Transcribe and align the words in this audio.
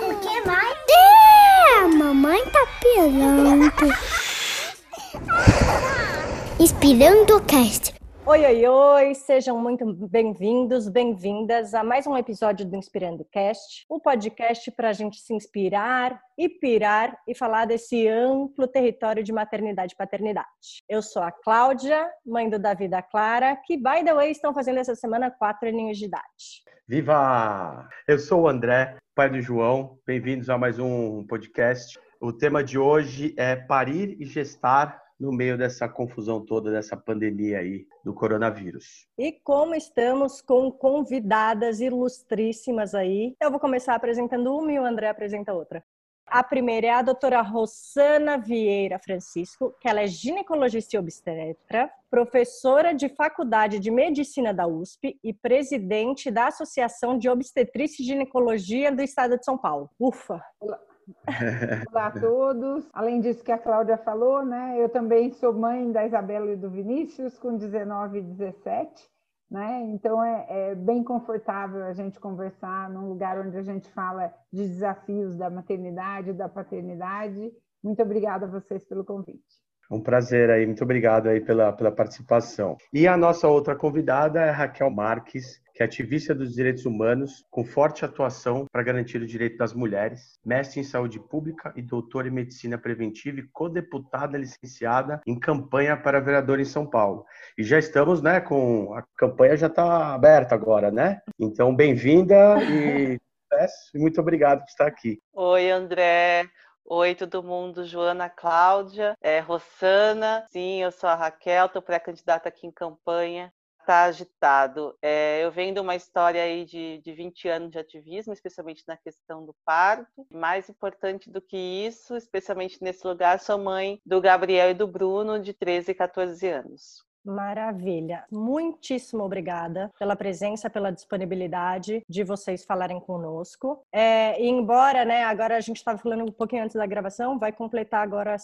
O 0.00 0.14
que 0.20 0.40
mais? 0.46 0.76
É, 0.88 1.78
a 1.78 1.88
mamãe 1.88 2.44
tá 2.46 2.66
pirando. 2.80 3.72
Inspirando 6.58 7.36
o 7.36 7.40
cast. 7.42 7.94
Oi, 8.32 8.46
oi, 8.46 8.66
oi! 8.66 9.14
Sejam 9.14 9.60
muito 9.60 9.84
bem-vindos, 10.08 10.88
bem-vindas 10.88 11.74
a 11.74 11.84
mais 11.84 12.06
um 12.06 12.16
episódio 12.16 12.64
do 12.64 12.74
Inspirando 12.74 13.26
Cast, 13.30 13.84
o 13.90 13.96
um 13.96 14.00
podcast 14.00 14.70
para 14.70 14.88
a 14.88 14.92
gente 14.94 15.20
se 15.20 15.34
inspirar 15.34 16.18
e 16.38 16.48
pirar 16.48 17.14
e 17.28 17.34
falar 17.34 17.66
desse 17.66 18.08
amplo 18.08 18.66
território 18.66 19.22
de 19.22 19.34
maternidade 19.34 19.92
e 19.92 19.96
paternidade. 19.98 20.48
Eu 20.88 21.02
sou 21.02 21.22
a 21.22 21.30
Cláudia, 21.30 22.08
mãe 22.24 22.48
do 22.48 22.58
Davi 22.58 22.88
da 22.88 23.02
Clara, 23.02 23.54
que, 23.66 23.76
by 23.76 24.02
the 24.02 24.14
way, 24.14 24.30
estão 24.30 24.54
fazendo 24.54 24.78
essa 24.78 24.94
semana 24.94 25.30
quatro 25.30 25.68
aninhos 25.68 25.98
de 25.98 26.06
idade. 26.06 26.64
Viva! 26.88 27.86
Eu 28.08 28.18
sou 28.18 28.44
o 28.44 28.48
André, 28.48 28.96
pai 29.14 29.28
do 29.28 29.42
João. 29.42 29.98
Bem-vindos 30.06 30.48
a 30.48 30.56
mais 30.56 30.78
um 30.78 31.22
podcast. 31.26 32.00
O 32.18 32.32
tema 32.32 32.64
de 32.64 32.78
hoje 32.78 33.34
é 33.36 33.56
parir 33.56 34.16
e 34.18 34.24
gestar 34.24 35.01
no 35.22 35.30
meio 35.30 35.56
dessa 35.56 35.88
confusão 35.88 36.44
toda, 36.44 36.72
dessa 36.72 36.96
pandemia 36.96 37.60
aí 37.60 37.86
do 38.04 38.12
coronavírus. 38.12 39.06
E 39.16 39.30
como 39.30 39.72
estamos 39.72 40.42
com 40.42 40.72
convidadas 40.72 41.80
ilustríssimas 41.80 42.92
aí, 42.92 43.36
eu 43.40 43.48
vou 43.48 43.60
começar 43.60 43.94
apresentando 43.94 44.52
uma 44.52 44.72
e 44.72 44.80
o 44.80 44.84
André 44.84 45.08
apresenta 45.08 45.54
outra. 45.54 45.84
A 46.26 46.42
primeira 46.42 46.86
é 46.88 46.90
a 46.90 47.02
doutora 47.02 47.40
Rosana 47.40 48.36
Vieira 48.36 48.98
Francisco, 48.98 49.72
que 49.80 49.88
ela 49.88 50.00
é 50.00 50.08
ginecologista 50.08 50.96
e 50.96 50.98
obstetra, 50.98 51.88
professora 52.10 52.92
de 52.92 53.08
Faculdade 53.08 53.78
de 53.78 53.92
Medicina 53.92 54.52
da 54.52 54.66
USP 54.66 55.20
e 55.22 55.32
presidente 55.32 56.32
da 56.32 56.48
Associação 56.48 57.16
de 57.16 57.28
Obstetrícia 57.28 58.02
e 58.02 58.06
Ginecologia 58.06 58.90
do 58.90 59.02
Estado 59.02 59.38
de 59.38 59.44
São 59.44 59.56
Paulo. 59.56 59.88
Ufa! 60.00 60.42
Olá. 61.90 62.06
A 62.06 62.10
todos. 62.10 62.88
Além 62.92 63.20
disso 63.20 63.42
que 63.42 63.52
a 63.52 63.58
Cláudia 63.58 63.96
falou, 63.98 64.44
né? 64.44 64.76
Eu 64.78 64.88
também 64.88 65.30
sou 65.32 65.52
mãe 65.52 65.90
da 65.90 66.06
Isabela 66.06 66.52
e 66.52 66.56
do 66.56 66.70
Vinícius, 66.70 67.38
com 67.38 67.56
19 67.56 68.18
e 68.18 68.22
17. 68.22 69.10
Né? 69.50 69.82
Então 69.92 70.24
é, 70.24 70.46
é, 70.48 70.74
bem 70.74 71.04
confortável 71.04 71.84
a 71.84 71.92
gente 71.92 72.18
conversar 72.18 72.88
num 72.88 73.08
lugar 73.10 73.38
onde 73.38 73.54
a 73.58 73.62
gente 73.62 73.86
fala 73.90 74.32
de 74.50 74.66
desafios 74.66 75.36
da 75.36 75.50
maternidade, 75.50 76.32
da 76.32 76.48
paternidade. 76.48 77.52
Muito 77.84 78.02
obrigada 78.02 78.46
a 78.46 78.48
vocês 78.48 78.82
pelo 78.84 79.04
convite. 79.04 79.62
Um 79.90 80.00
prazer 80.00 80.48
aí, 80.48 80.64
muito 80.64 80.82
obrigado 80.82 81.28
aí 81.28 81.38
pela, 81.38 81.70
pela 81.70 81.92
participação. 81.92 82.78
E 82.94 83.06
a 83.06 83.14
nossa 83.14 83.46
outra 83.46 83.76
convidada 83.76 84.40
é 84.40 84.50
Raquel 84.50 84.90
Marques, 84.90 85.61
que 85.74 85.82
é 85.82 85.86
ativista 85.86 86.34
dos 86.34 86.54
direitos 86.54 86.84
humanos, 86.84 87.44
com 87.50 87.64
forte 87.64 88.04
atuação 88.04 88.66
para 88.70 88.82
garantir 88.82 89.18
o 89.18 89.26
direito 89.26 89.56
das 89.56 89.72
mulheres, 89.72 90.38
mestre 90.44 90.80
em 90.80 90.84
saúde 90.84 91.18
pública 91.18 91.72
e 91.76 91.82
doutora 91.82 92.28
em 92.28 92.32
medicina 92.32 92.76
preventiva 92.76 93.40
e 93.40 93.48
co-deputada 93.52 94.36
licenciada 94.36 95.20
em 95.26 95.38
campanha 95.38 95.96
para 95.96 96.20
vereador 96.20 96.60
em 96.60 96.64
São 96.64 96.86
Paulo. 96.86 97.24
E 97.56 97.62
já 97.62 97.78
estamos, 97.78 98.20
né, 98.22 98.40
com 98.40 98.94
a 98.94 99.02
campanha 99.16 99.56
já 99.56 99.66
está 99.66 100.14
aberta 100.14 100.54
agora, 100.54 100.90
né? 100.90 101.20
Então, 101.38 101.74
bem-vinda 101.74 102.62
e 102.62 103.18
muito 103.94 104.20
obrigado 104.20 104.60
por 104.60 104.68
estar 104.68 104.86
aqui. 104.86 105.20
Oi, 105.32 105.70
André. 105.70 106.48
Oi, 106.84 107.14
todo 107.14 107.42
mundo. 107.42 107.84
Joana 107.84 108.28
Cláudia, 108.28 109.16
é, 109.20 109.40
Rossana. 109.40 110.44
Sim, 110.50 110.82
eu 110.82 110.90
sou 110.90 111.08
a 111.08 111.14
Raquel, 111.14 111.66
estou 111.66 111.80
pré-candidata 111.80 112.48
aqui 112.48 112.66
em 112.66 112.72
campanha. 112.72 113.52
Está 113.82 114.04
agitado. 114.04 114.96
É, 115.02 115.44
eu 115.44 115.50
venho 115.50 115.74
de 115.74 115.80
uma 115.80 115.96
história 115.96 116.40
aí 116.40 116.64
de, 116.64 116.98
de 116.98 117.12
20 117.12 117.48
anos 117.48 117.70
de 117.72 117.80
ativismo, 117.80 118.32
especialmente 118.32 118.84
na 118.86 118.96
questão 118.96 119.44
do 119.44 119.52
parto. 119.64 120.24
Mais 120.30 120.68
importante 120.68 121.28
do 121.28 121.42
que 121.42 121.56
isso, 121.56 122.16
especialmente 122.16 122.78
nesse 122.80 123.04
lugar, 123.04 123.40
sou 123.40 123.58
mãe 123.58 124.00
do 124.06 124.20
Gabriel 124.20 124.70
e 124.70 124.74
do 124.74 124.86
Bruno, 124.86 125.40
de 125.40 125.52
13 125.52 125.90
e 125.90 125.94
14 125.96 126.48
anos. 126.48 127.04
Maravilha. 127.24 128.24
Muitíssimo 128.30 129.22
obrigada 129.22 129.92
pela 129.98 130.16
presença, 130.16 130.68
pela 130.68 130.90
disponibilidade 130.90 132.02
de 132.08 132.24
vocês 132.24 132.64
falarem 132.64 132.98
conosco. 132.98 133.80
É, 133.92 134.42
embora, 134.44 135.04
né, 135.04 135.22
agora 135.24 135.56
a 135.56 135.60
gente 135.60 135.76
estava 135.76 135.98
falando 135.98 136.24
um 136.24 136.32
pouquinho 136.32 136.64
antes 136.64 136.76
da 136.76 136.86
gravação, 136.86 137.38
vai 137.38 137.52
completar 137.52 138.02
agora 138.02 138.36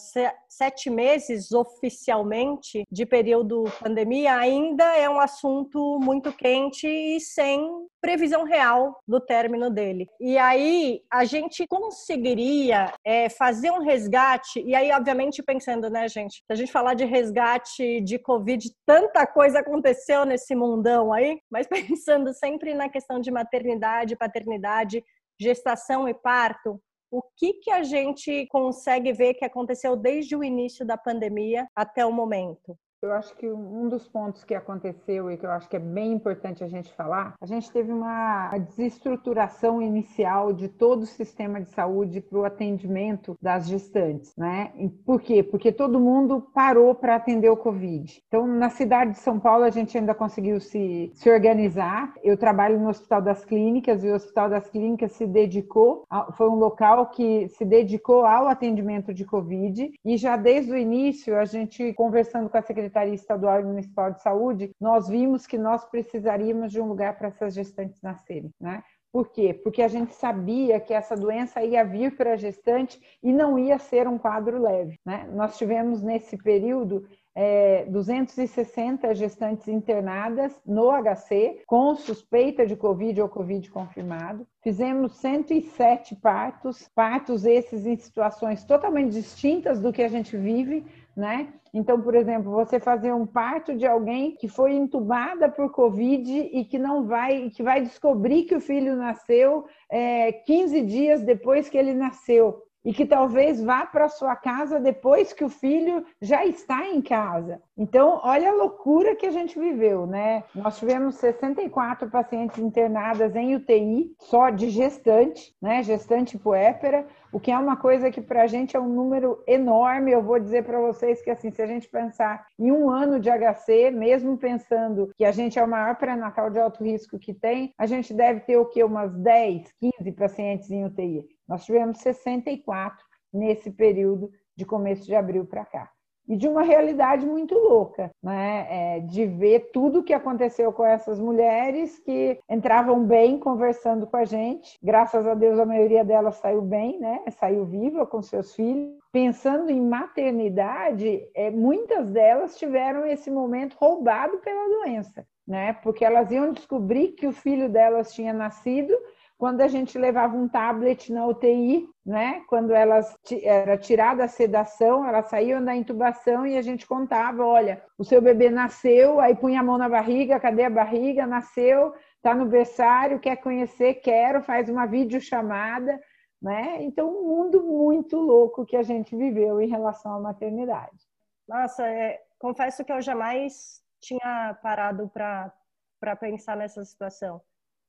sete 0.47 0.89
meses 0.89 1.51
oficialmente 1.51 2.85
de 2.89 3.05
período 3.05 3.65
pandemia, 3.81 4.35
ainda 4.35 4.95
é 4.97 5.09
um 5.09 5.19
assunto 5.19 5.99
muito 6.01 6.31
quente 6.31 6.87
e 6.87 7.19
sem 7.19 7.87
previsão 8.01 8.43
real 8.43 9.01
do 9.07 9.19
término 9.19 9.69
dele. 9.69 10.07
E 10.19 10.37
aí 10.37 11.01
a 11.11 11.25
gente 11.25 11.67
conseguiria 11.67 12.93
é, 13.03 13.27
fazer 13.29 13.71
um 13.71 13.79
resgate, 13.79 14.61
e 14.61 14.73
aí, 14.73 14.91
obviamente, 14.91 15.43
pensando, 15.43 15.89
né, 15.89 16.07
gente, 16.07 16.35
se 16.35 16.43
a 16.49 16.55
gente 16.55 16.71
falar 16.71 16.93
de 16.93 17.03
resgate 17.03 17.99
de 18.01 18.17
Covid 18.17 18.68
tanta 18.85 19.25
coisa 19.25 19.59
aconteceu 19.59 20.25
nesse 20.25 20.55
mundão 20.55 21.13
aí, 21.13 21.41
mas 21.49 21.67
pensando 21.97 22.33
sempre 22.33 22.73
na 22.73 22.89
questão 22.89 23.19
de 23.19 23.31
maternidade, 23.31 24.15
paternidade, 24.15 25.03
gestação 25.39 26.07
e 26.07 26.13
parto, 26.13 26.81
o 27.11 27.23
que, 27.35 27.53
que 27.53 27.71
a 27.71 27.81
gente 27.81 28.45
consegue 28.47 29.11
ver 29.11 29.33
que 29.33 29.45
aconteceu 29.45 29.95
desde 29.95 30.35
o 30.35 30.43
início 30.43 30.85
da 30.85 30.97
pandemia 30.97 31.67
até 31.75 32.05
o 32.05 32.11
momento? 32.11 32.77
Eu 33.01 33.13
acho 33.13 33.33
que 33.37 33.49
um 33.49 33.87
dos 33.87 34.09
pontos 34.09 34.43
que 34.43 34.53
aconteceu 34.53 35.31
e 35.31 35.37
que 35.37 35.45
eu 35.45 35.51
acho 35.51 35.69
que 35.69 35.77
é 35.77 35.79
bem 35.79 36.11
importante 36.11 36.65
a 36.65 36.67
gente 36.67 36.93
falar, 36.93 37.33
a 37.39 37.45
gente 37.45 37.71
teve 37.71 37.93
uma 37.93 38.49
desestruturação 38.57 39.81
inicial 39.81 40.51
de 40.51 40.67
todo 40.67 41.03
o 41.03 41.05
sistema 41.05 41.61
de 41.61 41.69
saúde 41.69 42.19
para 42.19 42.37
o 42.37 42.43
atendimento 42.43 43.37
das 43.41 43.69
gestantes, 43.69 44.35
né? 44.35 44.73
Por 45.05 45.21
quê? 45.21 45.41
Porque 45.41 45.71
todo 45.71 45.97
mundo 45.97 46.45
parou 46.53 46.93
para 46.93 47.15
atender 47.15 47.49
o 47.49 47.55
Covid. 47.55 48.21
Então, 48.27 48.45
na 48.45 48.69
cidade 48.69 49.11
de 49.11 49.19
São 49.19 49.39
Paulo, 49.39 49.63
a 49.63 49.69
gente 49.69 49.97
ainda 49.97 50.13
conseguiu 50.13 50.59
se, 50.59 51.09
se 51.13 51.29
organizar. 51.29 52.13
Eu 52.21 52.35
trabalho 52.35 52.81
no 52.81 52.89
Hospital 52.89 53.21
das 53.21 53.45
Clínicas 53.45 54.03
e 54.03 54.09
o 54.09 54.15
Hospital 54.15 54.49
das 54.49 54.69
Clínicas 54.69 55.13
se 55.13 55.25
dedicou, 55.25 56.03
a, 56.09 56.33
foi 56.33 56.49
um 56.49 56.55
local 56.55 57.11
que 57.11 57.47
se 57.47 57.63
dedicou 57.63 58.25
ao 58.25 58.49
atendimento 58.49 59.13
de 59.13 59.23
Covid 59.23 59.89
e 60.03 60.17
já 60.17 60.35
desde 60.35 60.73
o 60.73 60.77
início, 60.77 61.37
a 61.37 61.45
gente 61.45 61.93
conversando 61.93 62.49
com 62.49 62.57
a 62.57 62.61
Secretaria 62.61 62.88
Secretaria 62.89 63.13
Estadual 63.13 63.61
e 63.61 63.65
Municipal 63.65 64.11
de 64.11 64.21
Saúde, 64.21 64.71
nós 64.81 65.07
vimos 65.07 65.45
que 65.45 65.57
nós 65.57 65.85
precisaríamos 65.85 66.71
de 66.71 66.81
um 66.81 66.87
lugar 66.87 67.17
para 67.17 67.27
essas 67.27 67.53
gestantes 67.53 68.01
nascerem, 68.01 68.51
né? 68.59 68.83
Por 69.11 69.31
quê? 69.31 69.53
Porque 69.53 69.81
a 69.81 69.87
gente 69.87 70.13
sabia 70.13 70.79
que 70.79 70.93
essa 70.93 71.15
doença 71.15 71.63
ia 71.63 71.83
vir 71.83 72.15
para 72.15 72.33
a 72.33 72.35
gestante 72.35 73.01
e 73.23 73.33
não 73.33 73.57
ia 73.57 73.79
ser 73.79 74.07
um 74.07 74.19
quadro 74.19 74.61
leve. 74.61 74.99
Né? 75.03 75.27
Nós 75.33 75.57
tivemos 75.57 76.03
nesse 76.03 76.37
período 76.37 77.07
é, 77.33 77.85
260 77.85 79.15
gestantes 79.15 79.67
internadas 79.67 80.61
no 80.63 80.91
HC 80.91 81.63
com 81.65 81.95
suspeita 81.95 82.67
de 82.67 82.75
Covid 82.75 83.21
ou 83.21 83.29
Covid 83.29 83.71
confirmado. 83.71 84.45
Fizemos 84.61 85.15
107 85.15 86.15
partos, 86.17 86.87
partos 86.93 87.45
esses 87.45 87.87
em 87.87 87.95
situações 87.95 88.63
totalmente 88.63 89.13
distintas 89.13 89.79
do 89.79 89.91
que 89.91 90.03
a 90.03 90.07
gente 90.07 90.37
vive, 90.37 90.85
né? 91.15 91.53
Então, 91.73 92.01
por 92.01 92.15
exemplo, 92.15 92.51
você 92.51 92.79
fazer 92.79 93.13
um 93.13 93.25
parto 93.25 93.75
de 93.75 93.85
alguém 93.85 94.35
que 94.35 94.47
foi 94.47 94.73
entubada 94.73 95.49
por 95.49 95.71
Covid 95.71 96.49
e 96.51 96.65
que 96.65 96.79
não 96.79 97.05
vai, 97.05 97.49
que 97.49 97.61
vai 97.61 97.81
descobrir 97.81 98.43
que 98.43 98.55
o 98.55 98.61
filho 98.61 98.95
nasceu 98.95 99.65
é, 99.91 100.31
15 100.31 100.81
dias 100.81 101.21
depois 101.21 101.69
que 101.69 101.77
ele 101.77 101.93
nasceu 101.93 102.63
e 102.83 102.93
que 102.93 103.05
talvez 103.05 103.61
vá 103.61 103.85
para 103.85 104.07
sua 104.07 104.35
casa 104.35 104.79
depois 104.79 105.33
que 105.33 105.43
o 105.43 105.49
filho 105.49 106.05
já 106.21 106.45
está 106.45 106.87
em 106.87 107.01
casa. 107.01 107.61
Então, 107.77 108.21
olha 108.23 108.49
a 108.49 108.55
loucura 108.55 109.15
que 109.15 109.25
a 109.25 109.31
gente 109.31 109.59
viveu, 109.59 110.05
né? 110.05 110.43
Nós 110.55 110.77
tivemos 110.79 111.15
64 111.15 112.09
pacientes 112.09 112.57
internadas 112.57 113.35
em 113.35 113.55
UTI, 113.55 114.13
só 114.19 114.49
de 114.49 114.69
gestante, 114.69 115.53
né? 115.61 115.83
Gestante 115.83 116.37
puépera, 116.37 117.05
o 117.31 117.39
que 117.39 117.51
é 117.51 117.57
uma 117.57 117.77
coisa 117.77 118.11
que 118.11 118.21
para 118.21 118.43
a 118.43 118.47
gente 118.47 118.75
é 118.75 118.79
um 118.79 118.89
número 118.89 119.43
enorme. 119.47 120.11
Eu 120.11 120.21
vou 120.21 120.39
dizer 120.39 120.63
para 120.63 120.79
vocês 120.79 121.21
que, 121.21 121.29
assim, 121.29 121.51
se 121.51 121.61
a 121.61 121.67
gente 121.67 121.87
pensar 121.87 122.47
em 122.57 122.71
um 122.71 122.89
ano 122.89 123.19
de 123.19 123.29
HC, 123.29 123.91
mesmo 123.91 124.37
pensando 124.37 125.11
que 125.15 125.25
a 125.25 125.31
gente 125.31 125.59
é 125.59 125.63
o 125.63 125.67
maior 125.67 125.95
pré-natal 125.95 126.49
de 126.49 126.59
alto 126.59 126.83
risco 126.83 127.19
que 127.19 127.33
tem, 127.33 127.73
a 127.77 127.85
gente 127.85 128.13
deve 128.13 128.41
ter 128.41 128.57
o 128.57 128.65
quê? 128.65 128.83
Umas 128.83 129.13
10, 129.13 129.71
15 129.79 130.11
pacientes 130.13 130.71
em 130.71 130.85
UTI. 130.85 131.25
Nós 131.47 131.65
tivemos 131.65 131.99
64 131.99 132.97
nesse 133.31 133.71
período 133.71 134.31
de 134.55 134.65
começo 134.65 135.05
de 135.05 135.15
abril 135.15 135.45
para 135.45 135.65
cá. 135.65 135.91
E 136.29 136.37
de 136.37 136.47
uma 136.47 136.61
realidade 136.61 137.25
muito 137.25 137.55
louca, 137.55 138.11
né? 138.23 138.67
É, 138.69 138.99
de 138.99 139.25
ver 139.25 139.71
tudo 139.73 139.99
o 139.99 140.03
que 140.03 140.13
aconteceu 140.13 140.71
com 140.71 140.85
essas 140.85 141.19
mulheres 141.19 141.97
que 141.99 142.39
entravam 142.47 143.03
bem 143.03 143.39
conversando 143.39 144.05
com 144.05 144.15
a 144.15 144.25
gente. 144.25 144.77
Graças 144.81 145.25
a 145.25 145.33
Deus, 145.33 145.57
a 145.57 145.65
maioria 145.65 146.05
delas 146.05 146.35
saiu 146.35 146.61
bem, 146.61 146.99
né? 146.99 147.21
Saiu 147.31 147.65
viva 147.65 148.05
com 148.05 148.21
seus 148.21 148.53
filhos. 148.53 148.99
Pensando 149.11 149.71
em 149.71 149.81
maternidade, 149.81 151.27
é, 151.35 151.49
muitas 151.49 152.11
delas 152.11 152.55
tiveram 152.57 153.07
esse 153.07 153.31
momento 153.31 153.75
roubado 153.79 154.37
pela 154.37 154.69
doença. 154.69 155.25
né? 155.47 155.73
Porque 155.81 156.05
elas 156.05 156.29
iam 156.29 156.53
descobrir 156.53 157.13
que 157.13 157.25
o 157.25 157.31
filho 157.31 157.67
delas 157.67 158.13
tinha 158.13 158.31
nascido 158.31 158.95
quando 159.39 159.61
a 159.61 159.69
gente 159.69 159.97
levava 159.97 160.35
um 160.35 160.49
tablet 160.49 161.13
na 161.13 161.25
UTI, 161.25 161.87
né? 162.05 162.43
Quando 162.49 162.73
elas 162.73 163.17
era 163.41 163.77
tirada 163.77 164.25
a 164.25 164.27
sedação, 164.27 165.07
elas 165.07 165.29
saíam 165.29 165.63
da 165.63 165.73
intubação 165.73 166.45
e 166.45 166.57
a 166.57 166.61
gente 166.61 166.85
contava, 166.85 167.45
olha, 167.45 167.81
o 167.97 168.03
seu 168.03 168.21
bebê 168.21 168.49
nasceu, 168.49 169.17
aí 169.21 169.33
punha 169.33 169.61
a 169.61 169.63
mão 169.63 169.77
na 169.77 169.87
barriga, 169.87 170.41
cadê 170.41 170.65
a 170.65 170.69
barriga? 170.69 171.25
Nasceu, 171.25 171.95
está 172.17 172.35
no 172.35 172.47
berçário, 172.47 173.17
quer 173.17 173.37
conhecer, 173.37 174.01
quero, 174.01 174.43
faz 174.43 174.67
uma 174.67 174.85
videochamada, 174.85 175.97
né? 176.41 176.83
Então, 176.83 177.09
um 177.09 177.25
mundo 177.25 177.63
muito 177.63 178.17
louco 178.17 178.65
que 178.65 178.75
a 178.75 178.83
gente 178.83 179.15
viveu 179.15 179.61
em 179.61 179.69
relação 179.69 180.15
à 180.15 180.19
maternidade. 180.19 181.07
Nossa, 181.47 181.87
é, 181.87 182.19
confesso 182.37 182.83
que 182.83 182.91
eu 182.91 183.01
jamais 183.01 183.81
tinha 184.01 184.59
parado 184.61 185.07
para 185.07 186.15
pensar 186.17 186.57
nessa 186.57 186.83
situação. 186.83 187.41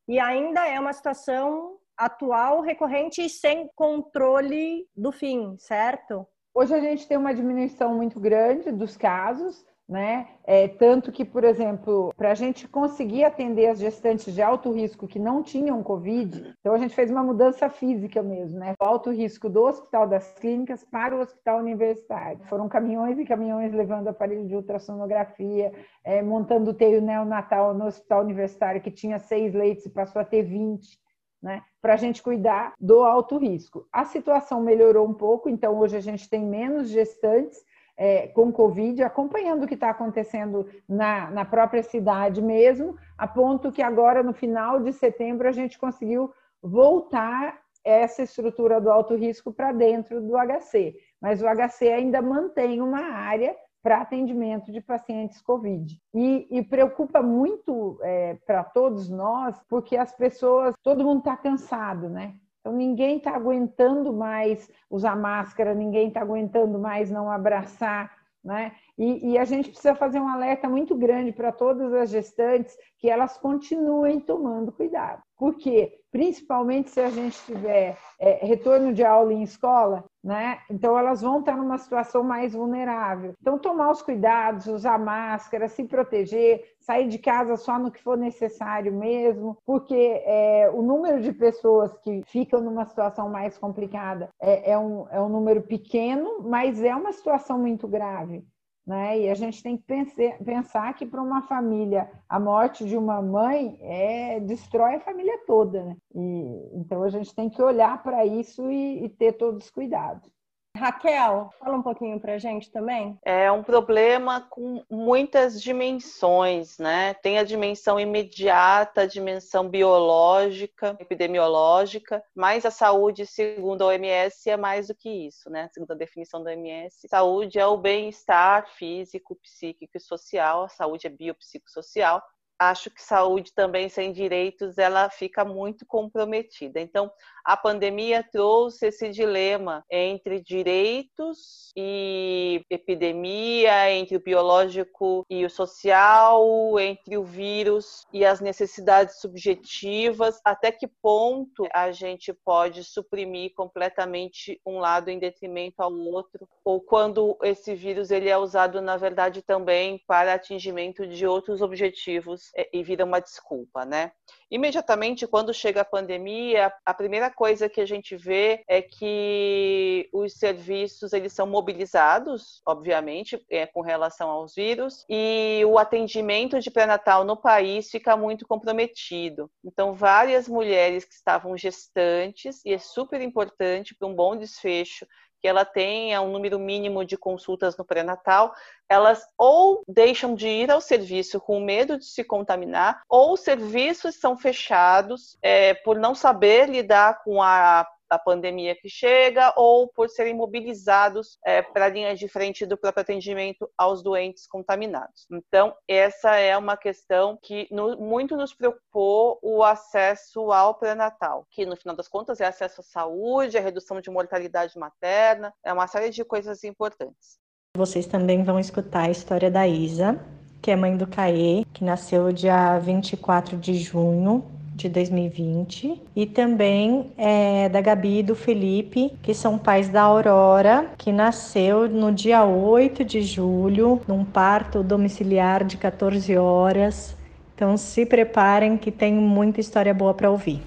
E 0.09 0.19
ainda 0.19 0.67
é 0.67 0.79
uma 0.79 0.93
situação 0.93 1.79
atual, 1.97 2.61
recorrente 2.61 3.23
e 3.23 3.29
sem 3.29 3.69
controle 3.75 4.87
do 4.97 5.13
fim, 5.13 5.57
certo? 5.59 6.27
Hoje 6.55 6.75
a 6.75 6.81
gente 6.81 7.07
tem 7.07 7.17
uma 7.17 7.35
diminuição 7.35 7.95
muito 7.95 8.19
grande 8.19 8.73
dos 8.73 8.97
casos, 8.97 9.65
né? 9.91 10.29
É, 10.45 10.69
tanto 10.69 11.11
que, 11.11 11.25
por 11.25 11.43
exemplo, 11.43 12.15
para 12.17 12.31
a 12.31 12.35
gente 12.35 12.69
conseguir 12.69 13.25
atender 13.25 13.67
as 13.67 13.81
gestantes 13.81 14.33
de 14.33 14.41
alto 14.41 14.71
risco 14.71 15.09
que 15.09 15.19
não 15.19 15.43
tinham 15.43 15.83
Covid, 15.83 16.55
então 16.61 16.73
a 16.73 16.79
gente 16.79 16.95
fez 16.95 17.11
uma 17.11 17.25
mudança 17.25 17.69
física 17.69 18.23
mesmo, 18.23 18.61
né? 18.61 18.75
O 18.81 18.85
alto 18.85 19.11
risco 19.11 19.49
do 19.49 19.65
Hospital 19.65 20.07
das 20.07 20.33
Clínicas 20.39 20.85
para 20.85 21.17
o 21.17 21.21
Hospital 21.21 21.59
Universitário. 21.59 22.45
Foram 22.45 22.69
caminhões 22.69 23.19
e 23.19 23.25
caminhões 23.25 23.73
levando 23.73 24.07
aparelho 24.07 24.47
de 24.47 24.55
ultrassonografia, 24.55 25.73
é, 26.05 26.23
montando 26.23 26.71
o 26.71 26.75
teio 26.75 27.03
neonatal 27.03 27.75
no 27.75 27.87
Hospital 27.87 28.23
Universitário, 28.23 28.81
que 28.81 28.93
tinha 28.93 29.19
seis 29.19 29.53
leitos 29.53 29.87
e 29.87 29.91
passou 29.91 30.23
a 30.23 30.25
ter 30.25 30.45
20. 30.45 31.01
Né, 31.43 31.63
para 31.81 31.95
a 31.95 31.97
gente 31.97 32.23
cuidar 32.23 32.75
do 32.79 33.03
alto 33.03 33.39
risco. 33.39 33.89
A 33.91 34.05
situação 34.05 34.61
melhorou 34.61 35.09
um 35.09 35.15
pouco, 35.15 35.49
então 35.49 35.79
hoje 35.79 35.97
a 35.97 36.01
gente 36.01 36.29
tem 36.29 36.45
menos 36.45 36.91
gestantes, 36.91 37.65
é, 38.01 38.29
com 38.29 38.51
Covid, 38.51 39.03
acompanhando 39.03 39.65
o 39.65 39.67
que 39.67 39.75
está 39.75 39.91
acontecendo 39.91 40.67
na, 40.89 41.31
na 41.31 41.45
própria 41.45 41.83
cidade 41.83 42.41
mesmo, 42.41 42.97
a 43.19 43.29
ponto 43.29 43.71
que 43.71 43.83
agora, 43.83 44.23
no 44.23 44.33
final 44.33 44.81
de 44.81 44.91
setembro, 44.91 45.47
a 45.47 45.53
gente 45.53 45.79
conseguiu 45.79 46.33
voltar 46.63 47.61
essa 47.85 48.23
estrutura 48.23 48.81
do 48.81 48.91
alto 48.91 49.15
risco 49.15 49.53
para 49.53 49.71
dentro 49.73 50.19
do 50.19 50.33
HC. 50.35 50.97
Mas 51.21 51.43
o 51.43 51.47
HC 51.47 51.89
ainda 51.89 52.23
mantém 52.23 52.81
uma 52.81 53.03
área 53.03 53.55
para 53.83 54.01
atendimento 54.01 54.73
de 54.73 54.81
pacientes 54.81 55.43
Covid. 55.43 56.01
E, 56.15 56.47
e 56.51 56.63
preocupa 56.63 57.21
muito 57.21 57.99
é, 58.03 58.39
para 58.47 58.65
todos 58.65 59.11
nós, 59.11 59.61
porque 59.69 59.99
as 59.99 60.13
pessoas, 60.15 60.75
todo 60.83 61.05
mundo 61.05 61.19
está 61.19 61.37
cansado, 61.37 62.09
né? 62.09 62.35
Então, 62.61 62.73
ninguém 62.73 63.17
está 63.17 63.35
aguentando 63.35 64.13
mais 64.13 64.71
usar 64.91 65.17
máscara, 65.17 65.75
ninguém 65.75 66.09
está 66.09 66.21
aguentando 66.21 66.79
mais 66.79 67.11
não 67.11 67.31
abraçar, 67.31 68.15
né? 68.45 68.73
E, 69.01 69.31
e, 69.31 69.39
a 69.39 69.47
gente 69.47 69.71
precisa 69.71 69.95
fazer 69.95 70.21
um 70.21 70.29
alerta 70.29 70.69
muito 70.69 70.95
grande 70.95 71.33
para 71.33 71.51
todas 71.51 71.91
as 71.95 72.11
gestantes 72.11 72.77
que 72.99 73.09
elas 73.09 73.39
continuem 73.39 74.21
tomando 74.21 74.71
cuidado. 74.71 75.23
Por 75.39 75.55
quê? 75.55 76.03
Principalmente 76.13 76.91
se 76.91 77.01
a 77.01 77.09
gente 77.09 77.43
tiver 77.47 77.97
é, 78.19 78.45
retorno 78.45 78.93
de 78.93 79.03
aula 79.03 79.33
em 79.33 79.43
escola, 79.43 80.05
né? 80.23 80.59
Então 80.71 80.99
elas 80.99 81.23
vão 81.23 81.41
estar 81.41 81.57
numa 81.57 81.79
situação 81.79 82.23
mais 82.23 82.53
vulnerável. 82.53 83.33
Então, 83.41 83.59
tomar 83.59 83.91
os 83.91 84.03
cuidados, 84.03 84.67
usar 84.67 84.99
máscara, 84.99 85.67
se 85.67 85.85
proteger, 85.85 86.63
sair 86.79 87.09
de 87.09 87.19
casa 87.19 87.57
só 87.57 87.79
no 87.79 87.91
que 87.91 88.03
for 88.03 88.19
necessário 88.19 88.93
mesmo, 88.93 89.57
porque 89.65 90.23
é, 90.27 90.71
o 90.75 90.83
número 90.83 91.23
de 91.23 91.33
pessoas 91.33 91.97
que 92.01 92.21
ficam 92.27 92.61
numa 92.61 92.85
situação 92.85 93.31
mais 93.31 93.57
complicada 93.57 94.29
é, 94.39 94.73
é, 94.73 94.79
um, 94.79 95.09
é 95.09 95.19
um 95.19 95.31
número 95.31 95.63
pequeno, 95.63 96.43
mas 96.43 96.83
é 96.83 96.95
uma 96.95 97.13
situação 97.13 97.59
muito 97.59 97.89
grave. 97.89 98.45
Né? 98.91 99.21
E 99.21 99.29
a 99.29 99.35
gente 99.35 99.63
tem 99.63 99.77
que 99.77 99.85
pensar, 99.85 100.37
pensar 100.45 100.95
que 100.95 101.07
para 101.07 101.23
uma 101.23 101.43
família 101.43 102.11
a 102.29 102.41
morte 102.41 102.85
de 102.85 102.97
uma 102.97 103.23
mãe 103.23 103.79
é 103.81 104.41
destrói 104.41 104.97
a 104.97 105.01
família 105.01 105.39
toda, 105.47 105.85
né? 105.85 105.97
E, 106.13 106.71
então 106.75 107.05
a 107.05 107.09
gente 107.09 107.33
tem 107.33 107.49
que 107.49 107.63
olhar 107.63 108.03
para 108.03 108.27
isso 108.27 108.69
e, 108.69 109.05
e 109.05 109.09
ter 109.09 109.35
todos 109.35 109.67
os 109.67 109.71
cuidados. 109.71 110.29
Raquel, 110.77 111.51
fala 111.59 111.77
um 111.77 111.83
pouquinho 111.83 112.19
para 112.19 112.35
a 112.35 112.39
gente 112.39 112.71
também. 112.71 113.19
É 113.23 113.51
um 113.53 113.63
problema 113.63 114.41
com 114.49 114.85
muitas 114.89 115.61
dimensões, 115.61 116.79
né? 116.79 117.13
Tem 117.15 117.39
a 117.39 117.45
dimensão 117.45 117.99
imediata, 117.99 119.03
a 119.03 119.07
dimensão 119.07 119.69
biológica, 119.69 120.97
epidemiológica, 120.99 122.23
mas 122.35 122.65
a 122.65 122.71
saúde, 122.71 123.27
segundo 123.27 123.83
a 123.83 123.89
OMS, 123.89 124.49
é 124.49 124.57
mais 124.57 124.89
do 124.89 124.95
que 124.95 125.11
isso, 125.11 125.51
né? 125.51 125.69
Segundo 125.73 125.91
a 125.91 125.97
definição 125.97 126.43
da 126.43 126.51
OMS, 126.51 127.09
saúde 127.09 127.59
é 127.59 127.67
o 127.67 127.77
bem-estar 127.77 128.67
físico, 128.71 129.37
psíquico 129.37 129.97
e 129.97 130.01
social, 130.01 130.65
a 130.65 130.69
saúde 130.69 131.07
é 131.07 131.11
biopsicossocial, 131.11 132.23
acho 132.61 132.91
que 132.91 133.03
saúde 133.03 133.55
também 133.55 133.89
sem 133.89 134.13
direitos 134.13 134.77
ela 134.77 135.09
fica 135.09 135.47
muito 135.47 135.87
comprometida. 135.87 136.79
Então, 136.79 137.11
a 137.43 137.57
pandemia 137.57 138.23
trouxe 138.23 138.89
esse 138.89 139.09
dilema 139.09 139.83
entre 139.91 140.43
direitos 140.43 141.73
e 141.75 142.63
epidemia, 142.69 143.91
entre 143.91 144.17
o 144.17 144.23
biológico 144.23 145.25
e 145.31 145.43
o 145.45 145.49
social, 145.49 146.79
entre 146.79 147.17
o 147.17 147.25
vírus 147.25 148.05
e 148.13 148.27
as 148.27 148.43
necessidades 148.43 149.21
subjetivas, 149.21 150.39
até 150.45 150.71
que 150.71 150.87
ponto 150.87 151.67
a 151.73 151.91
gente 151.93 152.31
pode 152.45 152.85
suprimir 152.85 153.55
completamente 153.55 154.61
um 154.67 154.79
lado 154.81 155.09
em 155.09 155.19
detrimento 155.19 155.83
ao 155.83 155.93
outro, 155.93 156.47
ou 156.63 156.79
quando 156.79 157.39
esse 157.43 157.75
vírus 157.75 158.11
ele 158.11 158.29
é 158.29 158.37
usado 158.37 158.83
na 158.83 158.99
verdade 158.99 159.41
também 159.41 160.03
para 160.07 160.35
atingimento 160.35 161.07
de 161.07 161.27
outros 161.27 161.63
objetivos 161.63 162.50
e 162.73 162.83
vira 162.83 163.05
uma 163.05 163.21
desculpa, 163.21 163.85
né? 163.85 164.13
Imediatamente, 164.51 165.27
quando 165.27 165.55
chega 165.55 165.83
a 165.83 165.85
pandemia, 165.85 166.73
a 166.85 166.93
primeira 166.93 167.31
coisa 167.31 167.69
que 167.69 167.81
a 167.81 167.87
gente 167.87 168.17
vê 168.17 168.65
é 168.69 168.83
que 168.83 170.09
os 170.13 170.35
serviços 170.35 171.13
eles 171.13 171.33
são 171.33 171.47
mobilizados, 171.47 172.61
obviamente, 172.67 173.41
é, 173.49 173.67
com 173.67 173.81
relação 173.81 174.29
aos 174.29 174.55
vírus, 174.55 175.05
e 175.09 175.63
o 175.67 175.79
atendimento 175.79 176.59
de 176.59 176.71
pré-natal 176.71 177.25
no 177.25 177.37
país 177.37 177.91
fica 177.91 178.17
muito 178.17 178.47
comprometido. 178.47 179.51
Então, 179.65 179.95
várias 179.95 180.49
mulheres 180.49 181.05
que 181.05 181.15
estavam 181.15 181.57
gestantes, 181.57 182.61
e 182.65 182.73
é 182.73 182.79
super 182.79 183.21
importante 183.21 183.95
para 183.95 184.09
um 184.09 184.15
bom 184.15 184.37
desfecho 184.37 185.07
que 185.41 185.49
ela 185.49 185.65
tenha 185.65 186.21
um 186.21 186.31
número 186.31 186.59
mínimo 186.59 187.05
de 187.05 187.17
consultas 187.17 187.77
no 187.77 187.85
pré-natal, 187.85 188.53
elas 188.89 189.23
ou 189.39 189.83
deixam 189.89 190.35
de 190.35 190.49
ir 190.49 190.71
ao 190.71 190.81
serviço 190.81 191.41
com 191.41 191.61
medo 191.61 191.99
de 191.99 192.05
se 192.05 192.23
contaminar, 192.23 193.03
ou 193.09 193.33
os 193.33 193.41
serviços 193.41 194.17
são 194.17 194.37
fechados 194.37 195.39
é, 195.43 195.75
por 195.75 195.99
não 195.99 196.15
saber 196.15 196.69
lidar 196.69 197.23
com 197.25 197.43
a 197.43 197.87
da 198.11 198.19
pandemia 198.19 198.75
que 198.75 198.89
chega 198.89 199.55
ou 199.57 199.89
por 199.89 200.11
serem 200.11 200.35
mobilizados 200.35 201.39
é, 201.47 201.63
para 201.63 201.89
linhas 201.89 202.19
de 202.19 202.27
frente 202.27 202.67
do 202.67 202.77
próprio 202.77 203.03
atendimento 203.03 203.71
aos 203.79 204.03
doentes 204.03 204.47
contaminados. 204.47 205.27
Então, 205.31 205.75
essa 205.87 206.35
é 206.37 206.57
uma 206.57 206.77
questão 206.77 207.39
que 207.41 207.69
no, 207.71 207.97
muito 207.97 208.37
nos 208.37 208.53
preocupou 208.53 209.39
o 209.43 209.63
acesso 209.63 210.51
ao 210.53 210.75
pré-natal, 210.75 211.47
que 211.51 211.65
no 211.65 211.77
final 211.77 211.95
das 211.95 212.09
contas 212.09 212.41
é 212.41 212.47
acesso 212.47 212.81
à 212.81 212.85
saúde, 212.85 213.57
a 213.57 213.61
redução 213.61 214.01
de 214.01 214.11
mortalidade 214.11 214.77
materna, 214.77 215.55
é 215.65 215.73
uma 215.73 215.87
série 215.87 216.11
de 216.11 216.25
coisas 216.25 216.65
importantes. 216.65 217.39
Vocês 217.77 218.07
também 218.07 218.43
vão 218.43 218.59
escutar 218.59 219.05
a 219.05 219.11
história 219.11 219.49
da 219.49 219.67
Isa, 219.69 220.19
que 220.61 220.73
é 220.73 220.77
mãe 220.77 220.97
do 220.97 221.07
Caê, 221.07 221.65
que 221.73 221.85
nasceu 221.85 222.33
dia 222.33 222.77
24 222.79 223.57
de 223.57 223.75
junho 223.75 224.60
de 224.81 224.89
2020 224.89 226.01
e 226.17 226.27
também 226.27 227.11
é, 227.17 227.69
da 227.69 227.81
Gabi 227.81 228.19
e 228.19 228.23
do 228.23 228.35
Felipe, 228.35 229.13
que 229.23 229.35
são 229.35 229.59
pais 229.59 229.89
da 229.89 230.03
Aurora, 230.03 230.87
que 230.97 231.13
nasceu 231.13 231.89
no 231.89 232.11
dia 232.11 232.45
8 232.45 233.05
de 233.05 233.23
julho, 233.23 234.01
num 234.09 234.25
parto 234.25 234.83
domiciliar 234.83 235.65
de 235.65 235.77
14 235.77 236.37
horas. 236.37 237.17
Então 237.55 237.77
se 237.77 238.07
preparem 238.07 238.79
que 238.79 238.91
tem 238.91 239.13
muita 239.13 239.61
história 239.61 239.93
boa 239.93 240.15
para 240.15 240.31
ouvir. 240.31 240.63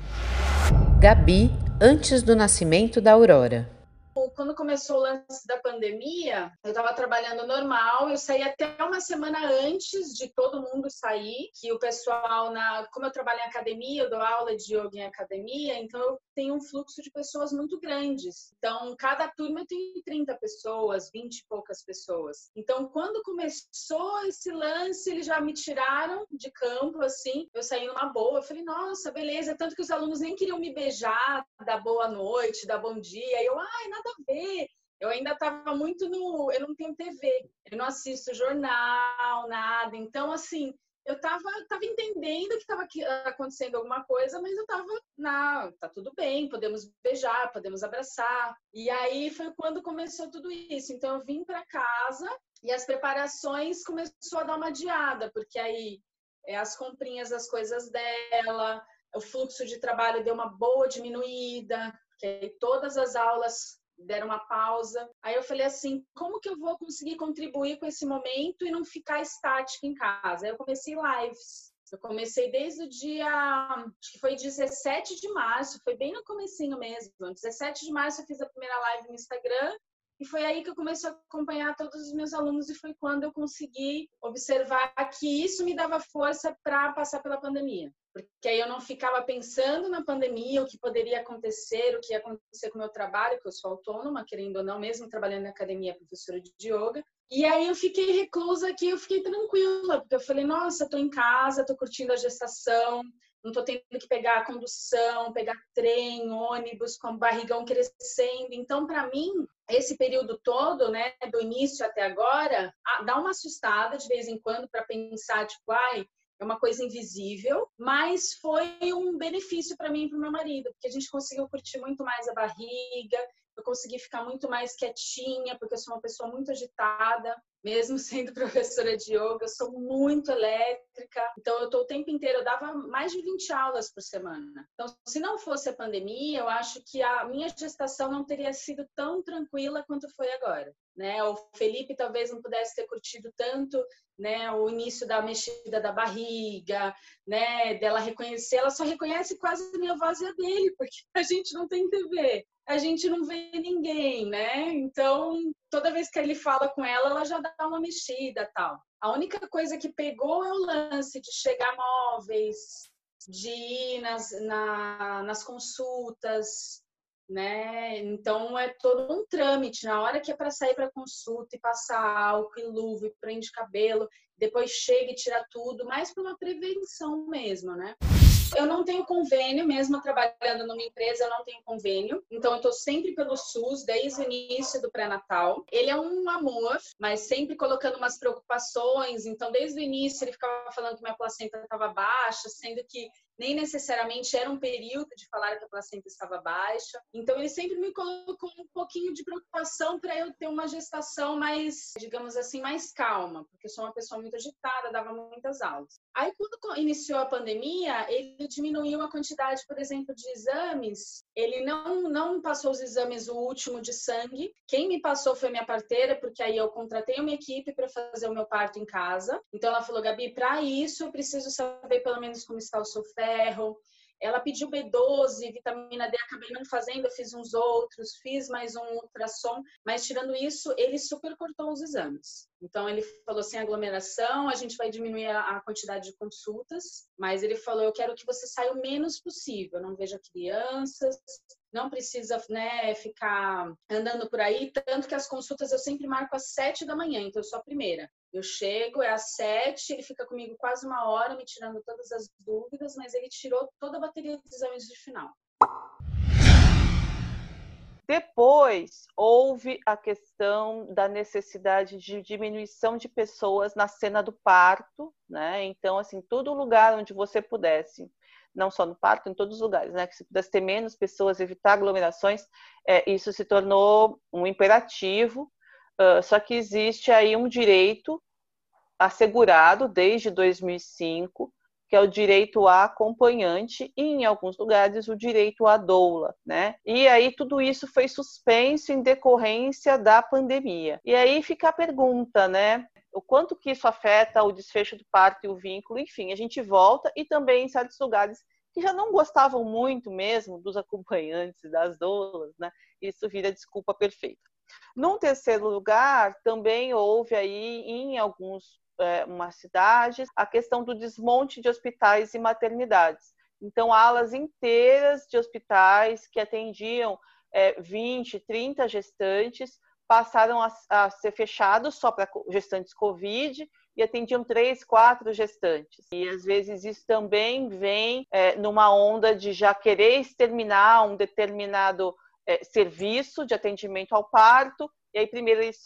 Gabi, 0.99 1.51
antes 1.81 2.21
do 2.21 2.35
nascimento 2.35 3.01
da 3.01 3.13
Aurora. 3.13 3.72
Quando 4.35 4.55
começou 4.55 4.97
o 4.97 5.01
lance 5.01 5.47
da 5.47 5.57
pandemia, 5.59 6.51
eu 6.63 6.69
estava 6.69 6.93
trabalhando 6.93 7.47
normal, 7.47 8.09
eu 8.09 8.17
saí 8.17 8.41
até 8.43 8.75
uma 8.83 9.01
semana 9.01 9.39
antes 9.65 10.13
de 10.13 10.31
todo 10.33 10.61
mundo 10.61 10.89
sair, 10.89 11.49
que 11.59 11.71
o 11.71 11.79
pessoal, 11.79 12.51
na, 12.51 12.87
como 12.91 13.05
eu 13.05 13.11
trabalho 13.11 13.39
em 13.39 13.43
academia, 13.43 14.03
eu 14.03 14.09
dou 14.09 14.19
aula 14.19 14.55
de 14.55 14.75
yoga 14.75 14.97
em 14.97 15.05
academia, 15.05 15.79
então 15.79 15.99
eu 15.99 16.19
tenho 16.35 16.55
um 16.55 16.61
fluxo 16.61 17.01
de 17.01 17.09
pessoas 17.11 17.51
muito 17.51 17.79
grandes. 17.79 18.53
Então, 18.57 18.95
cada 18.97 19.27
turma 19.29 19.65
tem 19.67 20.01
30 20.05 20.35
pessoas, 20.35 21.09
20 21.11 21.37
e 21.37 21.45
poucas 21.47 21.83
pessoas. 21.83 22.51
Então, 22.55 22.87
quando 22.89 23.23
começou 23.23 24.25
esse 24.25 24.51
lance, 24.51 25.09
eles 25.09 25.25
já 25.25 25.41
me 25.41 25.53
tiraram 25.53 26.25
de 26.31 26.51
campo, 26.51 27.01
assim, 27.01 27.49
eu 27.53 27.63
saí 27.63 27.87
numa 27.87 28.05
boa, 28.05 28.39
eu 28.39 28.43
falei, 28.43 28.63
nossa, 28.63 29.11
beleza, 29.11 29.55
tanto 29.57 29.75
que 29.75 29.81
os 29.81 29.91
alunos 29.91 30.19
nem 30.19 30.35
queriam 30.35 30.59
me 30.59 30.73
beijar, 30.73 31.45
dar 31.65 31.81
boa 31.81 32.07
noite, 32.07 32.67
dar 32.67 32.77
bom 32.77 32.99
dia, 32.99 33.41
e 33.41 33.45
eu, 33.45 33.57
ai, 33.57 33.87
nada 33.89 34.02
a 34.09 34.23
ver, 34.31 34.67
eu 34.99 35.09
ainda 35.09 35.31
estava 35.31 35.75
muito 35.75 36.07
no. 36.07 36.51
Eu 36.51 36.61
não 36.61 36.75
tenho 36.75 36.95
TV, 36.95 37.49
eu 37.71 37.77
não 37.77 37.85
assisto 37.85 38.33
jornal, 38.33 39.47
nada. 39.47 39.95
Então, 39.97 40.31
assim, 40.31 40.73
eu 41.05 41.15
estava 41.15 41.43
tava 41.67 41.83
entendendo 41.83 42.51
que 42.51 42.57
estava 42.57 42.87
acontecendo 43.25 43.75
alguma 43.75 44.03
coisa, 44.05 44.41
mas 44.41 44.55
eu 44.55 44.61
estava 44.63 44.85
na. 45.17 45.71
Tá 45.73 45.89
tudo 45.89 46.13
bem, 46.15 46.47
podemos 46.47 46.89
beijar, 47.03 47.51
podemos 47.51 47.83
abraçar. 47.83 48.55
E 48.73 48.89
aí 48.89 49.29
foi 49.29 49.53
quando 49.55 49.83
começou 49.83 50.31
tudo 50.31 50.49
isso. 50.49 50.93
Então, 50.93 51.15
eu 51.15 51.25
vim 51.25 51.43
para 51.43 51.65
casa 51.65 52.29
e 52.63 52.71
as 52.71 52.85
preparações 52.85 53.83
começou 53.83 54.39
a 54.39 54.43
dar 54.43 54.55
uma 54.55 54.67
adiada, 54.67 55.29
porque 55.33 55.59
aí 55.59 56.01
é, 56.47 56.55
as 56.55 56.77
comprinhas 56.77 57.29
das 57.29 57.49
coisas 57.49 57.89
dela, 57.89 58.81
o 59.13 59.19
fluxo 59.19 59.65
de 59.65 59.79
trabalho 59.79 60.23
deu 60.23 60.33
uma 60.33 60.47
boa 60.47 60.87
diminuída, 60.87 61.93
que 62.17 62.25
aí 62.25 62.49
todas 62.59 62.97
as 62.97 63.17
aulas 63.17 63.82
deram 64.03 64.27
uma 64.27 64.39
pausa. 64.39 65.09
Aí 65.21 65.35
eu 65.35 65.43
falei 65.43 65.65
assim, 65.65 66.05
como 66.15 66.39
que 66.39 66.49
eu 66.49 66.57
vou 66.57 66.77
conseguir 66.77 67.15
contribuir 67.15 67.77
com 67.77 67.85
esse 67.85 68.05
momento 68.05 68.65
e 68.65 68.71
não 68.71 68.83
ficar 68.83 69.21
estática 69.21 69.85
em 69.85 69.93
casa? 69.93 70.45
Aí 70.45 70.51
eu 70.51 70.57
comecei 70.57 70.95
lives. 70.95 71.73
Eu 71.91 71.99
comecei 71.99 72.49
desde 72.49 72.83
o 72.83 72.89
dia, 72.89 73.27
acho 73.27 74.13
que 74.13 74.19
foi 74.19 74.35
17 74.35 75.15
de 75.21 75.29
março, 75.31 75.79
foi 75.83 75.95
bem 75.95 76.11
no 76.11 76.23
comecinho 76.23 76.77
mesmo. 76.79 77.13
17 77.19 77.85
de 77.85 77.91
março 77.91 78.21
eu 78.21 78.25
fiz 78.25 78.41
a 78.41 78.49
primeira 78.49 78.79
live 78.79 79.09
no 79.09 79.13
Instagram 79.13 79.77
e 80.19 80.25
foi 80.25 80.43
aí 80.43 80.63
que 80.63 80.71
eu 80.71 80.75
comecei 80.75 81.07
a 81.07 81.13
acompanhar 81.13 81.75
todos 81.75 82.01
os 82.01 82.13
meus 82.13 82.33
alunos 82.33 82.67
e 82.67 82.73
foi 82.73 82.95
quando 82.95 83.23
eu 83.23 83.31
consegui 83.31 84.09
observar 84.23 84.91
que 85.19 85.43
isso 85.43 85.63
me 85.63 85.75
dava 85.75 85.99
força 85.99 86.57
para 86.63 86.93
passar 86.93 87.21
pela 87.21 87.39
pandemia 87.39 87.93
porque 88.13 88.47
aí 88.47 88.59
eu 88.59 88.67
não 88.67 88.79
ficava 88.79 89.21
pensando 89.23 89.89
na 89.89 90.03
pandemia, 90.03 90.61
o 90.61 90.67
que 90.67 90.77
poderia 90.77 91.19
acontecer, 91.19 91.95
o 91.95 91.99
que 91.99 92.13
ia 92.13 92.19
acontecer 92.19 92.69
com 92.69 92.77
o 92.77 92.81
meu 92.81 92.89
trabalho, 92.89 93.39
que 93.41 93.47
eu 93.47 93.51
sou 93.51 93.71
autônoma, 93.71 94.25
querendo 94.25 94.57
ou 94.57 94.63
não, 94.63 94.79
mesmo 94.79 95.09
trabalhando 95.09 95.43
na 95.43 95.49
academia, 95.49 95.95
professora 95.95 96.39
de 96.39 96.51
yoga. 96.61 97.03
E 97.31 97.43
aí 97.43 97.67
eu 97.67 97.75
fiquei 97.75 98.11
reclusa 98.11 98.69
aqui, 98.69 98.89
eu 98.89 98.97
fiquei 98.97 99.23
tranquila, 99.23 100.01
porque 100.01 100.15
eu 100.15 100.19
falei, 100.19 100.45
nossa, 100.45 100.87
tô 100.87 100.97
em 100.97 101.09
casa, 101.09 101.65
tô 101.65 101.75
curtindo 101.75 102.13
a 102.13 102.17
gestação, 102.17 103.01
não 103.43 103.51
tô 103.51 103.63
tendo 103.63 103.81
que 103.99 104.07
pegar 104.07 104.37
a 104.37 104.45
condução, 104.45 105.33
pegar 105.33 105.57
trem, 105.73 106.31
ônibus, 106.31 106.95
com 106.97 107.09
o 107.09 107.17
barrigão 107.17 107.65
crescendo. 107.65 108.49
Então, 108.51 108.85
para 108.85 109.09
mim, 109.09 109.31
esse 109.69 109.97
período 109.97 110.39
todo, 110.43 110.89
né, 110.89 111.13
do 111.31 111.41
início 111.41 111.85
até 111.85 112.03
agora, 112.03 112.73
dá 113.05 113.19
uma 113.19 113.31
assustada 113.31 113.97
de 113.97 114.07
vez 114.07 114.27
em 114.27 114.39
quando 114.39 114.69
para 114.69 114.83
pensar, 114.83 115.45
tipo, 115.47 115.71
ai, 115.71 116.05
é 116.39 116.43
uma 116.43 116.59
coisa 116.59 116.83
invisível, 116.83 117.67
mas 117.77 118.33
foi 118.33 118.77
um 118.93 119.17
benefício 119.17 119.77
para 119.77 119.89
mim 119.89 120.05
e 120.05 120.09
para 120.09 120.19
meu 120.19 120.31
marido, 120.31 120.71
porque 120.73 120.87
a 120.87 120.91
gente 120.91 121.09
conseguiu 121.09 121.47
curtir 121.47 121.79
muito 121.79 122.03
mais 122.03 122.27
a 122.27 122.33
barriga, 122.33 123.17
eu 123.55 123.63
consegui 123.63 123.99
ficar 123.99 124.23
muito 124.23 124.49
mais 124.49 124.75
quietinha, 124.75 125.57
porque 125.57 125.75
eu 125.75 125.77
sou 125.77 125.93
uma 125.93 126.01
pessoa 126.01 126.29
muito 126.29 126.51
agitada, 126.51 127.35
mesmo 127.63 127.97
sendo 127.99 128.33
professora 128.33 128.97
de 128.97 129.13
yoga, 129.13 129.39
eu 129.41 129.47
sou 129.47 129.71
muito 129.71 130.31
elétrica, 130.31 131.33
então 131.37 131.59
eu 131.61 131.69
tô 131.69 131.79
o 131.81 131.85
tempo 131.85 132.09
inteiro, 132.09 132.39
eu 132.39 132.43
dava 132.43 132.73
mais 132.73 133.11
de 133.11 133.21
20 133.21 133.53
aulas 133.53 133.91
por 133.91 134.01
semana. 134.01 134.67
Então, 134.73 134.93
se 135.07 135.19
não 135.19 135.37
fosse 135.37 135.69
a 135.69 135.73
pandemia, 135.73 136.39
eu 136.39 136.49
acho 136.49 136.81
que 136.85 137.01
a 137.01 137.25
minha 137.25 137.47
gestação 137.49 138.11
não 138.11 138.25
teria 138.25 138.53
sido 138.53 138.87
tão 138.95 139.23
tranquila 139.23 139.83
quanto 139.87 140.09
foi 140.15 140.31
agora. 140.33 140.73
Né? 140.95 141.23
O 141.23 141.35
Felipe 141.55 141.95
talvez 141.95 142.31
não 142.31 142.41
pudesse 142.41 142.75
ter 142.75 142.85
curtido 142.85 143.31
tanto, 143.35 143.83
né, 144.19 144.51
o 144.51 144.69
início 144.69 145.07
da 145.07 145.23
mexida 145.23 145.81
da 145.81 145.91
barriga, 145.91 146.93
né, 147.25 147.73
dela 147.79 147.99
reconhecer, 147.99 148.57
ela 148.57 148.69
só 148.69 148.83
reconhece 148.83 149.39
quase 149.39 149.75
a 149.75 149.79
minha 149.79 149.95
voz 149.95 150.21
e 150.21 150.25
a 150.27 150.31
dele, 150.33 150.71
porque 150.77 150.97
a 151.15 151.23
gente 151.23 151.51
não 151.53 151.67
tem 151.67 151.89
TV 151.89 152.45
a 152.65 152.77
gente 152.77 153.09
não 153.09 153.25
vê 153.25 153.51
ninguém, 153.53 154.25
né? 154.25 154.71
Então, 154.71 155.53
toda 155.73 155.91
vez 155.91 156.07
que 156.07 156.19
ele 156.19 156.35
fala 156.35 156.69
com 156.69 156.85
ela, 156.85 157.09
ela 157.09 157.25
já 157.25 157.39
dá 157.39 157.67
uma 157.67 157.79
mexida 157.79 158.47
tal. 158.53 158.79
A 159.01 159.11
única 159.11 159.47
coisa 159.47 159.75
que 159.75 159.91
pegou 159.91 160.45
é 160.45 160.51
o 160.51 160.65
lance 160.65 161.19
de 161.19 161.31
chegar 161.31 161.75
móveis, 161.75 162.57
de 163.27 163.49
ir 163.49 164.01
nas, 164.01 164.29
na, 164.43 165.23
nas 165.23 165.43
consultas, 165.43 166.83
né? 167.27 167.97
Então 167.97 168.55
é 168.55 168.69
todo 168.79 169.11
um 169.11 169.25
trâmite. 169.25 169.87
Na 169.87 169.99
hora 169.99 170.21
que 170.21 170.31
é 170.31 170.35
para 170.35 170.51
sair 170.51 170.75
para 170.75 170.91
consulta 170.91 171.55
e 171.55 171.59
passar 171.59 172.05
álcool 172.05 172.59
e 172.59 172.63
luva 172.65 173.07
e 173.07 173.15
prende 173.19 173.51
cabelo, 173.51 174.07
depois 174.37 174.69
chega 174.69 175.11
e 175.11 175.15
tira 175.15 175.43
tudo, 175.49 175.85
mais 175.85 176.13
para 176.13 176.21
uma 176.21 176.37
prevenção 176.37 177.25
mesmo, 177.25 177.75
né? 177.75 177.95
Eu 178.55 178.65
não 178.67 178.83
tenho 178.83 179.05
convênio, 179.05 179.65
mesmo 179.65 180.01
trabalhando 180.01 180.67
numa 180.67 180.81
empresa, 180.81 181.23
eu 181.23 181.29
não 181.29 181.43
tenho 181.43 181.63
convênio. 181.63 182.23
Então, 182.29 182.51
eu 182.51 182.57
estou 182.57 182.71
sempre 182.71 183.13
pelo 183.15 183.35
SUS, 183.35 183.83
desde 183.83 184.21
o 184.21 184.23
início 184.23 184.81
do 184.81 184.91
pré-natal. 184.91 185.63
Ele 185.71 185.89
é 185.89 185.95
um 185.95 186.29
amor, 186.29 186.77
mas 186.99 187.21
sempre 187.21 187.55
colocando 187.55 187.97
umas 187.97 188.17
preocupações. 188.19 189.25
Então, 189.25 189.51
desde 189.51 189.79
o 189.79 189.83
início, 189.83 190.23
ele 190.23 190.33
ficava 190.33 190.71
falando 190.71 190.97
que 190.97 191.03
minha 191.03 191.17
placenta 191.17 191.57
estava 191.57 191.87
baixa, 191.89 192.47
sendo 192.49 192.83
que 192.87 193.09
nem 193.37 193.55
necessariamente 193.55 194.35
era 194.35 194.49
um 194.49 194.59
período 194.59 195.09
de 195.15 195.27
falar 195.27 195.57
que 195.57 195.65
a 195.65 195.69
placenta 195.69 196.07
estava 196.07 196.41
baixa. 196.41 197.01
Então, 197.13 197.37
ele 197.37 197.49
sempre 197.49 197.77
me 197.77 197.91
colocou 197.91 198.49
um 198.59 198.67
pouquinho 198.73 199.13
de 199.13 199.23
preocupação 199.23 199.99
para 199.99 200.17
eu 200.17 200.33
ter 200.33 200.47
uma 200.47 200.67
gestação 200.67 201.37
mais, 201.37 201.91
digamos 201.97 202.35
assim, 202.35 202.61
mais 202.61 202.91
calma, 202.91 203.45
porque 203.45 203.67
eu 203.67 203.71
sou 203.71 203.83
uma 203.83 203.93
pessoa 203.93 204.21
muito 204.21 204.35
agitada, 204.35 204.91
dava 204.91 205.13
muitas 205.13 205.61
aulas. 205.61 205.99
Aí, 206.15 206.31
quando 206.37 206.77
iniciou 206.77 207.19
a 207.19 207.25
pandemia, 207.25 208.05
ele 208.11 208.47
diminuiu 208.47 209.01
a 209.01 209.09
quantidade, 209.09 209.63
por 209.67 209.79
exemplo, 209.79 210.13
de 210.13 210.29
exames. 210.29 211.23
Ele 211.35 211.63
não, 211.65 212.03
não 212.03 212.41
passou 212.41 212.71
os 212.71 212.81
exames, 212.81 213.27
o 213.27 213.35
último 213.35 213.81
de 213.81 213.93
sangue. 213.93 214.53
Quem 214.67 214.87
me 214.87 215.01
passou 215.01 215.35
foi 215.35 215.49
minha 215.49 215.65
parteira, 215.65 216.15
porque 216.19 216.43
aí 216.43 216.57
eu 216.57 216.69
contratei 216.69 217.19
uma 217.19 217.31
equipe 217.31 217.73
para 217.73 217.89
fazer 217.89 218.27
o 218.27 218.33
meu 218.33 218.45
parto 218.45 218.79
em 218.79 218.85
casa. 218.85 219.41
Então, 219.51 219.69
ela 219.69 219.81
falou, 219.81 220.01
Gabi, 220.01 220.33
para 220.33 220.61
isso 220.61 221.03
eu 221.03 221.11
preciso 221.11 221.49
saber 221.49 222.01
pelo 222.01 222.19
menos 222.19 222.43
como 222.43 222.59
está 222.59 222.79
o 222.79 222.85
seu 222.85 223.03
ferro. 223.23 223.77
Ela 224.21 224.39
pediu 224.39 224.69
B12, 224.69 225.51
vitamina 225.51 226.09
D, 226.09 226.15
acabei 226.15 226.49
não 226.51 226.63
fazendo, 226.63 227.09
fiz 227.09 227.33
uns 227.33 227.53
outros, 227.53 228.15
fiz 228.21 228.47
mais 228.47 228.73
um 228.73 228.85
ultrassom, 228.95 229.61
mas 229.85 230.05
tirando 230.05 230.33
isso, 230.33 230.73
ele 230.77 230.97
super 230.97 231.35
cortou 231.35 231.73
os 231.73 231.81
exames. 231.81 232.47
Então, 232.61 232.87
ele 232.87 233.01
falou 233.25 233.41
assim: 233.41 233.57
aglomeração, 233.57 234.47
a 234.47 234.55
gente 234.55 234.77
vai 234.77 234.89
diminuir 234.89 235.27
a 235.27 235.59
quantidade 235.59 236.09
de 236.09 236.15
consultas, 236.15 237.05
mas 237.17 237.43
ele 237.43 237.57
falou: 237.57 237.83
eu 237.83 237.91
quero 237.91 238.15
que 238.15 238.25
você 238.25 238.47
saia 238.47 238.71
o 238.71 238.79
menos 238.79 239.19
possível, 239.19 239.81
não 239.81 239.93
veja 239.93 240.21
crianças, 240.31 241.17
não 241.73 241.89
precisa 241.89 242.41
né, 242.49 242.93
ficar 242.95 243.73
andando 243.89 244.29
por 244.29 244.39
aí. 244.39 244.71
Tanto 244.71 245.07
que 245.07 245.15
as 245.15 245.27
consultas 245.27 245.71
eu 245.71 245.79
sempre 245.79 246.07
marco 246.07 246.35
às 246.35 246.51
sete 246.51 246.85
da 246.85 246.95
manhã, 246.95 247.21
então 247.21 247.39
eu 247.39 247.43
sou 247.43 247.59
a 247.59 247.63
primeira. 247.63 248.09
Eu 248.31 248.43
chego, 248.43 249.01
é 249.01 249.11
às 249.11 249.33
sete, 249.33 249.93
ele 249.93 250.03
fica 250.03 250.25
comigo 250.25 250.55
quase 250.57 250.85
uma 250.85 251.07
hora, 251.09 251.35
me 251.35 251.45
tirando 251.45 251.81
todas 251.83 252.11
as 252.11 252.29
dúvidas, 252.39 252.95
mas 252.95 253.13
ele 253.13 253.29
tirou 253.29 253.69
toda 253.79 253.97
a 253.97 254.01
bateria 254.01 254.37
dos 254.37 254.53
exames 254.53 254.87
de 254.87 254.95
final. 254.97 255.29
Depois 258.07 259.07
houve 259.15 259.79
a 259.85 259.95
questão 259.95 260.93
da 260.93 261.07
necessidade 261.07 261.97
de 261.97 262.21
diminuição 262.21 262.97
de 262.97 263.07
pessoas 263.07 263.75
na 263.75 263.87
cena 263.87 264.21
do 264.21 264.33
parto, 264.33 265.13
né? 265.27 265.63
Então, 265.63 265.97
assim, 265.97 266.21
todo 266.21 266.53
lugar 266.53 266.97
onde 266.97 267.13
você 267.13 267.41
pudesse 267.41 268.11
não 268.55 268.69
só 268.71 268.85
no 268.85 268.95
parto, 268.95 269.29
em 269.29 269.33
todos 269.33 269.55
os 269.55 269.61
lugares, 269.61 269.93
né? 269.93 270.07
Que 270.07 270.15
se 270.15 270.23
pudesse 270.23 270.51
ter 270.51 270.61
menos 270.61 270.95
pessoas, 270.95 271.39
evitar 271.39 271.73
aglomerações, 271.73 272.45
é, 272.87 273.09
isso 273.09 273.31
se 273.33 273.45
tornou 273.45 274.19
um 274.31 274.45
imperativo. 274.45 275.51
Uh, 275.99 276.23
só 276.23 276.39
que 276.39 276.55
existe 276.55 277.11
aí 277.11 277.35
um 277.35 277.47
direito 277.47 278.21
assegurado 278.97 279.87
desde 279.87 280.31
2005, 280.31 281.53
que 281.87 281.95
é 281.95 281.99
o 281.99 282.07
direito 282.07 282.67
a 282.67 282.85
acompanhante 282.85 283.93
e, 283.95 284.01
em 284.01 284.25
alguns 284.25 284.57
lugares, 284.57 285.07
o 285.07 285.15
direito 285.15 285.67
à 285.67 285.77
doula, 285.77 286.33
né? 286.43 286.75
E 286.83 287.07
aí 287.07 287.31
tudo 287.35 287.61
isso 287.61 287.87
foi 287.87 288.07
suspenso 288.07 288.91
em 288.91 289.03
decorrência 289.03 289.97
da 289.97 290.21
pandemia. 290.21 290.99
E 291.05 291.13
aí 291.13 291.43
fica 291.43 291.69
a 291.69 291.73
pergunta, 291.73 292.47
né? 292.47 292.87
O 293.13 293.21
quanto 293.21 293.55
que 293.55 293.71
isso 293.71 293.87
afeta 293.87 294.43
o 294.43 294.51
desfecho 294.51 294.97
do 294.97 295.05
parto 295.11 295.45
e 295.45 295.47
o 295.47 295.55
vínculo, 295.55 295.99
enfim, 295.99 296.31
a 296.31 296.35
gente 296.35 296.61
volta 296.61 297.11
e 297.15 297.23
também 297.23 297.65
em 297.65 297.69
certos 297.69 297.97
lugares 297.99 298.43
que 298.73 298.81
já 298.81 298.91
não 298.91 299.11
gostavam 299.11 299.63
muito 299.63 300.09
mesmo 300.09 300.59
dos 300.59 300.75
acompanhantes 300.75 301.69
das 301.71 301.97
doulas, 301.97 302.53
né? 302.57 302.71
Isso 303.01 303.29
vira 303.29 303.51
desculpa 303.51 303.93
perfeita. 303.93 304.41
Num 304.95 305.19
terceiro 305.19 305.67
lugar, 305.67 306.35
também 306.43 306.93
houve 306.93 307.35
aí 307.35 307.81
em 307.85 308.17
alguns 308.17 308.79
é, 308.99 309.25
cidades 309.51 310.27
a 310.35 310.45
questão 310.45 310.83
do 310.83 310.95
desmonte 310.95 311.61
de 311.61 311.69
hospitais 311.69 312.33
e 312.33 312.39
maternidades. 312.39 313.33
Então, 313.61 313.93
alas 313.93 314.33
inteiras 314.33 315.25
de 315.29 315.37
hospitais 315.37 316.27
que 316.27 316.39
atendiam 316.39 317.17
é, 317.53 317.79
20, 317.79 318.39
30 318.39 318.87
gestantes 318.87 319.79
passaram 320.07 320.61
a, 320.61 320.71
a 320.89 321.09
ser 321.09 321.31
fechados 321.31 321.95
só 321.95 322.11
para 322.11 322.29
gestantes 322.49 322.93
Covid 322.93 323.67
e 323.95 324.03
atendiam 324.03 324.43
três, 324.43 324.83
quatro 324.83 325.31
gestantes. 325.33 326.07
E 326.11 326.27
às 326.27 326.43
vezes 326.43 326.83
isso 326.83 327.05
também 327.05 327.69
vem 327.69 328.27
é, 328.31 328.55
numa 328.55 328.93
onda 328.93 329.35
de 329.35 329.53
já 329.53 329.73
querer 329.73 330.19
exterminar 330.19 331.03
um 331.03 331.15
determinado 331.15 332.15
é, 332.47 332.63
serviço 332.63 333.45
de 333.45 333.53
atendimento 333.53 334.13
ao 334.13 334.29
parto, 334.29 334.89
e 335.13 335.19
aí 335.19 335.27
primeiro 335.27 335.61
ele 335.61 335.71
se 335.71 335.83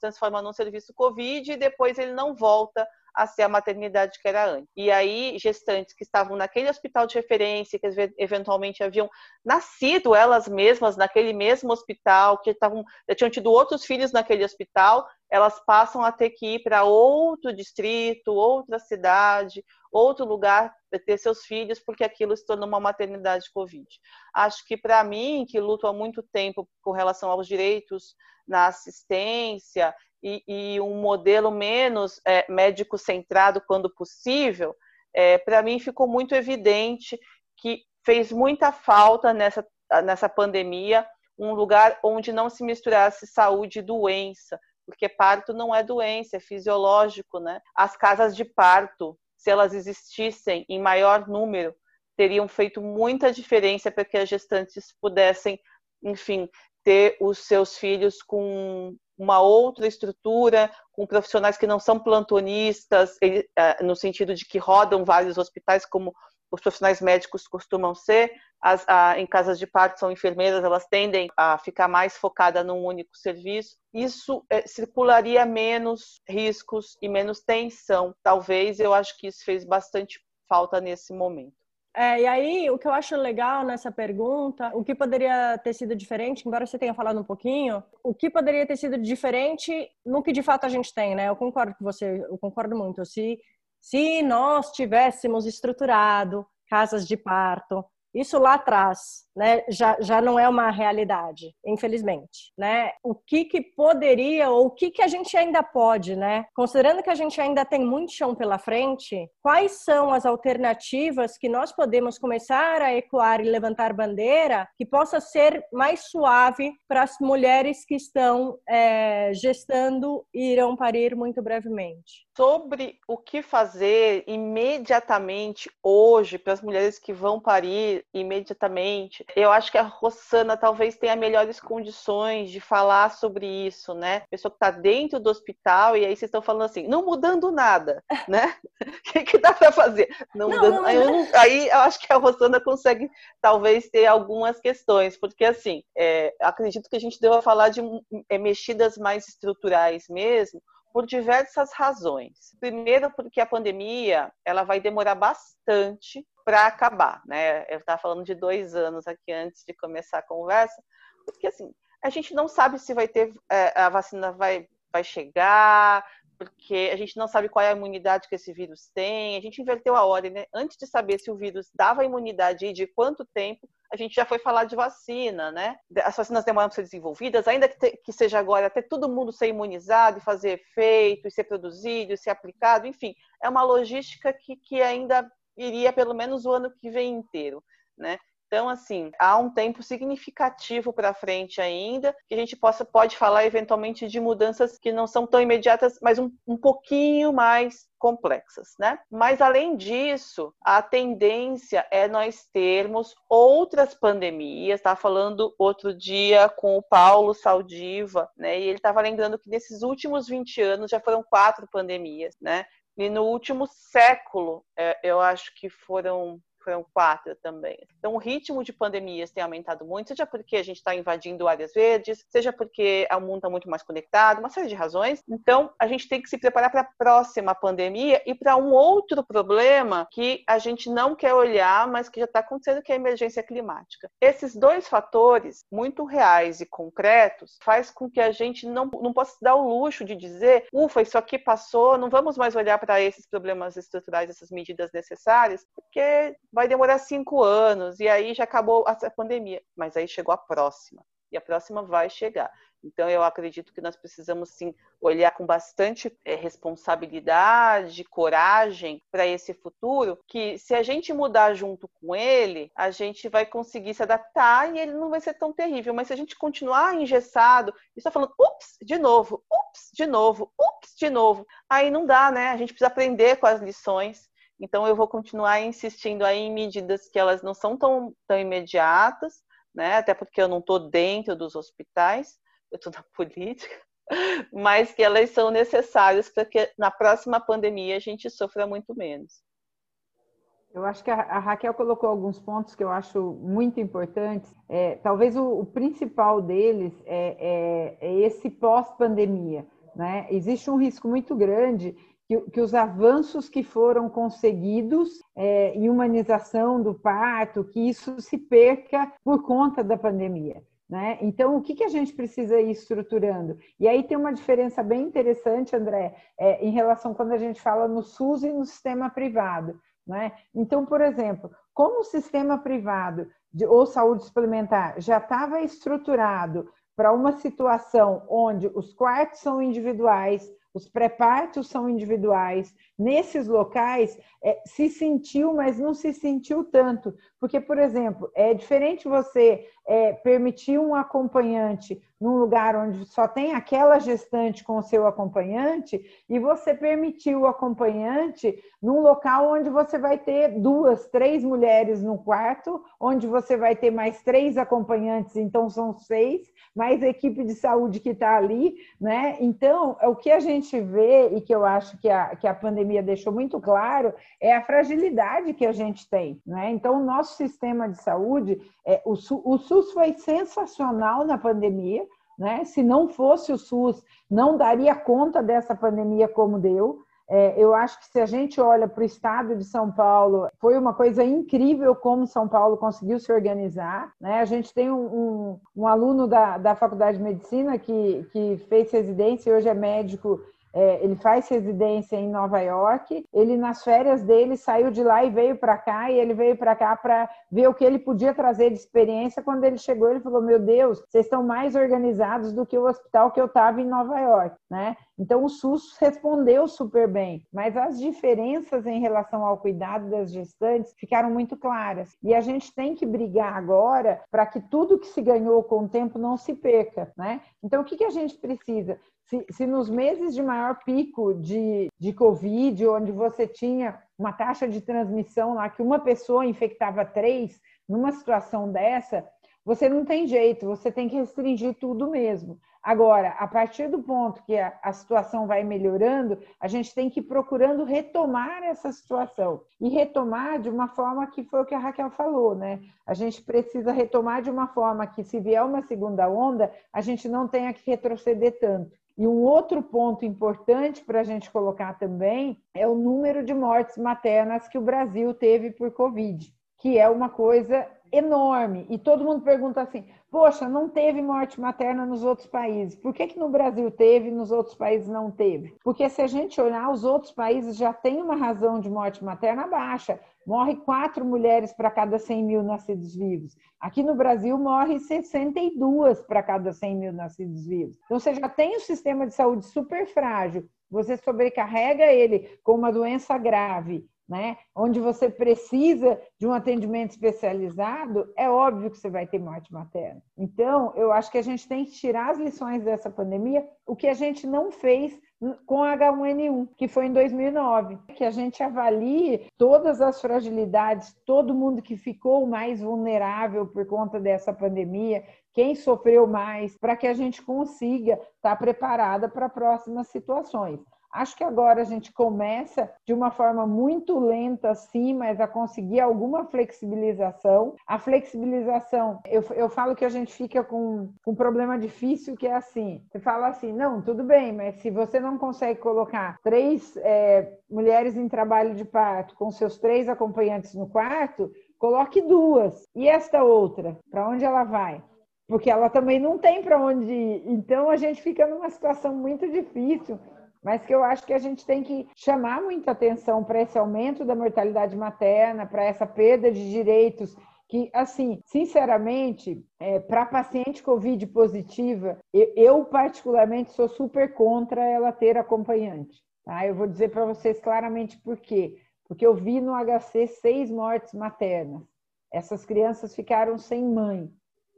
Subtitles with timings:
[0.00, 4.44] transforma num serviço Covid e depois ele não volta a ser a maternidade que era
[4.44, 4.68] antes.
[4.76, 7.86] E aí, gestantes que estavam naquele hospital de referência, que
[8.18, 9.08] eventualmente haviam
[9.44, 15.06] nascido elas mesmas naquele mesmo hospital, que estavam, já tinham tido outros filhos naquele hospital,
[15.30, 21.18] elas passam a ter que ir para outro distrito, outra cidade, outro lugar para ter
[21.18, 23.86] seus filhos, porque aquilo se tornou uma maternidade Covid.
[24.34, 28.16] Acho que para mim, que luto há muito tempo com relação aos direitos
[28.46, 29.94] na assistência
[30.24, 34.74] e, e um modelo menos é, médico centrado quando possível,
[35.12, 37.20] é, para mim ficou muito evidente
[37.58, 39.64] que fez muita falta nessa,
[40.02, 41.06] nessa pandemia
[41.38, 46.40] um lugar onde não se misturasse saúde e doença, porque parto não é doença, é
[46.40, 47.60] fisiológico, né?
[47.74, 51.74] As casas de parto, se elas existissem em maior número,
[52.16, 55.58] teriam feito muita diferença para que as gestantes pudessem,
[56.02, 56.48] enfim,
[56.84, 63.82] ter os seus filhos com uma outra estrutura, com profissionais que não são plantonistas, eh,
[63.82, 66.14] no sentido de que rodam vários hospitais, como
[66.50, 68.32] os profissionais médicos costumam ser.
[68.60, 72.84] As, a, em casas de parto são enfermeiras, elas tendem a ficar mais focada num
[72.84, 73.76] único serviço.
[73.92, 78.14] Isso é, circularia menos riscos e menos tensão.
[78.22, 80.18] Talvez eu acho que isso fez bastante
[80.48, 81.63] falta nesse momento.
[81.96, 85.94] É, e aí, o que eu acho legal nessa pergunta, o que poderia ter sido
[85.94, 90.32] diferente, embora você tenha falado um pouquinho, o que poderia ter sido diferente no que
[90.32, 91.28] de fato a gente tem, né?
[91.28, 93.04] Eu concordo com você, eu concordo muito.
[93.04, 93.38] Se,
[93.80, 97.84] se nós tivéssemos estruturado casas de parto,
[98.14, 102.92] isso lá atrás, né, já, já não é uma realidade, infelizmente, né?
[103.02, 106.46] O que que poderia ou o que que a gente ainda pode, né?
[106.54, 111.48] Considerando que a gente ainda tem muito chão pela frente, quais são as alternativas que
[111.48, 117.16] nós podemos começar a ecoar e levantar bandeira que possa ser mais suave para as
[117.20, 122.23] mulheres que estão é, gestando e irão parir muito brevemente?
[122.36, 129.70] Sobre o que fazer imediatamente hoje para as mulheres que vão parir imediatamente, eu acho
[129.70, 134.24] que a Rossana talvez tenha melhores condições de falar sobre isso, né?
[134.28, 138.02] Pessoa que está dentro do hospital e aí vocês estão falando assim, não mudando nada,
[138.28, 138.56] né?
[138.82, 140.08] O que, que dá para fazer?
[140.34, 140.74] Não, não, mudando.
[140.74, 143.08] Não, aí, eu aí, eu acho que a Rossana consegue
[143.40, 147.80] talvez ter algumas questões, porque assim, é, acredito que a gente deva falar de
[148.28, 150.60] é, mexidas mais estruturais mesmo,
[150.94, 152.56] por diversas razões.
[152.60, 157.64] Primeiro, porque a pandemia ela vai demorar bastante para acabar, né?
[157.68, 160.80] Eu estava falando de dois anos aqui antes de começar a conversa,
[161.26, 166.06] porque assim a gente não sabe se vai ter é, a vacina vai vai chegar,
[166.38, 169.36] porque a gente não sabe qual é a imunidade que esse vírus tem.
[169.36, 170.44] A gente inverteu a ordem, né?
[170.54, 174.24] Antes de saber se o vírus dava imunidade e de quanto tempo, a gente já
[174.24, 175.76] foi falar de vacina, né?
[176.02, 179.32] As vacinas demoram para ser desenvolvidas, ainda que, te, que seja agora até todo mundo
[179.32, 184.32] ser imunizado e fazer efeito, e ser produzido, e ser aplicado, enfim, é uma logística
[184.32, 187.62] que, que ainda iria pelo menos o ano que vem inteiro,
[187.96, 188.18] né?
[188.46, 193.44] Então, assim, há um tempo significativo para frente ainda, que a gente possa, pode falar
[193.44, 198.98] eventualmente de mudanças que não são tão imediatas, mas um, um pouquinho mais complexas, né?
[199.10, 204.78] Mas além disso, a tendência é nós termos outras pandemias.
[204.78, 208.60] Estava falando outro dia com o Paulo Saldiva, né?
[208.60, 212.66] E ele estava lembrando que nesses últimos 20 anos já foram quatro pandemias, né?
[212.96, 217.78] E no último século, é, eu acho que foram foram quatro também.
[217.98, 221.72] Então, o ritmo de pandemias tem aumentado muito, seja porque a gente está invadindo áreas
[221.72, 225.22] verdes, seja porque o mundo está muito mais conectado, uma série de razões.
[225.28, 229.22] Então, a gente tem que se preparar para a próxima pandemia e para um outro
[229.22, 232.98] problema que a gente não quer olhar, mas que já está acontecendo, que é a
[232.98, 234.10] emergência climática.
[234.20, 239.36] Esses dois fatores, muito reais e concretos, faz com que a gente não, não possa
[239.40, 243.26] dar o luxo de dizer, ufa, isso aqui passou, não vamos mais olhar para esses
[243.26, 248.94] problemas estruturais, essas medidas necessárias, porque vai demorar cinco anos, e aí já acabou a
[249.10, 249.60] pandemia.
[249.76, 252.50] Mas aí chegou a próxima, e a próxima vai chegar.
[252.84, 259.54] Então, eu acredito que nós precisamos, sim, olhar com bastante é, responsabilidade, coragem para esse
[259.54, 264.74] futuro, que se a gente mudar junto com ele, a gente vai conseguir se adaptar
[264.74, 265.94] e ele não vai ser tão terrível.
[265.94, 270.52] Mas se a gente continuar engessado e só falando, ups, de novo, ups, de novo,
[270.60, 272.50] ups, de novo, aí não dá, né?
[272.50, 274.28] A gente precisa aprender com as lições.
[274.60, 279.42] Então, eu vou continuar insistindo aí em medidas que elas não são tão, tão imediatas,
[279.74, 279.96] né?
[279.96, 282.38] Até porque eu não estou dentro dos hospitais,
[282.70, 283.74] eu estou na política,
[284.52, 289.42] mas que elas são necessárias para que na próxima pandemia a gente sofra muito menos.
[290.74, 294.52] Eu acho que a, Raquel colocou alguns pontos que eu acho muito importantes.
[294.68, 299.64] É, talvez o, o, principal deles é, é, é esse pós-pandemia.
[299.94, 300.26] Né?
[300.30, 306.82] Existe um risco muito grande que, que, os avanços que foram conseguidos é, em humanização
[306.82, 310.62] do parto, que isso se perca por conta da pandemia.
[310.88, 311.18] Né?
[311.22, 313.56] Então, o que, que a gente precisa ir estruturando?
[313.80, 317.88] E aí tem uma diferença bem interessante, André, é, em relação quando a gente fala
[317.88, 319.80] no SUS e no sistema privado.
[320.06, 320.32] Né?
[320.54, 327.12] Então, por exemplo, como o sistema privado de, ou saúde suplementar já estava estruturado para
[327.12, 332.74] uma situação onde os quartos são individuais, os pré-partos são individuais.
[332.96, 337.14] Nesses locais, é, se sentiu, mas não se sentiu tanto.
[337.40, 343.52] Porque, por exemplo, é diferente você é, permitir um acompanhante num lugar onde só tem
[343.52, 349.98] aquela gestante com o seu acompanhante e você permitir o acompanhante num local onde você
[349.98, 355.68] vai ter duas, três mulheres no quarto, onde você vai ter mais três acompanhantes, então
[355.68, 359.36] são seis, mais a equipe de saúde que está ali, né?
[359.40, 362.83] Então, o que a gente vê e que eu acho que a, que a pandemia
[363.02, 366.70] deixou muito claro é a fragilidade que a gente tem, né?
[366.70, 372.06] Então, o nosso sistema de saúde, é, o, o SUS foi sensacional na pandemia,
[372.38, 372.64] né?
[372.64, 377.00] Se não fosse o SUS, não daria conta dessa pandemia como deu.
[377.28, 380.76] É, eu acho que se a gente olha para o estado de São Paulo, foi
[380.76, 384.12] uma coisa incrível como São Paulo conseguiu se organizar.
[384.20, 384.40] Né?
[384.40, 388.90] A gente tem um, um, um aluno da, da Faculdade de Medicina que, que fez
[388.92, 390.40] residência e hoje é médico
[390.74, 393.24] é, ele faz residência em Nova York.
[393.32, 396.10] Ele, nas férias dele, saiu de lá e veio para cá.
[396.10, 399.42] E ele veio para cá para ver o que ele podia trazer de experiência.
[399.42, 403.30] Quando ele chegou, ele falou: Meu Deus, vocês estão mais organizados do que o hospital
[403.30, 404.96] que eu estava em Nova York, né?
[405.16, 410.92] Então, o SUS respondeu super bem, mas as diferenças em relação ao cuidado das gestantes
[410.98, 412.16] ficaram muito claras.
[412.20, 415.88] E a gente tem que brigar agora para que tudo que se ganhou com o
[415.88, 417.40] tempo não se perca, né?
[417.62, 418.98] Então, o que, que a gente precisa?
[419.26, 424.68] Se, se nos meses de maior pico de, de Covid, onde você tinha uma taxa
[424.68, 429.26] de transmissão lá que uma pessoa infectava três, numa situação dessa,
[429.64, 432.58] você não tem jeito, você tem que restringir tudo mesmo.
[432.82, 437.20] Agora, a partir do ponto que a, a, situação vai melhorando, a gente tem que
[437.20, 439.62] ir procurando retomar essa situação.
[439.80, 442.80] E retomar de uma forma que foi o que a Raquel falou, né?
[443.06, 447.26] A gente precisa retomar de uma forma que, se vier uma segunda onda, a gente
[447.26, 448.94] não tenha que retroceder tanto.
[449.16, 453.96] E um outro ponto importante para a gente colocar também é o número de mortes
[453.96, 458.86] maternas que o Brasil teve por Covid, que é uma coisa enorme.
[458.88, 462.96] E todo mundo pergunta assim: poxa, não teve morte materna nos outros países.
[462.96, 465.76] Por que, que no Brasil teve e nos outros países não teve?
[465.82, 469.66] Porque se a gente olhar, os outros países já têm uma razão de morte materna
[469.66, 470.18] baixa.
[470.46, 473.56] Morre quatro mulheres para cada 100 mil nascidos vivos.
[473.80, 477.98] Aqui no Brasil, morre 62 para cada 100 mil nascidos vivos.
[478.04, 480.68] Então, você já tem um sistema de saúde super frágil.
[480.90, 484.56] Você sobrecarrega ele com uma doença grave né?
[484.74, 490.22] onde você precisa de um atendimento especializado, é óbvio que você vai ter morte materna.
[490.36, 494.06] Então, eu acho que a gente tem que tirar as lições dessa pandemia, o que
[494.06, 495.18] a gente não fez
[495.66, 501.82] com H1N1, que foi em 2009, que a gente avalie todas as fragilidades, todo mundo
[501.82, 507.42] que ficou mais vulnerável por conta dessa pandemia, quem sofreu mais, para que a gente
[507.42, 510.80] consiga estar preparada para próximas situações.
[511.14, 516.00] Acho que agora a gente começa de uma forma muito lenta, sim, mas a conseguir
[516.00, 517.76] alguma flexibilização.
[517.86, 522.48] A flexibilização, eu, eu falo que a gente fica com, com um problema difícil que
[522.48, 526.96] é assim: você fala assim, não, tudo bem, mas se você não consegue colocar três
[526.96, 531.48] é, mulheres em trabalho de parto com seus três acompanhantes no quarto,
[531.78, 532.88] coloque duas.
[532.92, 535.00] E esta outra, para onde ela vai?
[535.46, 537.42] Porque ela também não tem para onde ir.
[537.46, 540.18] Então a gente fica numa situação muito difícil
[540.64, 544.24] mas que eu acho que a gente tem que chamar muita atenção para esse aumento
[544.24, 547.36] da mortalidade materna, para essa perda de direitos
[547.68, 555.12] que, assim, sinceramente, é, para paciente COVID positiva, eu, eu, particularmente sou super contra ela
[555.12, 556.22] ter acompanhante.
[556.44, 556.66] Tá?
[556.66, 558.76] Eu vou dizer para vocês claramente por quê.
[559.06, 561.82] Porque eu vi no HC seis mortes maternas.
[562.32, 564.30] Essas crianças ficaram sem mãe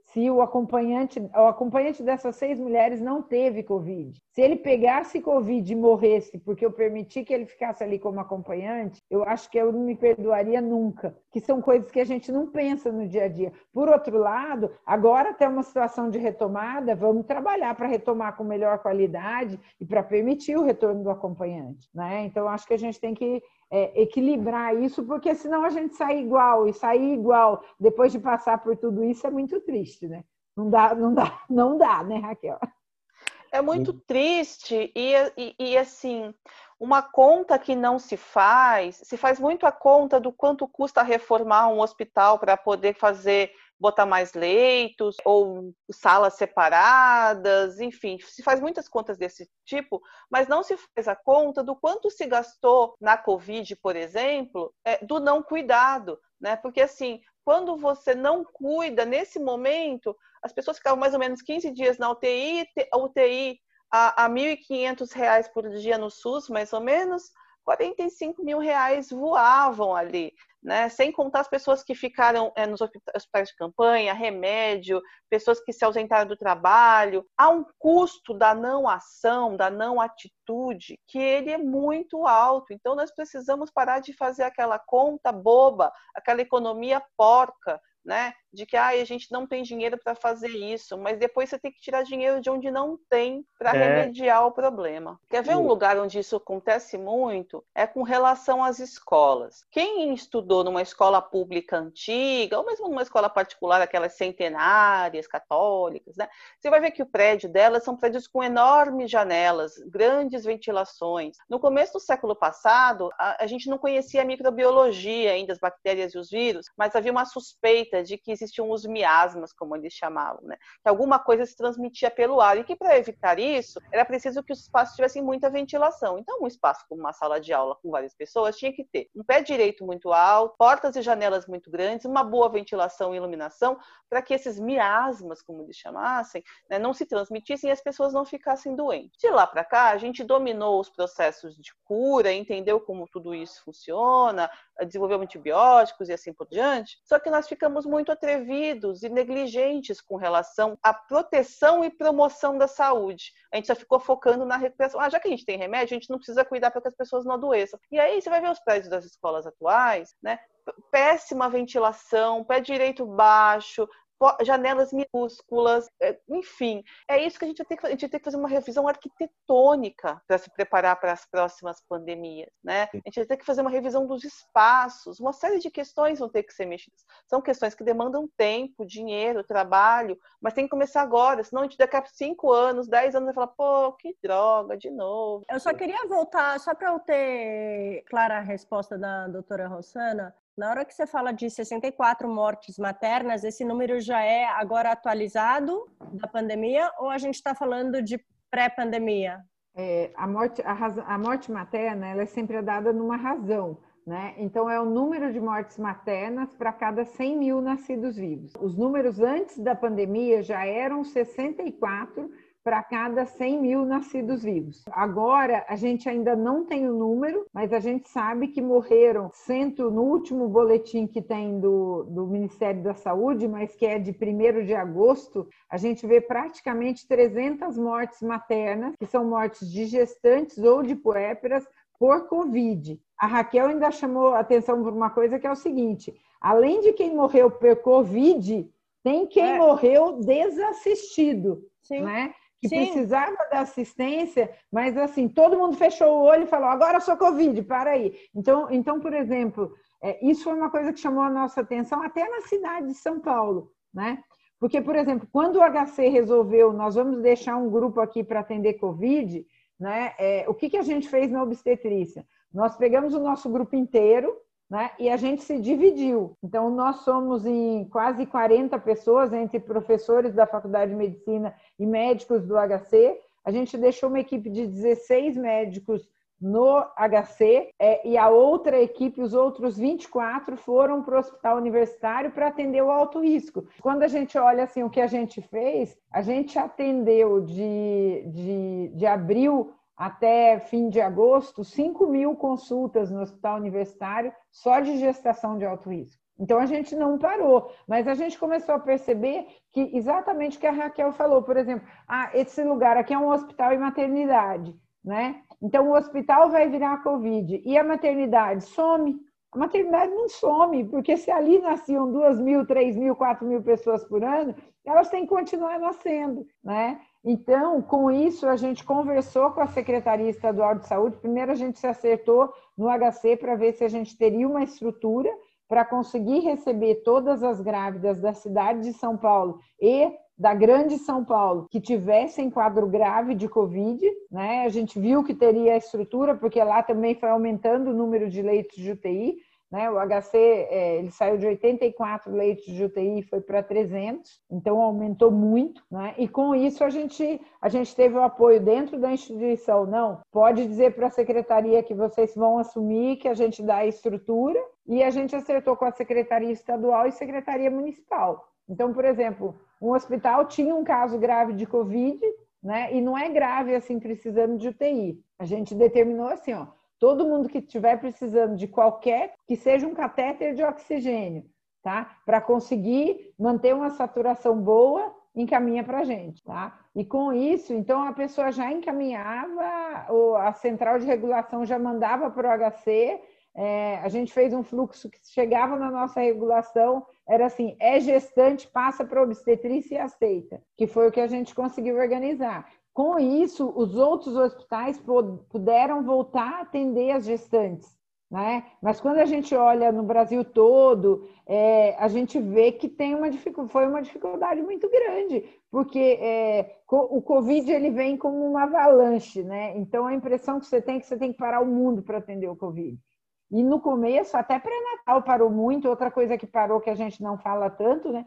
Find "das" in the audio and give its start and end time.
158.91-159.05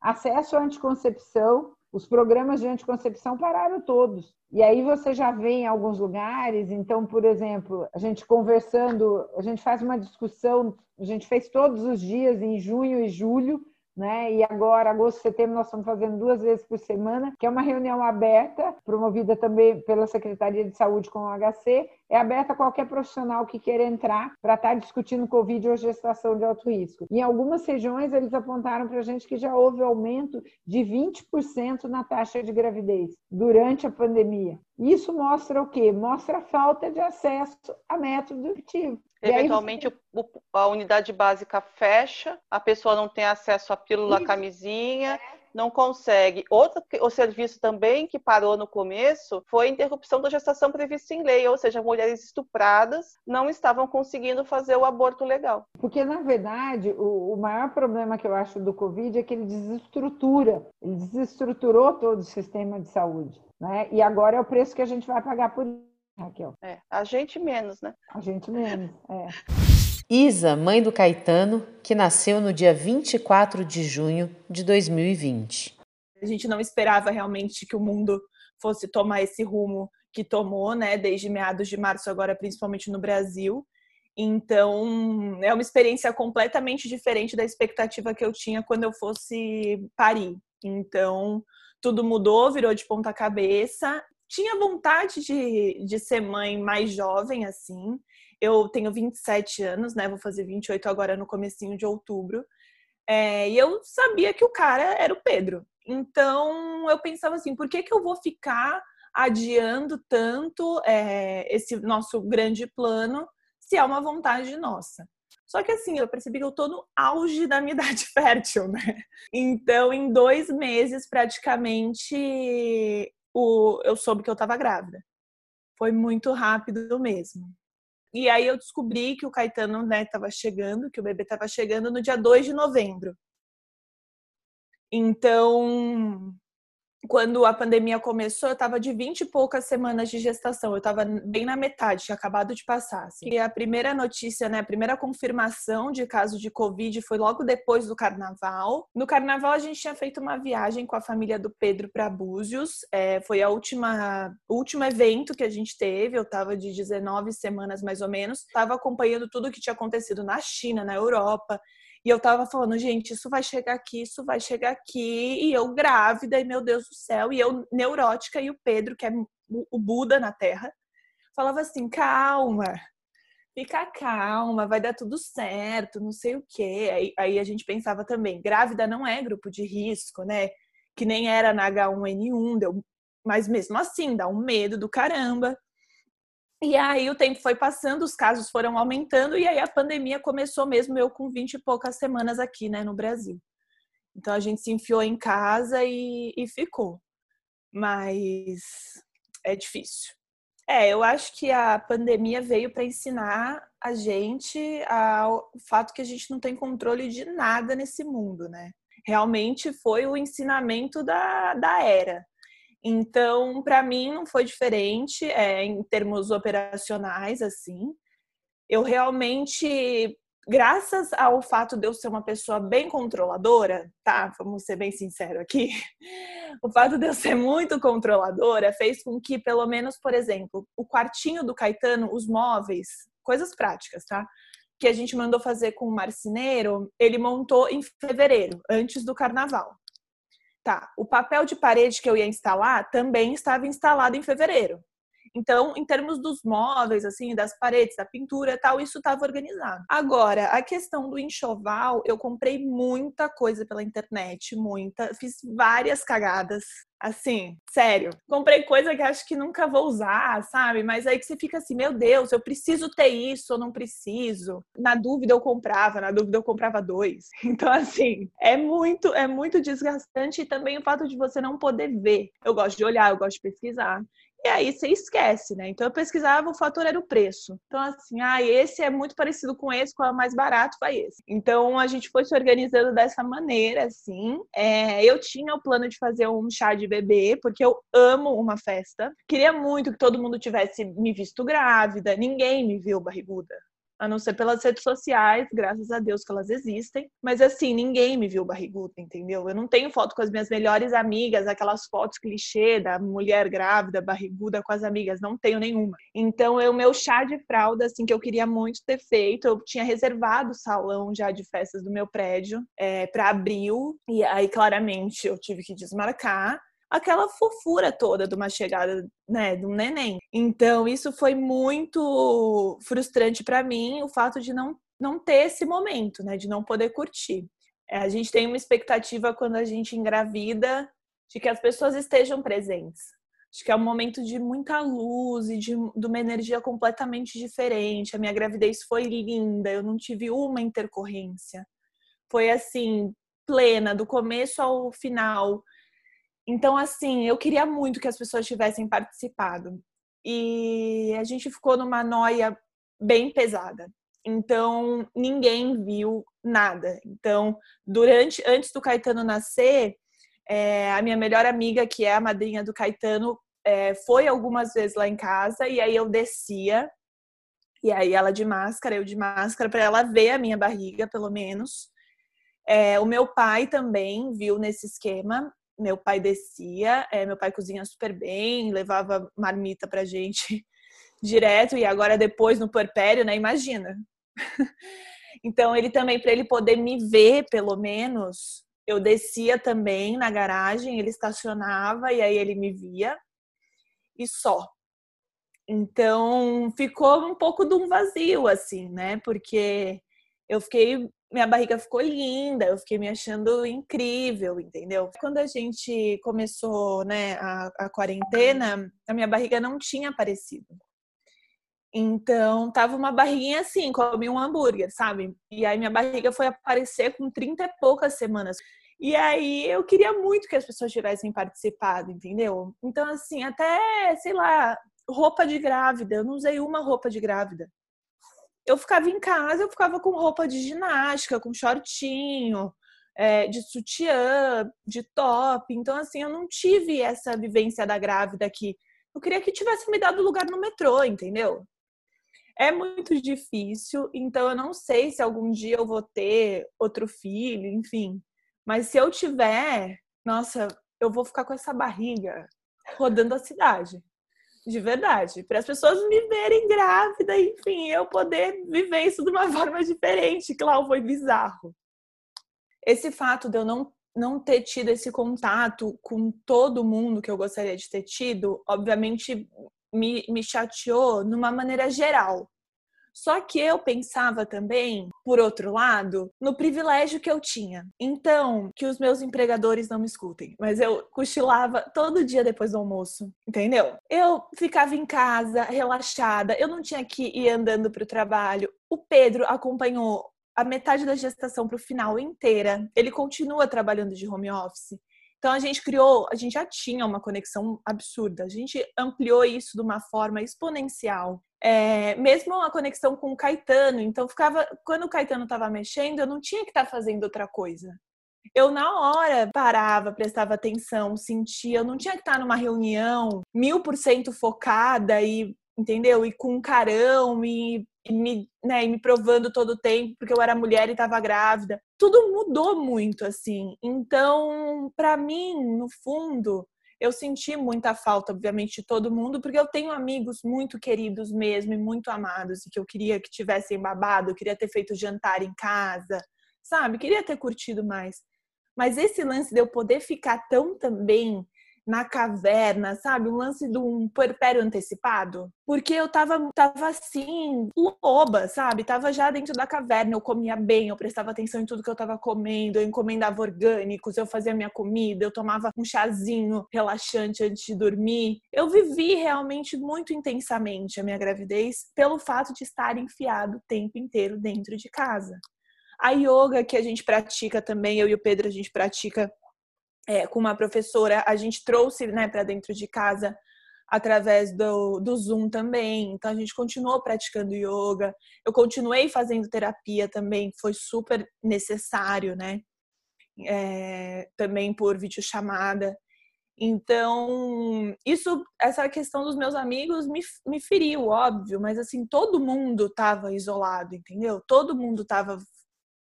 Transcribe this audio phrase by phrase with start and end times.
[0.00, 4.34] Acesso à anticoncepção, os programas de anticoncepção pararam todos.
[4.52, 9.42] E aí você já vê em alguns lugares, então, por exemplo, a gente conversando, a
[9.42, 13.60] gente faz uma discussão, a gente fez todos os dias em junho e julho,
[13.96, 14.32] né?
[14.32, 18.02] E agora, agosto setembro, nós estamos fazendo duas vezes por semana, que é uma reunião
[18.02, 21.88] aberta, promovida também pela Secretaria de Saúde com o HC.
[22.10, 26.36] É aberta a qualquer profissional que queira entrar para estar tá discutindo Covid ou gestação
[26.36, 27.06] de alto risco.
[27.10, 32.04] Em algumas regiões, eles apontaram para a gente que já houve aumento de 20% na
[32.04, 34.58] taxa de gravidez durante a pandemia.
[34.78, 35.90] Isso mostra o quê?
[35.90, 37.56] Mostra a falta de acesso
[37.88, 39.00] a método efetivo.
[39.28, 40.24] Eventualmente, aí...
[40.52, 44.26] a unidade básica fecha, a pessoa não tem acesso à pílula, Isso.
[44.26, 45.18] camisinha,
[45.56, 46.44] não consegue.
[46.50, 51.22] Outro o serviço também que parou no começo foi a interrupção da gestação prevista em
[51.22, 55.64] lei, ou seja, mulheres estupradas não estavam conseguindo fazer o aborto legal.
[55.78, 59.46] Porque, na verdade, o, o maior problema que eu acho do Covid é que ele
[59.46, 63.40] desestrutura, ele desestruturou todo o sistema de saúde.
[63.58, 63.88] Né?
[63.90, 65.95] E agora é o preço que a gente vai pagar por isso.
[66.18, 66.54] Raquel.
[66.62, 67.94] É, a gente menos, né?
[68.14, 69.28] A gente menos, é.
[70.08, 75.76] Isa, mãe do Caetano, que nasceu no dia 24 de junho de 2020.
[76.22, 78.20] A gente não esperava realmente que o mundo
[78.60, 83.66] fosse tomar esse rumo que tomou, né, desde meados de março, agora principalmente no Brasil.
[84.16, 90.38] Então, é uma experiência completamente diferente da expectativa que eu tinha quando eu fosse parir.
[90.64, 91.44] Então,
[91.82, 97.98] tudo mudou, virou de ponta cabeça tinha vontade de, de ser mãe mais jovem, assim.
[98.40, 100.08] Eu tenho 27 anos, né?
[100.08, 102.44] Vou fazer 28 agora no comecinho de outubro.
[103.08, 105.64] É, e eu sabia que o cara era o Pedro.
[105.86, 108.82] Então eu pensava assim, por que, que eu vou ficar
[109.14, 113.26] adiando tanto é, esse nosso grande plano
[113.60, 115.08] se é uma vontade nossa?
[115.46, 119.00] Só que assim, eu percebi que eu tô no auge da minha idade fértil, né?
[119.32, 125.04] Então, em dois meses, praticamente, o, eu soube que eu estava grávida.
[125.78, 127.54] Foi muito rápido mesmo.
[128.14, 131.90] E aí eu descobri que o Caetano estava né, chegando, que o bebê estava chegando
[131.90, 133.14] no dia 2 de novembro.
[134.90, 136.34] Então,
[137.08, 140.72] quando a pandemia começou, eu estava de 20 e poucas semanas de gestação.
[140.72, 143.04] Eu estava bem na metade, tinha acabado de passar.
[143.06, 143.28] Assim.
[143.28, 147.86] E a primeira notícia, né, a primeira confirmação de caso de Covid foi logo depois
[147.86, 148.88] do carnaval.
[148.94, 152.80] No carnaval, a gente tinha feito uma viagem com a família do Pedro para Búzios.
[152.92, 156.16] É, foi a última, último evento que a gente teve.
[156.18, 158.40] Eu estava de 19 semanas mais ou menos.
[158.40, 161.60] Estava acompanhando tudo o que tinha acontecido na China, na Europa.
[162.06, 165.48] E eu tava falando, gente, isso vai chegar aqui, isso vai chegar aqui.
[165.48, 167.32] E eu grávida, e meu Deus do céu.
[167.32, 169.10] E eu neurótica, e o Pedro, que é
[169.50, 170.72] o Buda na Terra,
[171.34, 172.74] falava assim: calma,
[173.54, 176.90] fica calma, vai dar tudo certo, não sei o quê.
[176.94, 180.50] Aí, aí a gente pensava também: grávida não é grupo de risco, né?
[180.96, 182.84] Que nem era na H1N1, deu,
[183.24, 185.58] mas mesmo assim dá um medo do caramba.
[186.62, 190.66] E aí o tempo foi passando, os casos foram aumentando, e aí a pandemia começou
[190.66, 193.38] mesmo eu com 20 e poucas semanas aqui, né, no Brasil.
[194.16, 197.00] Então a gente se enfiou em casa e, e ficou.
[197.72, 198.62] Mas
[199.44, 200.14] é difícil.
[200.68, 206.04] É, eu acho que a pandemia veio para ensinar a gente ao fato que a
[206.04, 208.72] gente não tem controle de nada nesse mundo, né?
[209.06, 212.26] Realmente foi o ensinamento da, da era.
[212.88, 217.92] Então, para mim, não foi diferente é, em termos operacionais, assim.
[218.70, 220.16] Eu realmente,
[220.46, 224.32] graças ao fato de eu ser uma pessoa bem controladora, tá?
[224.38, 225.70] Vamos ser bem sinceros aqui.
[226.62, 230.86] O fato de eu ser muito controladora fez com que, pelo menos, por exemplo, o
[230.86, 232.88] quartinho do Caetano, os móveis,
[233.22, 234.26] coisas práticas, tá?
[234.78, 239.76] Que a gente mandou fazer com o marceneiro, ele montou em fevereiro, antes do carnaval.
[240.66, 244.82] Tá, o papel de parede que eu ia instalar também estava instalado em fevereiro.
[245.36, 249.84] Então, em termos dos móveis, assim, das paredes, da pintura e tal, isso estava organizado.
[249.86, 255.12] Agora, a questão do enxoval, eu comprei muita coisa pela internet, muita.
[255.14, 256.64] Fiz várias cagadas.
[256.98, 258.08] Assim, sério.
[258.26, 260.82] Comprei coisa que acho que nunca vou usar, sabe?
[260.82, 264.64] Mas aí que você fica assim, meu Deus, eu preciso ter isso ou não preciso.
[264.74, 267.26] Na dúvida eu comprava, na dúvida eu comprava dois.
[267.44, 271.88] Então, assim, é muito, é muito desgastante e também o fato de você não poder
[272.00, 272.30] ver.
[272.44, 274.02] Eu gosto de olhar, eu gosto de pesquisar.
[274.46, 275.68] E aí você esquece, né?
[275.68, 277.58] Então eu pesquisava, o fator era o preço.
[277.66, 281.20] Então, assim, ah, esse é muito parecido com esse, qual é mais barato, vai esse.
[281.26, 284.38] Então a gente foi se organizando dessa maneira, assim.
[284.54, 288.56] É, eu tinha o plano de fazer um chá de bebê, porque eu amo uma
[288.56, 289.12] festa.
[289.26, 293.56] Queria muito que todo mundo tivesse me visto grávida, ninguém me viu barriguda
[293.98, 297.10] a não ser pelas redes sociais, graças a Deus que elas existem.
[297.22, 299.48] Mas assim, ninguém me viu barriguda, entendeu?
[299.48, 304.00] Eu não tenho foto com as minhas melhores amigas, aquelas fotos clichê da mulher grávida,
[304.00, 305.96] barriguda com as amigas, não tenho nenhuma.
[306.14, 309.84] Então, o meu chá de fralda, assim, que eu queria muito ter feito, eu tinha
[309.84, 315.26] reservado o salão já de festas do meu prédio é, para abril, e aí claramente
[315.26, 316.60] eu tive que desmarcar
[316.90, 320.18] aquela fofura toda de uma chegada, né, de um neném.
[320.32, 326.22] Então, isso foi muito frustrante para mim, o fato de não, não ter esse momento,
[326.22, 327.46] né, de não poder curtir.
[327.90, 330.88] É, a gente tem uma expectativa quando a gente engravida
[331.30, 333.02] de que as pessoas estejam presentes.
[333.52, 338.14] Acho que é um momento de muita luz e de, de uma energia completamente diferente.
[338.14, 341.66] A minha gravidez foi linda, eu não tive uma intercorrência.
[342.30, 343.14] Foi assim,
[343.46, 345.62] plena, do começo ao final
[346.46, 349.82] então, assim, eu queria muito que as pessoas tivessem participado.
[350.24, 352.56] E a gente ficou numa noia
[353.00, 353.88] bem pesada.
[354.24, 357.00] Então, ninguém viu nada.
[357.04, 359.96] Então, durante, antes do Caetano nascer,
[360.48, 364.96] é, a minha melhor amiga, que é a madrinha do Caetano, é, foi algumas vezes
[364.96, 366.88] lá em casa e aí eu descia
[367.82, 371.30] e aí ela de máscara, eu de máscara, para ela ver a minha barriga, pelo
[371.30, 371.88] menos.
[372.66, 377.84] É, o meu pai também viu nesse esquema meu pai descia, é, meu pai cozinha
[377.84, 380.64] super bem, levava marmita pra gente
[381.22, 383.34] direto, e agora depois no puerpério, né?
[383.36, 383.96] Imagina.
[385.44, 390.98] então ele também, para ele poder me ver, pelo menos, eu descia também na garagem,
[390.98, 393.16] ele estacionava e aí ele me via
[394.18, 394.66] e só.
[395.68, 399.18] Então ficou um pouco de um vazio, assim, né?
[399.24, 400.00] Porque
[400.48, 405.10] eu fiquei minha barriga ficou linda, eu fiquei me achando incrível, entendeu?
[405.20, 410.66] Quando a gente começou, né, a, a quarentena, a minha barriga não tinha aparecido.
[411.92, 415.34] Então, tava uma barriguinha assim, comi um hambúrguer, sabe?
[415.50, 418.58] E aí minha barriga foi aparecer com 30 e poucas semanas.
[419.00, 422.74] E aí eu queria muito que as pessoas tivessem participado, entendeu?
[422.82, 427.68] Então, assim, até, sei lá, roupa de grávida, eu não usei uma roupa de grávida
[428.66, 432.72] eu ficava em casa, eu ficava com roupa de ginástica, com shortinho,
[433.16, 435.72] é, de sutiã, de top.
[435.74, 438.76] Então, assim, eu não tive essa vivência da grávida aqui.
[439.14, 441.64] Eu queria que tivesse me dado lugar no metrô, entendeu?
[442.58, 447.66] É muito difícil, então eu não sei se algum dia eu vou ter outro filho,
[447.66, 448.22] enfim.
[448.66, 450.68] Mas se eu tiver, nossa,
[451.00, 452.48] eu vou ficar com essa barriga
[452.96, 454.02] rodando a cidade.
[454.66, 455.44] De verdade.
[455.44, 460.56] Para as pessoas me verem grávida, enfim, eu poder viver isso de uma forma diferente.
[460.56, 461.74] Claro, foi bizarro.
[462.84, 467.36] Esse fato de eu não, não ter tido esse contato com todo mundo que eu
[467.36, 469.48] gostaria de ter tido, obviamente
[469.92, 472.50] me, me chateou numa maneira geral.
[473.16, 477.86] Só que eu pensava também, por outro lado, no privilégio que eu tinha.
[477.98, 482.78] Então, que os meus empregadores não me escutem, mas eu cochilava todo dia depois do
[482.78, 483.96] almoço, entendeu?
[484.10, 488.70] Eu ficava em casa, relaxada, eu não tinha que ir andando para o trabalho.
[488.90, 492.86] O Pedro acompanhou a metade da gestação para o final inteira.
[492.94, 494.98] Ele continua trabalhando de home office.
[495.38, 498.44] Então a gente criou, a gente já tinha uma conexão absurda.
[498.44, 504.00] A gente ampliou isso de uma forma exponencial é, mesmo a conexão com o Caetano.
[504.00, 507.46] Então, ficava quando o Caetano estava mexendo, eu não tinha que estar tá fazendo outra
[507.48, 507.92] coisa.
[508.54, 511.78] Eu, na hora, parava, prestava atenção, sentia.
[511.78, 516.24] Eu não tinha que estar tá numa reunião mil por cento focada e, entendeu?
[516.24, 520.32] E com um carão e, e me, né, e me provando todo o tempo, porque
[520.32, 521.80] eu era mulher e estava grávida.
[521.98, 523.76] Tudo mudou muito, assim.
[523.82, 526.66] Então, para mim, no fundo,
[527.00, 531.74] eu senti muita falta, obviamente, de todo mundo, porque eu tenho amigos muito queridos mesmo
[531.74, 535.42] e muito amados e que eu queria que tivessem babado, eu queria ter feito jantar
[535.42, 536.22] em casa,
[536.62, 536.98] sabe?
[536.98, 538.16] Queria ter curtido mais.
[538.76, 541.46] Mas esse lance de eu poder ficar tão também
[541.86, 543.28] na caverna, sabe?
[543.28, 545.50] Um lance de um puerpério antecipado.
[545.64, 547.68] Porque eu tava, tava assim,
[548.02, 548.82] loba, sabe?
[548.82, 551.94] Tava já dentro da caverna, eu comia bem, eu prestava atenção em tudo que eu
[551.94, 557.62] tava comendo, eu encomendava orgânicos, eu fazia minha comida, eu tomava um chazinho relaxante antes
[557.64, 558.40] de dormir.
[558.52, 563.96] Eu vivi realmente muito intensamente a minha gravidez pelo fato de estar enfiado o tempo
[563.96, 565.38] inteiro dentro de casa.
[566.00, 569.32] A yoga que a gente pratica também, eu e o Pedro, a gente pratica
[570.06, 573.36] é, com uma professora, a gente trouxe né, para dentro de casa
[573.88, 576.12] através do, do Zoom também.
[576.12, 578.14] Então a gente continuou praticando yoga.
[578.44, 582.60] Eu continuei fazendo terapia também, foi super necessário, né?
[583.46, 585.96] É, também por videochamada.
[586.58, 592.86] Então, isso, essa questão dos meus amigos me, me feriu, óbvio, mas assim, todo mundo
[592.86, 594.40] estava isolado, entendeu?
[594.48, 595.38] Todo mundo estava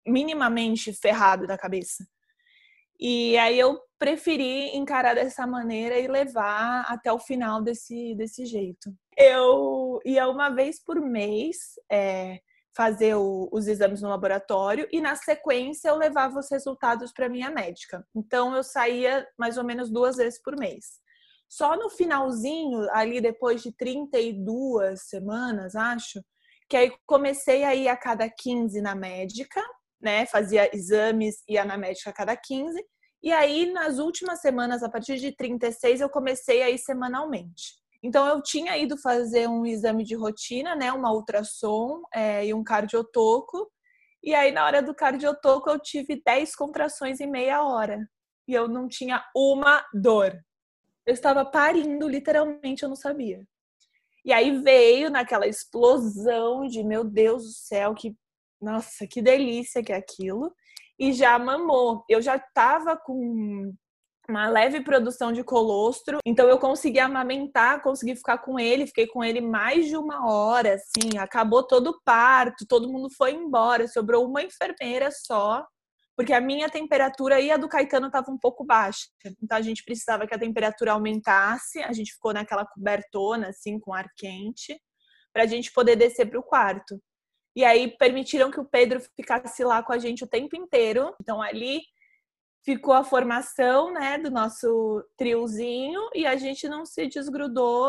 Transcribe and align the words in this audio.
minimamente 0.06 0.94
ferrado 0.94 1.48
da 1.48 1.58
cabeça. 1.58 2.06
E 3.06 3.38
aí 3.38 3.60
eu 3.60 3.82
preferi 4.00 4.74
encarar 4.78 5.14
dessa 5.14 5.46
maneira 5.46 6.00
e 6.00 6.08
levar 6.08 6.86
até 6.88 7.12
o 7.12 7.20
final 7.20 7.62
desse, 7.62 8.16
desse 8.16 8.46
jeito. 8.46 8.96
Eu 9.18 10.00
ia 10.06 10.26
uma 10.30 10.50
vez 10.50 10.82
por 10.82 11.02
mês 11.02 11.58
é, 11.92 12.40
fazer 12.74 13.16
o, 13.16 13.50
os 13.52 13.68
exames 13.68 14.02
no 14.02 14.08
laboratório 14.08 14.88
e 14.90 15.02
na 15.02 15.18
sequência 15.18 15.90
eu 15.90 15.98
levava 15.98 16.40
os 16.40 16.50
resultados 16.50 17.12
para 17.12 17.28
minha 17.28 17.52
médica. 17.52 18.08
Então 18.16 18.56
eu 18.56 18.64
saía 18.64 19.28
mais 19.38 19.58
ou 19.58 19.66
menos 19.66 19.92
duas 19.92 20.16
vezes 20.16 20.42
por 20.42 20.58
mês. 20.58 21.02
Só 21.50 21.76
no 21.76 21.90
finalzinho, 21.90 22.90
ali 22.92 23.20
depois 23.20 23.62
de 23.62 23.76
32 23.76 25.10
semanas, 25.10 25.76
acho, 25.76 26.24
que 26.70 26.78
aí 26.78 26.94
comecei 27.06 27.66
a 27.66 27.76
ir 27.76 27.90
a 27.90 27.98
cada 27.98 28.30
15 28.30 28.80
na 28.82 28.96
médica, 28.96 29.62
né? 30.02 30.26
Fazia 30.26 30.74
exames, 30.74 31.44
ia 31.50 31.66
na 31.66 31.78
médica 31.78 32.10
a 32.10 32.14
cada 32.14 32.36
15. 32.36 32.82
E 33.24 33.32
aí, 33.32 33.72
nas 33.72 34.00
últimas 34.00 34.42
semanas, 34.42 34.84
a 34.84 34.90
partir 34.90 35.16
de 35.16 35.32
36, 35.32 36.02
eu 36.02 36.10
comecei 36.10 36.62
a 36.62 36.70
ir 36.70 36.78
semanalmente. 36.78 37.82
Então, 38.04 38.28
eu 38.28 38.44
tinha 38.44 38.78
ido 38.78 38.98
fazer 38.98 39.48
um 39.48 39.66
exame 39.66 40.04
de 40.04 40.14
rotina, 40.14 40.76
né? 40.76 40.92
Uma 40.92 41.14
ultrassom 41.14 42.02
é, 42.14 42.46
e 42.46 42.54
um 42.54 42.62
cardiotoco. 42.62 43.72
E 44.22 44.36
aí, 44.36 44.52
na 44.52 44.66
hora 44.66 44.84
do 44.84 44.94
cardiotoco, 44.94 45.70
eu 45.70 45.80
tive 45.80 46.22
10 46.22 46.54
contrações 46.54 47.22
em 47.22 47.28
meia 47.32 47.64
hora. 47.64 48.06
E 48.46 48.54
eu 48.54 48.68
não 48.68 48.90
tinha 48.90 49.24
uma 49.34 49.86
dor. 49.94 50.38
Eu 51.06 51.14
estava 51.14 51.46
parindo, 51.46 52.10
literalmente, 52.10 52.84
eu 52.84 52.90
não 52.90 52.96
sabia. 52.98 53.42
E 54.26 54.34
aí 54.34 54.60
veio 54.60 55.10
naquela 55.10 55.48
explosão 55.48 56.68
de, 56.68 56.84
meu 56.84 57.06
Deus 57.06 57.44
do 57.44 57.52
céu, 57.52 57.94
que 57.94 58.18
nossa, 58.62 59.08
que 59.08 59.22
delícia 59.22 59.84
que 59.84 59.92
é 59.92 59.96
aquilo 59.98 60.54
e 61.00 61.12
já 61.14 61.38
mamou. 61.40 62.04
Eu 62.10 62.22
já 62.22 62.36
estava 62.36 62.98
com 62.98 63.74
uma 64.28 64.48
leve 64.48 64.82
produção 64.82 65.32
de 65.32 65.44
colostro, 65.44 66.20
então 66.26 66.48
eu 66.48 66.58
consegui 66.58 67.00
amamentar, 67.00 67.82
consegui 67.82 68.16
ficar 68.16 68.38
com 68.38 68.58
ele, 68.58 68.88
fiquei 68.88 69.06
com 69.08 69.24
ele 69.24 69.42
mais 69.42 69.88
de 69.88 69.98
uma 69.98 70.32
hora, 70.32 70.76
assim, 70.76 71.18
acabou 71.18 71.64
todo 71.64 71.88
o 71.88 72.02
parto, 72.06 72.66
todo 72.68 72.92
mundo 72.92 73.10
foi 73.18 73.34
embora, 73.34 73.88
sobrou 73.88 74.26
uma 74.26 74.42
enfermeira 74.42 75.10
só, 75.12 75.66
porque 76.16 76.32
a 76.32 76.40
minha 76.40 76.70
temperatura 76.70 77.42
e 77.42 77.52
a 77.52 77.58
do 77.58 77.68
Caetano 77.68 78.08
estava 78.08 78.32
um 78.32 78.38
pouco 78.38 78.64
baixa, 78.64 79.08
então 79.42 79.58
a 79.58 79.62
gente 79.62 79.84
precisava 79.84 80.26
que 80.26 80.34
a 80.34 80.40
temperatura 80.40 80.94
aumentasse, 80.94 81.80
a 81.84 81.92
gente 81.92 82.14
ficou 82.14 82.34
naquela 82.34 82.66
cobertona, 82.66 83.50
assim, 83.50 83.78
com 83.78 83.94
ar 83.94 84.08
quente, 84.16 84.80
para 85.34 85.44
a 85.44 85.48
gente 85.48 85.72
poder 85.74 85.96
descer 85.96 86.30
para 86.30 86.40
o 86.40 86.44
quarto. 86.44 86.98
E 87.56 87.64
aí 87.64 87.96
permitiram 87.98 88.50
que 88.50 88.60
o 88.60 88.66
Pedro 88.66 89.00
ficasse 89.16 89.64
lá 89.64 89.84
com 89.84 89.94
a 89.94 89.98
gente 89.98 90.24
o 90.24 90.28
tempo 90.28 90.56
inteiro. 90.56 91.14
Então 91.22 91.42
ali 91.42 91.82
ficou 92.64 92.94
a 92.94 93.04
formação, 93.04 93.92
né, 93.92 94.18
do 94.18 94.32
nosso 94.32 95.04
triozinho 95.18 96.02
e 96.14 96.26
a 96.26 96.36
gente 96.38 96.68
não 96.68 96.86
se 96.86 97.08
desgrudou 97.08 97.88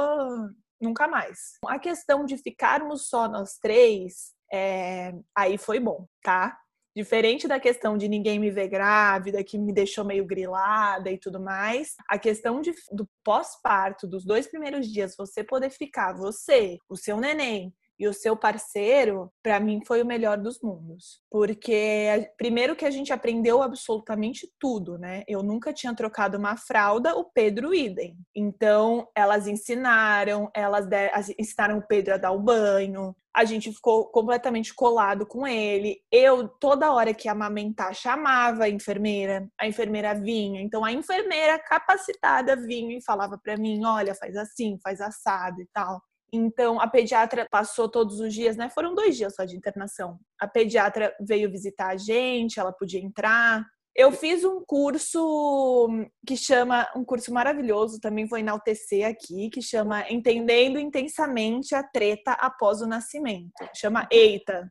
nunca 0.81 1.07
mais. 1.07 1.53
A 1.67 1.79
questão 1.79 2.25
de 2.25 2.37
ficarmos 2.37 3.09
só 3.09 3.29
nós 3.29 3.57
três, 3.57 4.35
é... 4.53 5.13
aí 5.35 5.57
foi 5.57 5.79
bom, 5.79 6.07
tá? 6.23 6.59
Diferente 6.97 7.49
da 7.49 7.59
questão 7.59 7.97
de 7.97 8.09
ninguém 8.09 8.39
me 8.39 8.51
ver 8.51 8.69
grávida, 8.69 9.43
que 9.43 9.59
me 9.59 9.73
deixou 9.73 10.05
meio 10.05 10.25
grilada 10.25 11.11
e 11.11 11.19
tudo 11.19 11.41
mais, 11.41 11.95
a 12.09 12.19
questão 12.19 12.61
de, 12.61 12.73
do 12.93 13.09
pós-parto, 13.25 14.07
dos 14.07 14.25
dois 14.25 14.47
primeiros 14.47 14.87
dias, 14.87 15.17
você 15.17 15.43
poder 15.43 15.71
ficar, 15.71 16.13
você, 16.13 16.79
o 16.89 16.97
seu 16.97 17.17
neném, 17.17 17.75
e 17.99 18.09
o 18.09 18.13
seu 18.13 18.37
parceiro, 18.37 19.31
para 19.43 19.61
mim 19.61 19.81
foi 19.87 20.03
o 20.03 20.07
melhor 20.07 20.39
dos 20.39 20.61
mundos. 20.61 21.21
Porque 21.31 22.31
primeiro 22.37 22.77
que 22.77 22.85
a 22.85 22.91
gente 22.91 23.13
aprendeu 23.13 23.63
absolutamente 23.63 24.49
tudo, 24.59 24.99
né? 24.99 25.23
Eu 25.29 25.43
nunca 25.43 25.73
tinha 25.73 25.95
trocado 25.95 26.39
uma 26.39 26.57
fralda, 26.57 27.17
o 27.17 27.25
Pedro 27.25 27.75
idem. 27.75 28.17
Então, 28.35 29.09
elas 29.15 29.47
ensinaram, 29.47 30.51
elas 30.55 30.89
ensinaram 31.39 31.79
o 31.79 31.87
Pedro 31.87 32.15
a 32.15 32.19
dar 32.19 32.33
o 32.33 32.41
banho, 32.41 33.15
a 33.35 33.45
gente 33.45 33.73
ficou 33.73 34.07
completamente 34.07 34.73
colado 34.73 35.27
com 35.27 35.45
ele. 35.45 36.01
Eu, 36.11 36.49
toda 36.49 36.93
hora 36.93 37.13
que 37.13 37.29
amamentar, 37.29 37.93
chamava 37.93 38.65
a 38.65 38.69
enfermeira, 38.69 39.49
a 39.61 39.67
enfermeira 39.67 40.15
vinha. 40.15 40.61
Então, 40.61 40.85
a 40.85 40.93
enfermeira 40.93 41.59
capacitada 41.59 42.55
vinha 42.55 42.97
e 42.97 43.03
falava 43.03 43.37
para 43.37 43.57
mim: 43.57 43.85
olha, 43.85 44.15
faz 44.15 44.37
assim, 44.37 44.79
faz 44.83 45.01
assado 45.01 45.61
e 45.61 45.67
tal. 45.73 46.01
Então, 46.35 46.81
a 46.81 46.89
pediatra 46.89 47.47
passou 47.51 47.89
todos 47.89 48.21
os 48.21 48.35
dias, 48.35 48.57
né? 48.57 48.69
Foram 48.71 48.95
dois 48.95 49.17
dias 49.17 49.35
só 49.35 49.45
de 49.45 49.57
internação. 49.57 50.19
A 50.39 50.49
pediatra 50.49 51.15
veio 51.21 51.51
visitar 51.51 51.89
a 51.89 51.97
gente, 51.97 52.59
ela 52.59 52.73
podia 52.73 53.01
entrar. 53.01 53.65
Eu 53.97 54.11
fiz 54.11 54.43
um 54.43 54.61
curso 54.67 55.89
que 56.27 56.37
chama, 56.37 56.91
um 56.97 57.05
curso 57.05 57.33
maravilhoso, 57.33 58.01
também 58.01 58.27
vou 58.27 58.39
enaltecer 58.39 59.07
aqui, 59.07 59.49
que 59.51 59.63
chama 59.63 60.05
Entendendo 60.11 60.81
Intensamente 60.81 61.77
a 61.77 61.83
Treta 61.83 62.33
Após 62.33 62.81
o 62.81 62.87
Nascimento. 62.89 63.53
Chama 63.73 64.09
EITA. 64.11 64.69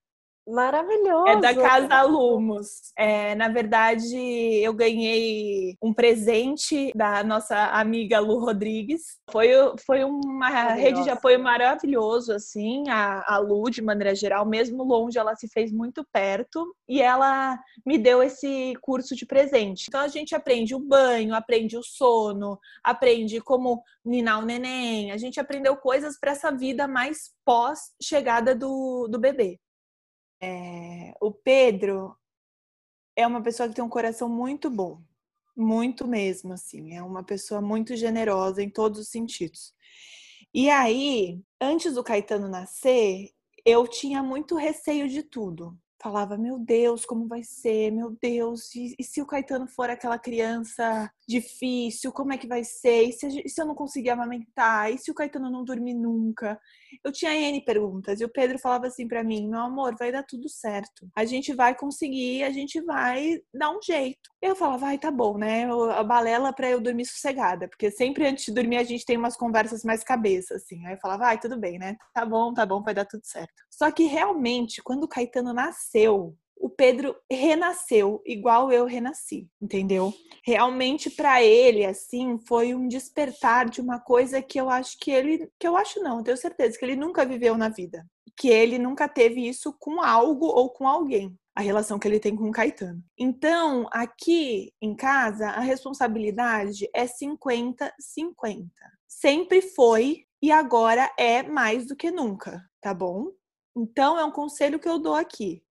Maravilhoso! 0.47 1.27
É 1.27 1.39
da 1.39 1.53
Casa 1.55 2.01
Lumos. 2.01 2.91
É, 2.97 3.33
na 3.35 3.47
verdade, 3.47 4.17
eu 4.61 4.73
ganhei 4.73 5.77
um 5.81 5.93
presente 5.93 6.91
da 6.93 7.23
nossa 7.23 7.55
amiga 7.67 8.19
Lu 8.19 8.39
Rodrigues. 8.39 9.17
Foi, 9.31 9.47
foi 9.85 10.03
uma 10.03 10.49
rede 10.73 11.03
de 11.03 11.09
apoio 11.09 11.41
maravilhoso, 11.41 12.33
assim. 12.33 12.89
A, 12.89 13.35
a 13.35 13.37
Lu, 13.37 13.69
de 13.69 13.81
maneira 13.81 14.13
geral, 14.13 14.45
mesmo 14.45 14.83
longe, 14.83 15.17
ela 15.17 15.33
se 15.35 15.47
fez 15.47 15.71
muito 15.71 16.05
perto. 16.11 16.75
E 16.89 17.01
ela 17.01 17.57
me 17.85 17.97
deu 17.97 18.21
esse 18.21 18.73
curso 18.81 19.15
de 19.15 19.25
presente. 19.25 19.85
Então, 19.87 20.01
a 20.01 20.09
gente 20.09 20.35
aprende 20.35 20.75
o 20.75 20.79
banho, 20.79 21.33
aprende 21.33 21.77
o 21.77 21.83
sono, 21.83 22.59
aprende 22.83 23.39
como 23.39 23.81
ninar 24.03 24.39
o 24.39 24.45
neném. 24.45 25.11
A 25.11 25.17
gente 25.17 25.39
aprendeu 25.39 25.77
coisas 25.77 26.19
para 26.19 26.31
essa 26.31 26.51
vida 26.51 26.85
mais 26.85 27.31
pós-chegada 27.45 28.53
do, 28.53 29.07
do 29.09 29.17
bebê. 29.17 29.57
É, 30.43 31.13
o 31.21 31.31
Pedro 31.31 32.17
é 33.15 33.25
uma 33.25 33.41
pessoa 33.41 33.69
que 33.69 33.75
tem 33.75 33.83
um 33.83 33.89
coração 33.89 34.27
muito 34.27 34.69
bom, 34.69 35.01
muito 35.55 36.05
mesmo, 36.05 36.51
assim. 36.51 36.93
É 36.93 37.01
uma 37.01 37.23
pessoa 37.23 37.61
muito 37.61 37.95
generosa 37.95 38.61
em 38.61 38.69
todos 38.69 38.99
os 38.99 39.07
sentidos. 39.07 39.73
E 40.53 40.69
aí, 40.69 41.41
antes 41.61 41.93
do 41.93 42.03
Caetano 42.03 42.49
nascer, 42.49 43.29
eu 43.65 43.87
tinha 43.87 44.21
muito 44.21 44.57
receio 44.57 45.07
de 45.07 45.23
tudo 45.23 45.77
falava, 46.03 46.37
meu 46.37 46.59
Deus, 46.59 47.05
como 47.05 47.29
vai 47.29 47.43
ser? 47.43 47.89
Meu 47.89 48.11
Deus, 48.21 48.75
e, 48.75 48.93
e, 48.99 49.03
se 49.05 49.21
o 49.21 49.25
Caetano 49.25 49.65
for 49.65 49.89
aquela 49.89 50.19
criança 50.19 51.09
difícil, 51.27 52.11
como 52.11 52.33
é 52.33 52.37
que 52.37 52.47
vai 52.47 52.63
ser? 52.63 53.03
E 53.03 53.13
se, 53.13 53.61
eu 53.61 53.65
não 53.65 53.75
conseguir 53.75 54.09
amamentar? 54.09 54.91
E 54.91 54.97
se 54.97 55.11
o 55.11 55.13
Caetano 55.13 55.49
não 55.49 55.63
dormir 55.63 55.93
nunca? 55.93 56.59
Eu 57.03 57.11
tinha 57.11 57.33
N 57.33 57.63
perguntas 57.63 58.21
e 58.21 58.25
o 58.25 58.29
Pedro 58.29 58.59
falava 58.59 58.87
assim 58.87 59.07
para 59.07 59.23
mim, 59.23 59.47
meu 59.47 59.59
amor, 59.59 59.95
vai 59.97 60.11
dar 60.11 60.23
tudo 60.23 60.47
certo. 60.49 61.07
A 61.15 61.25
gente 61.25 61.53
vai 61.53 61.75
conseguir, 61.75 62.43
a 62.43 62.51
gente 62.51 62.81
vai 62.81 63.39
dar 63.53 63.71
um 63.71 63.81
jeito. 63.81 64.29
Eu 64.41 64.55
falava, 64.55 64.79
vai, 64.79 64.97
tá 64.97 65.11
bom, 65.11 65.37
né? 65.37 65.65
A 65.95 66.03
balela 66.03 66.53
para 66.53 66.69
eu 66.69 66.81
dormir 66.81 67.05
sossegada, 67.05 67.67
porque 67.67 67.89
sempre 67.89 68.27
antes 68.27 68.45
de 68.45 68.53
dormir 68.53 68.77
a 68.77 68.83
gente 68.83 69.05
tem 69.05 69.17
umas 69.17 69.37
conversas 69.37 69.83
mais 69.83 70.03
cabeça, 70.03 70.55
assim. 70.55 70.85
Aí 70.85 70.93
eu 70.93 70.99
falava, 70.99 71.23
vai, 71.25 71.39
tudo 71.39 71.57
bem, 71.57 71.79
né? 71.79 71.95
Tá 72.13 72.25
bom, 72.25 72.53
tá 72.53 72.65
bom, 72.65 72.81
vai 72.81 72.93
dar 72.93 73.05
tudo 73.05 73.25
certo. 73.25 73.53
Só 73.69 73.91
que 73.91 74.03
realmente, 74.03 74.81
quando 74.83 75.03
o 75.03 75.07
Caetano 75.07 75.53
nasceu, 75.53 76.35
o 76.63 76.69
Pedro 76.69 77.13
renasceu 77.29 78.21
igual 78.25 78.71
eu 78.71 78.85
renasci, 78.85 79.49
entendeu? 79.61 80.13
Realmente 80.45 81.09
para 81.09 81.43
ele 81.43 81.85
assim 81.85 82.39
foi 82.47 82.73
um 82.73 82.87
despertar 82.87 83.69
de 83.69 83.81
uma 83.81 83.99
coisa 83.99 84.41
que 84.41 84.61
eu 84.61 84.69
acho 84.69 84.97
que 84.97 85.11
ele, 85.11 85.51
que 85.59 85.67
eu 85.67 85.75
acho 85.75 86.01
não, 86.01 86.23
tenho 86.23 86.37
certeza 86.37 86.79
que 86.79 86.85
ele 86.85 86.95
nunca 86.95 87.25
viveu 87.25 87.57
na 87.57 87.67
vida, 87.67 88.07
que 88.37 88.47
ele 88.47 88.79
nunca 88.79 89.09
teve 89.09 89.45
isso 89.45 89.75
com 89.77 90.01
algo 90.01 90.45
ou 90.45 90.69
com 90.69 90.87
alguém. 90.87 91.37
A 91.53 91.61
relação 91.61 91.99
que 91.99 92.07
ele 92.07 92.19
tem 92.19 92.35
com 92.35 92.49
o 92.49 92.51
Caetano. 92.51 93.03
Então, 93.15 93.87
aqui 93.91 94.73
em 94.81 94.95
casa, 94.95 95.49
a 95.49 95.59
responsabilidade 95.59 96.89
é 96.95 97.05
50-50. 97.05 97.91
Sempre 99.07 99.61
foi 99.61 100.25
e 100.41 100.51
agora 100.51 101.13
é 101.15 101.43
mais 101.43 101.85
do 101.85 101.95
que 101.95 102.09
nunca, 102.09 102.67
tá 102.81 102.91
bom? 102.91 103.27
Então, 103.77 104.17
é 104.17 104.25
um 104.25 104.31
conselho 104.31 104.79
que 104.79 104.89
eu 104.89 104.97
dou 104.97 105.13
aqui. 105.13 105.61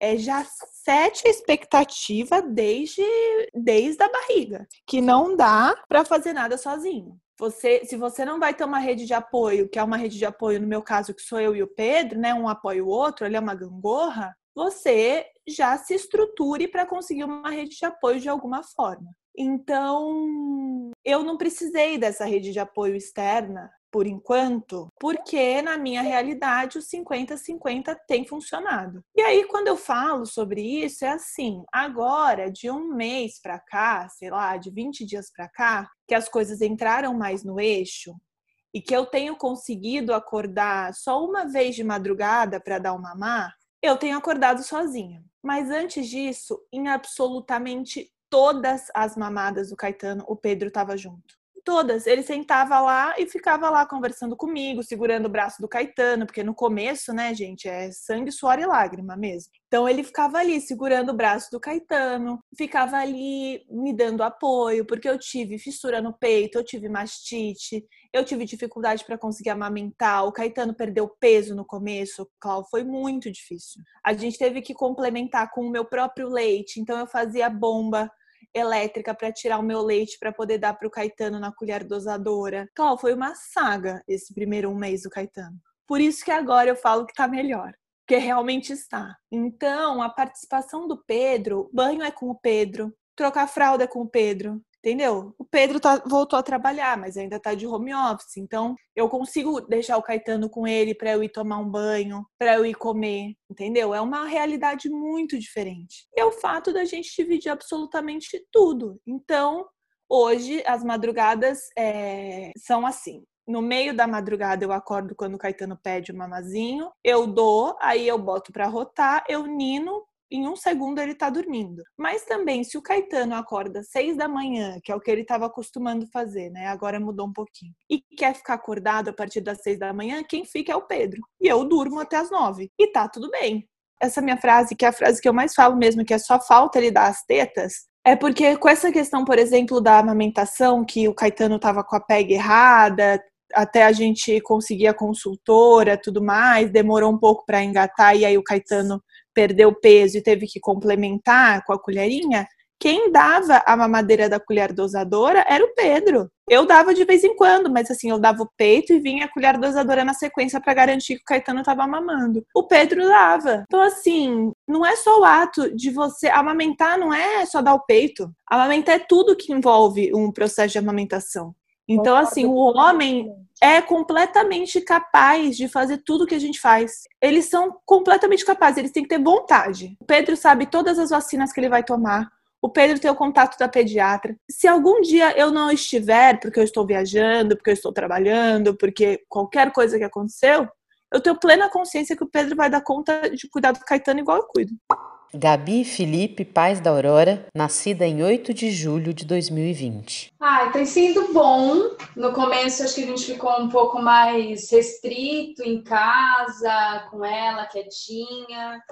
É 0.00 0.16
já 0.16 0.44
sete 0.44 1.26
a 1.26 1.30
expectativa 1.30 2.40
desde, 2.40 3.02
desde 3.54 4.02
a 4.02 4.08
barriga, 4.08 4.66
que 4.86 5.00
não 5.00 5.36
dá 5.36 5.74
para 5.88 6.04
fazer 6.04 6.32
nada 6.32 6.56
sozinho. 6.56 7.18
Você, 7.38 7.84
se 7.84 7.96
você 7.96 8.24
não 8.24 8.40
vai 8.40 8.52
ter 8.52 8.64
uma 8.64 8.78
rede 8.78 9.06
de 9.06 9.14
apoio, 9.14 9.68
que 9.68 9.78
é 9.78 9.82
uma 9.82 9.96
rede 9.96 10.18
de 10.18 10.24
apoio, 10.24 10.60
no 10.60 10.66
meu 10.66 10.82
caso, 10.82 11.14
que 11.14 11.22
sou 11.22 11.40
eu 11.40 11.54
e 11.54 11.62
o 11.62 11.68
Pedro, 11.68 12.18
né? 12.18 12.34
Um 12.34 12.48
apoia 12.48 12.84
o 12.84 12.88
outro, 12.88 13.24
ele 13.24 13.36
é 13.36 13.40
uma 13.40 13.54
gangorra, 13.54 14.36
você 14.54 15.24
já 15.46 15.78
se 15.78 15.94
estruture 15.94 16.66
para 16.66 16.84
conseguir 16.84 17.22
uma 17.22 17.50
rede 17.50 17.76
de 17.76 17.86
apoio 17.86 18.18
de 18.18 18.28
alguma 18.28 18.62
forma. 18.64 19.12
Então, 19.36 20.90
eu 21.04 21.22
não 21.22 21.36
precisei 21.36 21.96
dessa 21.96 22.24
rede 22.24 22.50
de 22.50 22.58
apoio 22.58 22.96
externa 22.96 23.70
por 23.90 24.06
enquanto, 24.06 24.88
porque 25.00 25.62
na 25.62 25.76
minha 25.76 26.02
realidade 26.02 26.78
o 26.78 26.82
50-50 26.82 27.96
tem 28.06 28.26
funcionado. 28.26 29.02
E 29.16 29.20
aí, 29.20 29.44
quando 29.44 29.68
eu 29.68 29.76
falo 29.76 30.26
sobre 30.26 30.60
isso, 30.60 31.04
é 31.04 31.10
assim: 31.10 31.62
agora, 31.72 32.50
de 32.50 32.70
um 32.70 32.94
mês 32.94 33.40
para 33.40 33.58
cá, 33.58 34.08
sei 34.08 34.30
lá, 34.30 34.56
de 34.56 34.70
20 34.70 35.04
dias 35.04 35.30
para 35.34 35.48
cá, 35.48 35.88
que 36.06 36.14
as 36.14 36.28
coisas 36.28 36.60
entraram 36.60 37.14
mais 37.14 37.42
no 37.44 37.58
eixo 37.60 38.14
e 38.74 38.80
que 38.80 38.94
eu 38.94 39.06
tenho 39.06 39.36
conseguido 39.36 40.12
acordar 40.12 40.92
só 40.94 41.24
uma 41.24 41.46
vez 41.46 41.74
de 41.74 41.82
madrugada 41.82 42.60
para 42.60 42.78
dar 42.78 42.92
uma 42.92 43.14
mamar, 43.14 43.54
eu 43.82 43.96
tenho 43.96 44.18
acordado 44.18 44.62
sozinha. 44.62 45.24
Mas 45.42 45.70
antes 45.70 46.08
disso, 46.08 46.60
em 46.72 46.88
absolutamente 46.88 48.10
todas 48.28 48.88
as 48.94 49.16
mamadas 49.16 49.70
do 49.70 49.76
Caetano, 49.76 50.24
o 50.28 50.36
Pedro 50.36 50.68
estava 50.68 50.96
junto 50.96 51.37
todas. 51.64 52.06
Ele 52.06 52.22
sentava 52.22 52.80
lá 52.80 53.14
e 53.18 53.26
ficava 53.26 53.70
lá 53.70 53.86
conversando 53.86 54.36
comigo, 54.36 54.82
segurando 54.82 55.26
o 55.26 55.30
braço 55.30 55.60
do 55.60 55.68
Caetano, 55.68 56.26
porque 56.26 56.42
no 56.42 56.54
começo, 56.54 57.12
né, 57.12 57.34
gente, 57.34 57.68
é 57.68 57.90
sangue, 57.90 58.32
suor 58.32 58.58
e 58.58 58.66
lágrima 58.66 59.16
mesmo. 59.16 59.52
Então 59.66 59.88
ele 59.88 60.02
ficava 60.02 60.38
ali 60.38 60.60
segurando 60.60 61.10
o 61.10 61.14
braço 61.14 61.50
do 61.50 61.60
Caetano, 61.60 62.42
ficava 62.56 62.96
ali 62.96 63.64
me 63.70 63.94
dando 63.94 64.22
apoio, 64.22 64.86
porque 64.86 65.08
eu 65.08 65.18
tive 65.18 65.58
fissura 65.58 66.00
no 66.00 66.12
peito, 66.12 66.58
eu 66.58 66.64
tive 66.64 66.88
mastite, 66.88 67.84
eu 68.12 68.24
tive 68.24 68.46
dificuldade 68.46 69.04
para 69.04 69.18
conseguir 69.18 69.50
amamentar. 69.50 70.24
O 70.26 70.32
Caetano 70.32 70.74
perdeu 70.74 71.08
peso 71.20 71.54
no 71.54 71.66
começo, 71.66 72.26
Clau, 72.40 72.64
foi 72.70 72.82
muito 72.82 73.30
difícil. 73.30 73.82
A 74.04 74.14
gente 74.14 74.38
teve 74.38 74.62
que 74.62 74.72
complementar 74.72 75.50
com 75.50 75.62
o 75.62 75.70
meu 75.70 75.84
próprio 75.84 76.28
leite, 76.28 76.80
então 76.80 76.98
eu 76.98 77.06
fazia 77.06 77.50
bomba 77.50 78.10
elétrica 78.54 79.14
para 79.14 79.32
tirar 79.32 79.58
o 79.58 79.62
meu 79.62 79.82
leite 79.82 80.18
para 80.18 80.32
poder 80.32 80.58
dar 80.58 80.74
para 80.74 80.88
o 80.88 80.90
Caetano 80.90 81.38
na 81.38 81.52
colher 81.52 81.84
dosadora. 81.84 82.68
Então, 82.72 82.96
foi 82.98 83.14
uma 83.14 83.34
saga 83.34 84.02
esse 84.08 84.32
primeiro 84.34 84.70
um 84.70 84.74
mês 84.74 85.02
do 85.02 85.10
Caetano. 85.10 85.56
Por 85.86 86.00
isso 86.00 86.24
que 86.24 86.30
agora 86.30 86.68
eu 86.68 86.76
falo 86.76 87.06
que 87.06 87.12
está 87.12 87.26
melhor, 87.26 87.72
que 88.06 88.16
realmente 88.16 88.72
está. 88.72 89.16
Então, 89.30 90.02
a 90.02 90.08
participação 90.08 90.86
do 90.86 91.02
Pedro, 91.04 91.70
banho 91.72 92.02
é 92.02 92.10
com 92.10 92.28
o 92.30 92.34
Pedro, 92.34 92.94
trocar 93.16 93.48
fralda 93.48 93.84
é 93.84 93.86
com 93.86 94.00
o 94.00 94.08
Pedro, 94.08 94.60
Entendeu? 94.84 95.34
O 95.36 95.44
Pedro 95.44 95.80
tá, 95.80 96.02
voltou 96.06 96.38
a 96.38 96.42
trabalhar, 96.42 96.96
mas 96.96 97.16
ainda 97.16 97.40
tá 97.40 97.52
de 97.54 97.66
home 97.66 97.92
office. 97.92 98.36
Então, 98.36 98.76
eu 98.94 99.08
consigo 99.08 99.60
deixar 99.60 99.96
o 99.96 100.02
Caetano 100.02 100.48
com 100.48 100.66
ele 100.66 100.94
para 100.94 101.10
eu 101.12 101.22
ir 101.22 101.30
tomar 101.30 101.58
um 101.58 101.68
banho, 101.68 102.24
para 102.38 102.54
eu 102.54 102.64
ir 102.64 102.74
comer. 102.74 103.34
Entendeu? 103.50 103.92
É 103.92 104.00
uma 104.00 104.24
realidade 104.26 104.88
muito 104.88 105.38
diferente. 105.38 106.06
E 106.16 106.20
é 106.20 106.24
o 106.24 106.32
fato 106.32 106.72
da 106.72 106.84
gente 106.84 107.14
dividir 107.16 107.50
absolutamente 107.50 108.40
tudo. 108.52 109.00
Então, 109.06 109.66
hoje, 110.08 110.62
as 110.64 110.84
madrugadas 110.84 111.58
é, 111.76 112.52
são 112.56 112.86
assim. 112.86 113.24
No 113.48 113.62
meio 113.62 113.96
da 113.96 114.06
madrugada 114.06 114.62
eu 114.62 114.70
acordo 114.72 115.14
quando 115.16 115.34
o 115.34 115.38
Caetano 115.38 115.74
pede 115.82 116.12
o 116.12 116.16
mamazinho, 116.16 116.90
eu 117.02 117.26
dou, 117.26 117.74
aí 117.80 118.06
eu 118.06 118.18
boto 118.18 118.52
para 118.52 118.66
rotar, 118.66 119.24
eu 119.26 119.46
nino, 119.46 120.04
em 120.30 120.46
um 120.46 120.56
segundo 120.56 121.00
ele 121.00 121.14
tá 121.14 121.30
dormindo. 121.30 121.82
Mas 121.96 122.24
também, 122.24 122.62
se 122.64 122.76
o 122.76 122.82
Caetano 122.82 123.34
acorda 123.34 123.82
seis 123.82 124.16
da 124.16 124.28
manhã, 124.28 124.78
que 124.82 124.92
é 124.92 124.94
o 124.94 125.00
que 125.00 125.10
ele 125.10 125.22
estava 125.22 125.46
acostumando 125.46 126.06
fazer, 126.12 126.50
né? 126.50 126.66
Agora 126.66 127.00
mudou 127.00 127.26
um 127.26 127.32
pouquinho. 127.32 127.72
E 127.90 128.00
quer 128.16 128.34
ficar 128.34 128.54
acordado 128.54 129.08
a 129.08 129.12
partir 129.12 129.40
das 129.40 129.62
seis 129.62 129.78
da 129.78 129.92
manhã, 129.92 130.22
quem 130.22 130.44
fica 130.44 130.72
é 130.72 130.76
o 130.76 130.82
Pedro. 130.82 131.20
E 131.40 131.48
eu 131.48 131.64
durmo 131.64 132.00
até 132.00 132.16
as 132.16 132.30
nove. 132.30 132.70
E 132.78 132.92
tá 132.92 133.08
tudo 133.08 133.30
bem. 133.30 133.68
Essa 134.00 134.20
minha 134.20 134.36
frase, 134.36 134.76
que 134.76 134.84
é 134.84 134.88
a 134.88 134.92
frase 134.92 135.20
que 135.20 135.28
eu 135.28 135.32
mais 135.32 135.54
falo 135.54 135.76
mesmo, 135.76 136.04
que 136.04 136.14
é 136.14 136.18
só 136.18 136.40
falta 136.40 136.78
ele 136.78 136.90
dar 136.90 137.08
as 137.08 137.24
tetas, 137.24 137.88
é 138.04 138.14
porque 138.16 138.56
com 138.56 138.68
essa 138.68 138.92
questão, 138.92 139.24
por 139.24 139.38
exemplo, 139.38 139.80
da 139.80 139.98
amamentação, 139.98 140.84
que 140.84 141.08
o 141.08 141.14
Caetano 141.14 141.58
tava 141.58 141.82
com 141.82 141.96
a 141.96 142.00
pega 142.00 142.32
errada, 142.32 143.20
até 143.54 143.84
a 143.84 143.92
gente 143.92 144.40
conseguir 144.40 144.86
a 144.86 144.94
consultora, 144.94 146.00
tudo 146.00 146.22
mais, 146.22 146.70
demorou 146.70 147.12
um 147.12 147.18
pouco 147.18 147.44
para 147.44 147.62
engatar 147.62 148.16
e 148.16 148.24
aí 148.24 148.36
o 148.38 148.42
Caetano 148.42 149.02
perdeu 149.38 149.72
peso 149.72 150.18
e 150.18 150.20
teve 150.20 150.48
que 150.48 150.58
complementar 150.58 151.64
com 151.64 151.72
a 151.72 151.78
colherinha. 151.80 152.44
Quem 152.76 153.12
dava 153.12 153.62
a 153.64 153.76
mamadeira 153.76 154.28
da 154.28 154.40
colher 154.40 154.72
dosadora 154.72 155.44
era 155.48 155.64
o 155.64 155.74
Pedro. 155.76 156.28
Eu 156.50 156.66
dava 156.66 156.92
de 156.92 157.04
vez 157.04 157.22
em 157.22 157.36
quando, 157.36 157.70
mas 157.70 157.88
assim, 157.88 158.10
eu 158.10 158.18
dava 158.18 158.42
o 158.42 158.50
peito 158.56 158.92
e 158.92 158.98
vinha 158.98 159.26
a 159.26 159.32
colher 159.32 159.56
dosadora 159.56 160.04
na 160.04 160.12
sequência 160.12 160.60
para 160.60 160.74
garantir 160.74 161.16
que 161.16 161.22
o 161.22 161.24
Caetano 161.24 161.60
estava 161.60 161.86
mamando. 161.86 162.44
O 162.52 162.64
Pedro 162.64 163.06
dava. 163.06 163.62
Então, 163.68 163.80
assim, 163.80 164.50
não 164.66 164.84
é 164.84 164.96
só 164.96 165.20
o 165.20 165.24
ato 165.24 165.72
de 165.72 165.90
você 165.90 166.26
amamentar, 166.26 166.98
não 166.98 167.14
é 167.14 167.46
só 167.46 167.62
dar 167.62 167.74
o 167.74 167.84
peito. 167.86 168.28
Amamentar 168.44 168.96
é 168.96 169.04
tudo 169.08 169.36
que 169.36 169.52
envolve 169.52 170.12
um 170.12 170.32
processo 170.32 170.72
de 170.72 170.78
amamentação. 170.78 171.54
Então, 171.88 172.16
assim, 172.16 172.44
o 172.44 172.54
homem 172.54 173.32
é 173.62 173.80
completamente 173.80 174.80
capaz 174.80 175.56
de 175.56 175.68
fazer 175.68 175.98
tudo 176.04 176.26
que 176.26 176.34
a 176.34 176.40
gente 176.40 176.60
faz. 176.60 177.04
Eles 177.20 177.46
são 177.46 177.78
completamente 177.86 178.44
capazes, 178.44 178.78
eles 178.78 178.92
têm 178.92 179.02
que 179.02 179.08
ter 179.08 179.22
vontade. 179.22 179.96
O 180.00 180.04
Pedro 180.04 180.36
sabe 180.36 180.66
todas 180.66 180.98
as 180.98 181.10
vacinas 181.10 181.52
que 181.52 181.58
ele 181.58 181.68
vai 181.68 181.82
tomar 181.82 182.28
o 182.60 182.68
Pedro 182.68 182.98
tem 182.98 183.10
o 183.10 183.14
contato 183.14 183.56
da 183.56 183.68
pediatra. 183.68 184.36
Se 184.50 184.66
algum 184.66 185.00
dia 185.00 185.36
eu 185.38 185.50
não 185.50 185.70
estiver, 185.70 186.40
porque 186.40 186.58
eu 186.58 186.64
estou 186.64 186.84
viajando, 186.84 187.56
porque 187.56 187.70
eu 187.70 187.74
estou 187.74 187.92
trabalhando, 187.92 188.76
porque 188.76 189.24
qualquer 189.28 189.72
coisa 189.72 189.96
que 189.96 190.04
aconteceu, 190.04 190.68
eu 191.12 191.20
tenho 191.20 191.38
plena 191.38 191.70
consciência 191.70 192.16
que 192.16 192.24
o 192.24 192.28
Pedro 192.28 192.56
vai 192.56 192.68
dar 192.68 192.80
conta 192.80 193.30
de 193.30 193.48
cuidar 193.48 193.72
do 193.72 193.80
Caetano 193.80 194.20
igual 194.20 194.38
eu 194.38 194.46
cuido. 194.46 194.72
Gabi 195.34 195.84
Felipe 195.84 196.44
Paz 196.44 196.80
da 196.80 196.90
Aurora, 196.90 197.46
nascida 197.54 198.06
em 198.06 198.22
8 198.22 198.54
de 198.54 198.70
julho 198.70 199.12
de 199.12 199.24
2020. 199.24 200.32
Ah, 200.40 200.70
tem 200.72 200.86
sido 200.86 201.32
bom. 201.32 201.96
No 202.16 202.32
começo 202.32 202.82
acho 202.82 202.94
que 202.94 203.04
a 203.04 203.06
gente 203.06 203.26
ficou 203.26 203.60
um 203.60 203.68
pouco 203.68 204.00
mais 204.00 204.70
restrito 204.70 205.62
em 205.62 205.82
casa, 205.82 207.06
com 207.10 207.24
ela 207.24 207.66
quietinha 207.66 208.82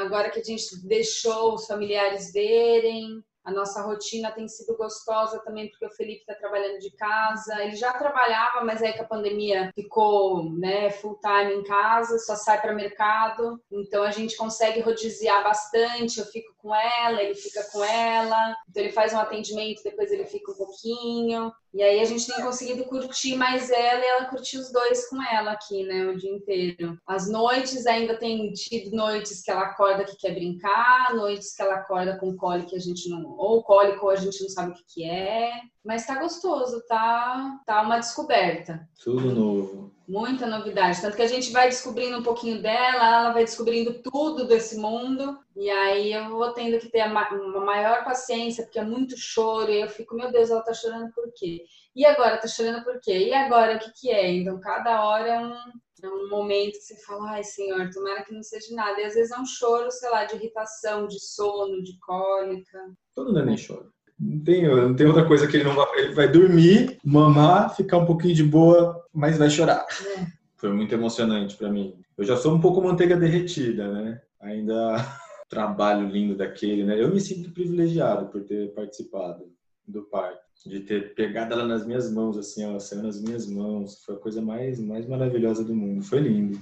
agora 0.00 0.30
que 0.30 0.40
a 0.40 0.42
gente 0.42 0.76
deixou 0.86 1.54
os 1.54 1.66
familiares 1.66 2.32
verem, 2.32 3.22
a 3.50 3.52
nossa 3.52 3.82
rotina 3.82 4.30
tem 4.30 4.48
sido 4.48 4.76
gostosa 4.76 5.40
também, 5.40 5.68
porque 5.68 5.84
o 5.84 5.90
Felipe 5.90 6.20
está 6.20 6.34
trabalhando 6.34 6.78
de 6.78 6.90
casa. 6.92 7.62
Ele 7.62 7.74
já 7.74 7.92
trabalhava, 7.92 8.64
mas 8.64 8.80
aí 8.80 8.92
que 8.92 9.00
a 9.00 9.06
pandemia 9.06 9.70
ficou 9.74 10.50
né, 10.52 10.90
full 10.90 11.18
time 11.20 11.54
em 11.54 11.64
casa, 11.64 12.18
só 12.18 12.36
sai 12.36 12.60
para 12.60 12.72
mercado. 12.72 13.60
Então 13.70 14.02
a 14.02 14.10
gente 14.10 14.36
consegue 14.36 14.80
rodiziar 14.80 15.42
bastante. 15.42 16.20
Eu 16.20 16.26
fico 16.26 16.54
com 16.60 16.74
ela, 16.74 17.22
ele 17.22 17.34
fica 17.34 17.62
com 17.72 17.84
ela. 17.84 18.56
Então 18.68 18.82
ele 18.82 18.92
faz 18.92 19.12
um 19.12 19.18
atendimento, 19.18 19.82
depois 19.82 20.10
ele 20.10 20.24
fica 20.24 20.52
um 20.52 20.56
pouquinho. 20.56 21.52
E 21.72 21.82
aí 21.82 22.00
a 22.00 22.04
gente 22.04 22.26
tem 22.26 22.42
conseguido 22.42 22.84
curtir 22.84 23.36
mais 23.36 23.70
ela 23.70 24.00
e 24.00 24.08
ela 24.08 24.24
curtir 24.26 24.58
os 24.58 24.72
dois 24.72 25.08
com 25.08 25.22
ela 25.22 25.52
aqui, 25.52 25.84
né, 25.84 26.06
o 26.06 26.16
dia 26.16 26.30
inteiro. 26.30 26.98
As 27.06 27.30
noites 27.30 27.86
ainda 27.86 28.16
tem 28.16 28.52
tido 28.52 28.96
noites 28.96 29.42
que 29.42 29.50
ela 29.50 29.62
acorda 29.62 30.04
que 30.04 30.16
quer 30.16 30.34
brincar, 30.34 31.14
noites 31.14 31.54
que 31.54 31.62
ela 31.62 31.76
acorda 31.76 32.18
com 32.18 32.36
cólica 32.36 32.70
que 32.70 32.76
a 32.76 32.80
gente 32.80 33.08
não, 33.08 33.36
ou 33.36 33.62
cólico 33.62 34.08
a 34.08 34.16
gente 34.16 34.40
não 34.42 34.48
sabe 34.48 34.72
o 34.72 34.74
que 34.74 34.84
que 34.94 35.04
é. 35.04 35.52
Mas 35.84 36.06
tá 36.06 36.18
gostoso, 36.18 36.84
tá, 36.86 37.58
tá 37.64 37.80
uma 37.82 37.98
descoberta. 37.98 38.86
Tudo 39.02 39.34
novo. 39.34 39.94
Muita 40.06 40.46
novidade. 40.46 41.00
Tanto 41.00 41.16
que 41.16 41.22
a 41.22 41.28
gente 41.28 41.50
vai 41.52 41.68
descobrindo 41.68 42.18
um 42.18 42.22
pouquinho 42.22 42.60
dela, 42.60 43.06
ela 43.06 43.32
vai 43.32 43.44
descobrindo 43.44 44.02
tudo 44.02 44.46
desse 44.46 44.76
mundo. 44.76 45.38
E 45.56 45.70
aí 45.70 46.12
eu 46.12 46.28
vou 46.28 46.52
tendo 46.52 46.78
que 46.78 46.88
ter 46.88 47.06
uma 47.06 47.64
maior 47.64 48.04
paciência, 48.04 48.64
porque 48.64 48.78
é 48.78 48.84
muito 48.84 49.16
choro. 49.16 49.70
E 49.70 49.80
eu 49.80 49.88
fico, 49.88 50.14
meu 50.14 50.30
Deus, 50.30 50.50
ela 50.50 50.62
tá 50.62 50.74
chorando 50.74 51.10
por 51.12 51.32
quê? 51.34 51.64
E 51.94 52.04
agora 52.04 52.38
tá 52.38 52.46
chorando 52.46 52.84
por 52.84 53.00
quê? 53.00 53.28
E 53.28 53.32
agora 53.32 53.76
o 53.76 53.78
que 53.78 53.90
que 53.92 54.10
é? 54.10 54.30
Então 54.30 54.60
cada 54.60 55.04
hora 55.06 55.28
é 55.28 55.38
um, 55.40 55.54
é 56.02 56.08
um 56.08 56.28
momento 56.28 56.72
que 56.72 56.82
você 56.82 56.96
fala, 57.06 57.30
ai 57.30 57.44
Senhor, 57.44 57.88
tomara 57.90 58.22
que 58.22 58.34
não 58.34 58.42
seja 58.42 58.74
nada. 58.74 59.00
E 59.00 59.04
às 59.04 59.14
vezes 59.14 59.32
é 59.32 59.38
um 59.38 59.46
choro, 59.46 59.90
sei 59.90 60.10
lá, 60.10 60.24
de 60.24 60.34
irritação, 60.34 61.06
de 61.06 61.18
sono, 61.18 61.82
de 61.82 61.98
cólica. 62.00 62.78
Todo 63.14 63.32
neném 63.32 63.56
chora. 63.56 63.88
Não 64.20 64.38
tem, 64.40 64.68
não 64.68 64.94
tem 64.94 65.06
outra 65.06 65.24
coisa 65.24 65.46
que 65.46 65.56
ele 65.56 65.64
não 65.64 65.74
vai. 65.74 65.98
Ele 65.98 66.14
vai 66.14 66.28
dormir, 66.28 66.98
mamar, 67.02 67.74
ficar 67.74 67.96
um 67.96 68.04
pouquinho 68.04 68.34
de 68.34 68.44
boa, 68.44 69.02
mas 69.14 69.38
vai 69.38 69.48
chorar. 69.48 69.86
É. 70.18 70.26
Foi 70.56 70.70
muito 70.70 70.94
emocionante 70.94 71.56
para 71.56 71.70
mim. 71.70 71.94
Eu 72.18 72.24
já 72.24 72.36
sou 72.36 72.54
um 72.54 72.60
pouco 72.60 72.82
manteiga 72.82 73.16
derretida, 73.16 73.90
né? 73.90 74.20
Ainda 74.42 74.96
trabalho 75.48 76.06
lindo 76.06 76.36
daquele, 76.36 76.84
né? 76.84 77.02
Eu 77.02 77.08
me 77.08 77.20
sinto 77.20 77.50
privilegiado 77.50 78.26
por 78.26 78.42
ter 78.42 78.74
participado 78.74 79.50
do 79.88 80.02
parto 80.02 80.49
de 80.68 80.80
ter 80.80 81.14
pegado 81.14 81.54
ela 81.54 81.66
nas 81.66 81.86
minhas 81.86 82.12
mãos, 82.12 82.36
assim, 82.36 82.62
ela 82.62 82.78
saiu 82.78 83.02
nas 83.02 83.20
minhas 83.20 83.46
mãos, 83.46 84.02
foi 84.04 84.14
a 84.14 84.18
coisa 84.18 84.42
mais, 84.42 84.78
mais 84.78 85.06
maravilhosa 85.06 85.64
do 85.64 85.74
mundo, 85.74 86.04
foi 86.04 86.20
lindo. 86.20 86.60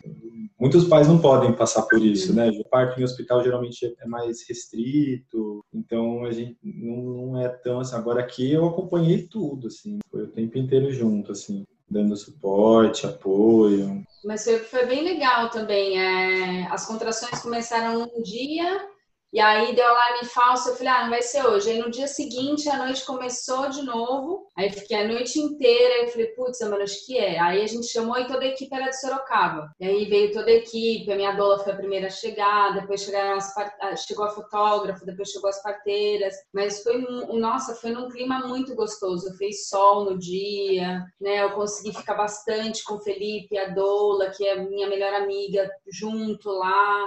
Muitos 0.59 0.85
pais 0.85 1.09
não 1.09 1.21
podem 1.21 1.53
passar 1.53 1.83
por 1.83 2.01
isso, 2.01 2.35
né? 2.35 2.49
O 2.51 2.65
parto 2.69 3.01
em 3.01 3.05
hospital 3.05 3.43
geralmente 3.43 3.95
é 3.99 4.07
mais 4.07 4.49
restrito, 4.49 5.65
então 5.73 6.25
a 6.25 6.31
gente 6.31 6.57
não, 6.63 7.41
é 7.41 7.49
tão 7.49 7.81
assim. 7.81 7.97
Agora 7.97 8.21
aqui 8.21 8.53
eu 8.53 8.67
acompanhei 8.67 9.27
tudo, 9.29 9.67
assim, 9.67 9.99
foi 10.11 10.25
o 10.25 10.29
tempo 10.29 10.59
inteiro 10.59 10.93
junto, 10.93 11.33
assim, 11.33 11.65
dando 11.91 12.17
suporte, 12.17 13.07
apoio. 13.07 14.03
Mas 14.25 14.45
foi, 14.45 14.59
foi 14.59 14.87
bem 14.87 15.03
legal 15.03 15.51
também. 15.51 15.99
É, 15.99 16.69
as 16.71 16.87
contrações 16.87 17.41
começaram 17.41 18.03
um 18.03 18.23
dia 18.23 18.89
e 19.33 19.41
aí 19.41 19.75
deu 19.75 19.85
alarme 19.85 20.25
falso, 20.25 20.71
eu 20.71 20.77
falei, 20.77 20.93
ah, 20.93 21.03
não 21.03 21.11
vai 21.11 21.21
ser 21.21 21.45
hoje. 21.45 21.71
Aí 21.71 21.79
no 21.79 21.91
dia 21.91 22.07
seguinte, 22.07 22.69
a 22.69 22.79
noite 22.79 23.05
começou 23.05 23.69
de 23.69 23.83
novo. 23.83 24.47
Aí 24.57 24.71
fiquei 24.71 24.97
a 24.97 25.07
noite 25.07 25.39
inteira, 25.39 26.03
eu 26.03 26.09
falei, 26.09 26.29
putz, 26.29 26.61
mano, 26.61 26.83
acho 26.83 27.05
que 27.05 27.19
é. 27.19 27.39
Aí 27.39 27.63
a 27.63 27.67
gente 27.67 27.87
chamou 27.87 28.19
e 28.19 28.27
toda 28.27 28.41
a 28.45 28.49
equipe 28.49 28.75
era 28.75 28.89
de 28.89 28.99
Sorocaba. 28.99 29.71
E 29.79 29.87
aí 29.87 30.05
veio 30.07 30.33
toda 30.33 30.51
a 30.51 30.55
equipe, 30.55 31.13
a 31.13 31.17
minha 31.17 31.33
doula 31.33 31.59
foi 31.59 31.73
a 31.73 31.77
primeira 31.77 32.07
a 32.07 32.11
chegar, 32.11 32.75
depois 32.75 33.03
chegaram 33.03 33.37
as 33.37 33.55
part... 33.55 33.71
Ah, 33.81 33.95
chegou 33.97 34.25
a 34.25 34.31
fotógrafa, 34.31 35.05
depois 35.05 35.29
chegou 35.29 35.51
as 35.51 35.63
parteiras. 35.63 36.35
Mas 36.53 36.83
foi, 36.83 36.99
nossa, 37.39 37.75
foi 37.75 37.91
num 37.91 38.09
clima 38.09 38.41
muito 38.47 38.75
gostoso. 38.75 39.37
Fez 39.37 39.69
sol 39.69 40.07
no 40.07 40.19
dia, 40.19 41.05
né? 41.21 41.43
Eu 41.43 41.53
consegui 41.53 41.95
ficar 41.95 42.15
bastante 42.15 42.83
com 42.83 42.95
o 42.95 43.01
Felipe, 43.01 43.59
a 43.59 43.69
doula, 43.69 44.31
que 44.31 44.47
é 44.47 44.57
minha 44.57 44.89
melhor 44.89 45.13
amiga, 45.13 45.71
junto 45.93 46.51
lá 46.51 47.07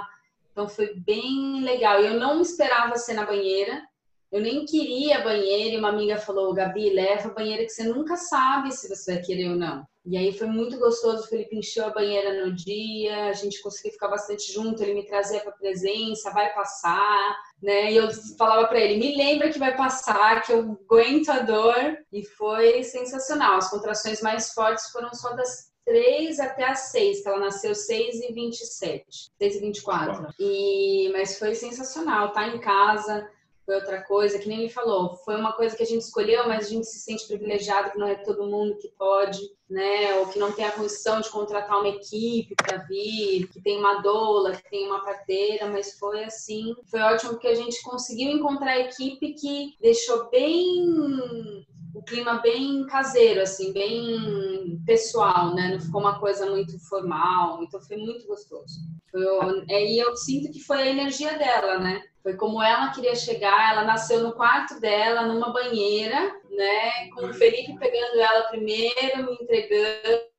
então 0.52 0.68
foi 0.68 0.94
bem 0.94 1.64
legal. 1.64 2.00
Eu 2.00 2.20
não 2.20 2.40
esperava 2.40 2.96
ser 2.96 3.14
na 3.14 3.26
banheira. 3.26 3.82
Eu 4.30 4.40
nem 4.40 4.64
queria 4.64 5.22
banheira 5.22 5.74
e 5.74 5.78
uma 5.78 5.90
amiga 5.90 6.16
falou: 6.18 6.54
Gabi, 6.54 6.90
leva 6.90 7.28
a 7.28 7.34
banheira 7.34 7.64
que 7.64 7.70
você 7.70 7.84
nunca 7.84 8.16
sabe 8.16 8.70
se 8.72 8.88
você 8.88 9.14
vai 9.14 9.22
querer 9.22 9.50
ou 9.50 9.56
não. 9.56 9.84
E 10.04 10.16
aí 10.16 10.32
foi 10.32 10.46
muito 10.46 10.78
gostoso. 10.78 11.24
O 11.24 11.26
Felipe 11.28 11.56
encheu 11.56 11.86
a 11.86 11.90
banheira 11.90 12.44
no 12.44 12.52
dia, 12.52 13.26
a 13.26 13.32
gente 13.32 13.62
conseguiu 13.62 13.92
ficar 13.92 14.08
bastante 14.08 14.52
junto. 14.52 14.82
Ele 14.82 14.94
me 14.94 15.06
trazia 15.06 15.40
para 15.40 15.52
presença, 15.52 16.32
vai 16.32 16.52
passar, 16.54 17.36
né? 17.62 17.92
E 17.92 17.96
eu 17.96 18.08
falava 18.36 18.66
para 18.68 18.80
ele: 18.80 18.98
me 18.98 19.16
lembra 19.16 19.50
que 19.50 19.58
vai 19.58 19.76
passar, 19.76 20.42
que 20.42 20.52
eu 20.52 20.60
aguento 20.60 21.30
a 21.30 21.40
dor. 21.40 21.98
E 22.12 22.24
foi 22.24 22.82
sensacional. 22.82 23.56
As 23.56 23.70
contrações 23.70 24.20
mais 24.22 24.52
fortes 24.52 24.90
foram 24.90 25.12
só 25.14 25.34
das 25.34 25.71
3 25.84 26.40
até 26.40 26.64
as 26.64 26.90
6, 26.90 27.22
que 27.22 27.28
ela 27.28 27.40
nasceu 27.40 27.74
6 27.74 28.20
e 28.20 28.32
27, 28.32 29.04
6 29.38 29.56
e 29.56 29.60
24. 29.60 30.28
E, 30.38 31.10
mas 31.12 31.38
foi 31.38 31.54
sensacional, 31.54 32.32
tá 32.32 32.48
em 32.48 32.58
casa, 32.58 33.28
foi 33.64 33.76
outra 33.76 34.02
coisa, 34.02 34.38
que 34.38 34.48
nem 34.48 34.60
ele 34.60 34.68
falou, 34.68 35.16
foi 35.24 35.36
uma 35.36 35.52
coisa 35.52 35.76
que 35.76 35.82
a 35.82 35.86
gente 35.86 36.02
escolheu, 36.02 36.46
mas 36.48 36.66
a 36.66 36.68
gente 36.68 36.86
se 36.86 36.98
sente 36.98 37.26
privilegiado 37.26 37.92
que 37.92 37.98
não 37.98 38.08
é 38.08 38.16
todo 38.16 38.46
mundo 38.46 38.76
que 38.76 38.88
pode, 38.88 39.38
né, 39.70 40.14
ou 40.16 40.26
que 40.26 40.38
não 40.38 40.52
tem 40.52 40.64
a 40.64 40.72
condição 40.72 41.20
de 41.20 41.30
contratar 41.30 41.78
uma 41.78 41.88
equipe 41.88 42.54
para 42.56 42.78
vir, 42.78 43.48
que 43.48 43.60
tem 43.60 43.78
uma 43.78 44.02
doula, 44.02 44.52
que 44.52 44.68
tem 44.68 44.86
uma 44.86 45.04
parteira, 45.04 45.66
mas 45.66 45.98
foi 45.98 46.24
assim, 46.24 46.74
foi 46.90 47.00
ótimo 47.00 47.32
porque 47.32 47.48
a 47.48 47.54
gente 47.54 47.82
conseguiu 47.82 48.30
encontrar 48.30 48.72
a 48.72 48.80
equipe 48.80 49.32
que 49.34 49.76
deixou 49.80 50.28
bem 50.28 51.64
o 51.94 52.02
clima 52.02 52.38
bem 52.38 52.86
caseiro, 52.86 53.42
assim, 53.42 53.72
bem 53.72 54.80
pessoal, 54.86 55.54
né? 55.54 55.68
Não 55.72 55.80
ficou 55.80 56.00
uma 56.00 56.18
coisa 56.18 56.46
muito 56.46 56.78
formal, 56.88 57.62
então 57.62 57.80
foi 57.80 57.96
muito 57.96 58.26
gostoso. 58.26 58.80
Foi, 59.10 59.24
é, 59.68 59.84
e 59.84 59.98
eu 59.98 60.16
sinto 60.16 60.50
que 60.50 60.60
foi 60.60 60.78
a 60.82 60.86
energia 60.86 61.36
dela, 61.36 61.78
né? 61.78 62.02
Foi 62.22 62.34
como 62.34 62.62
ela 62.62 62.92
queria 62.92 63.14
chegar, 63.14 63.72
ela 63.72 63.84
nasceu 63.84 64.22
no 64.22 64.32
quarto 64.32 64.80
dela, 64.80 65.26
numa 65.26 65.52
banheira, 65.52 66.34
né? 66.50 67.08
Com 67.14 67.26
o 67.26 67.34
Felipe 67.34 67.78
pegando 67.78 68.20
ela 68.20 68.48
primeiro, 68.48 69.26
me 69.26 69.34
entregando 69.40 70.31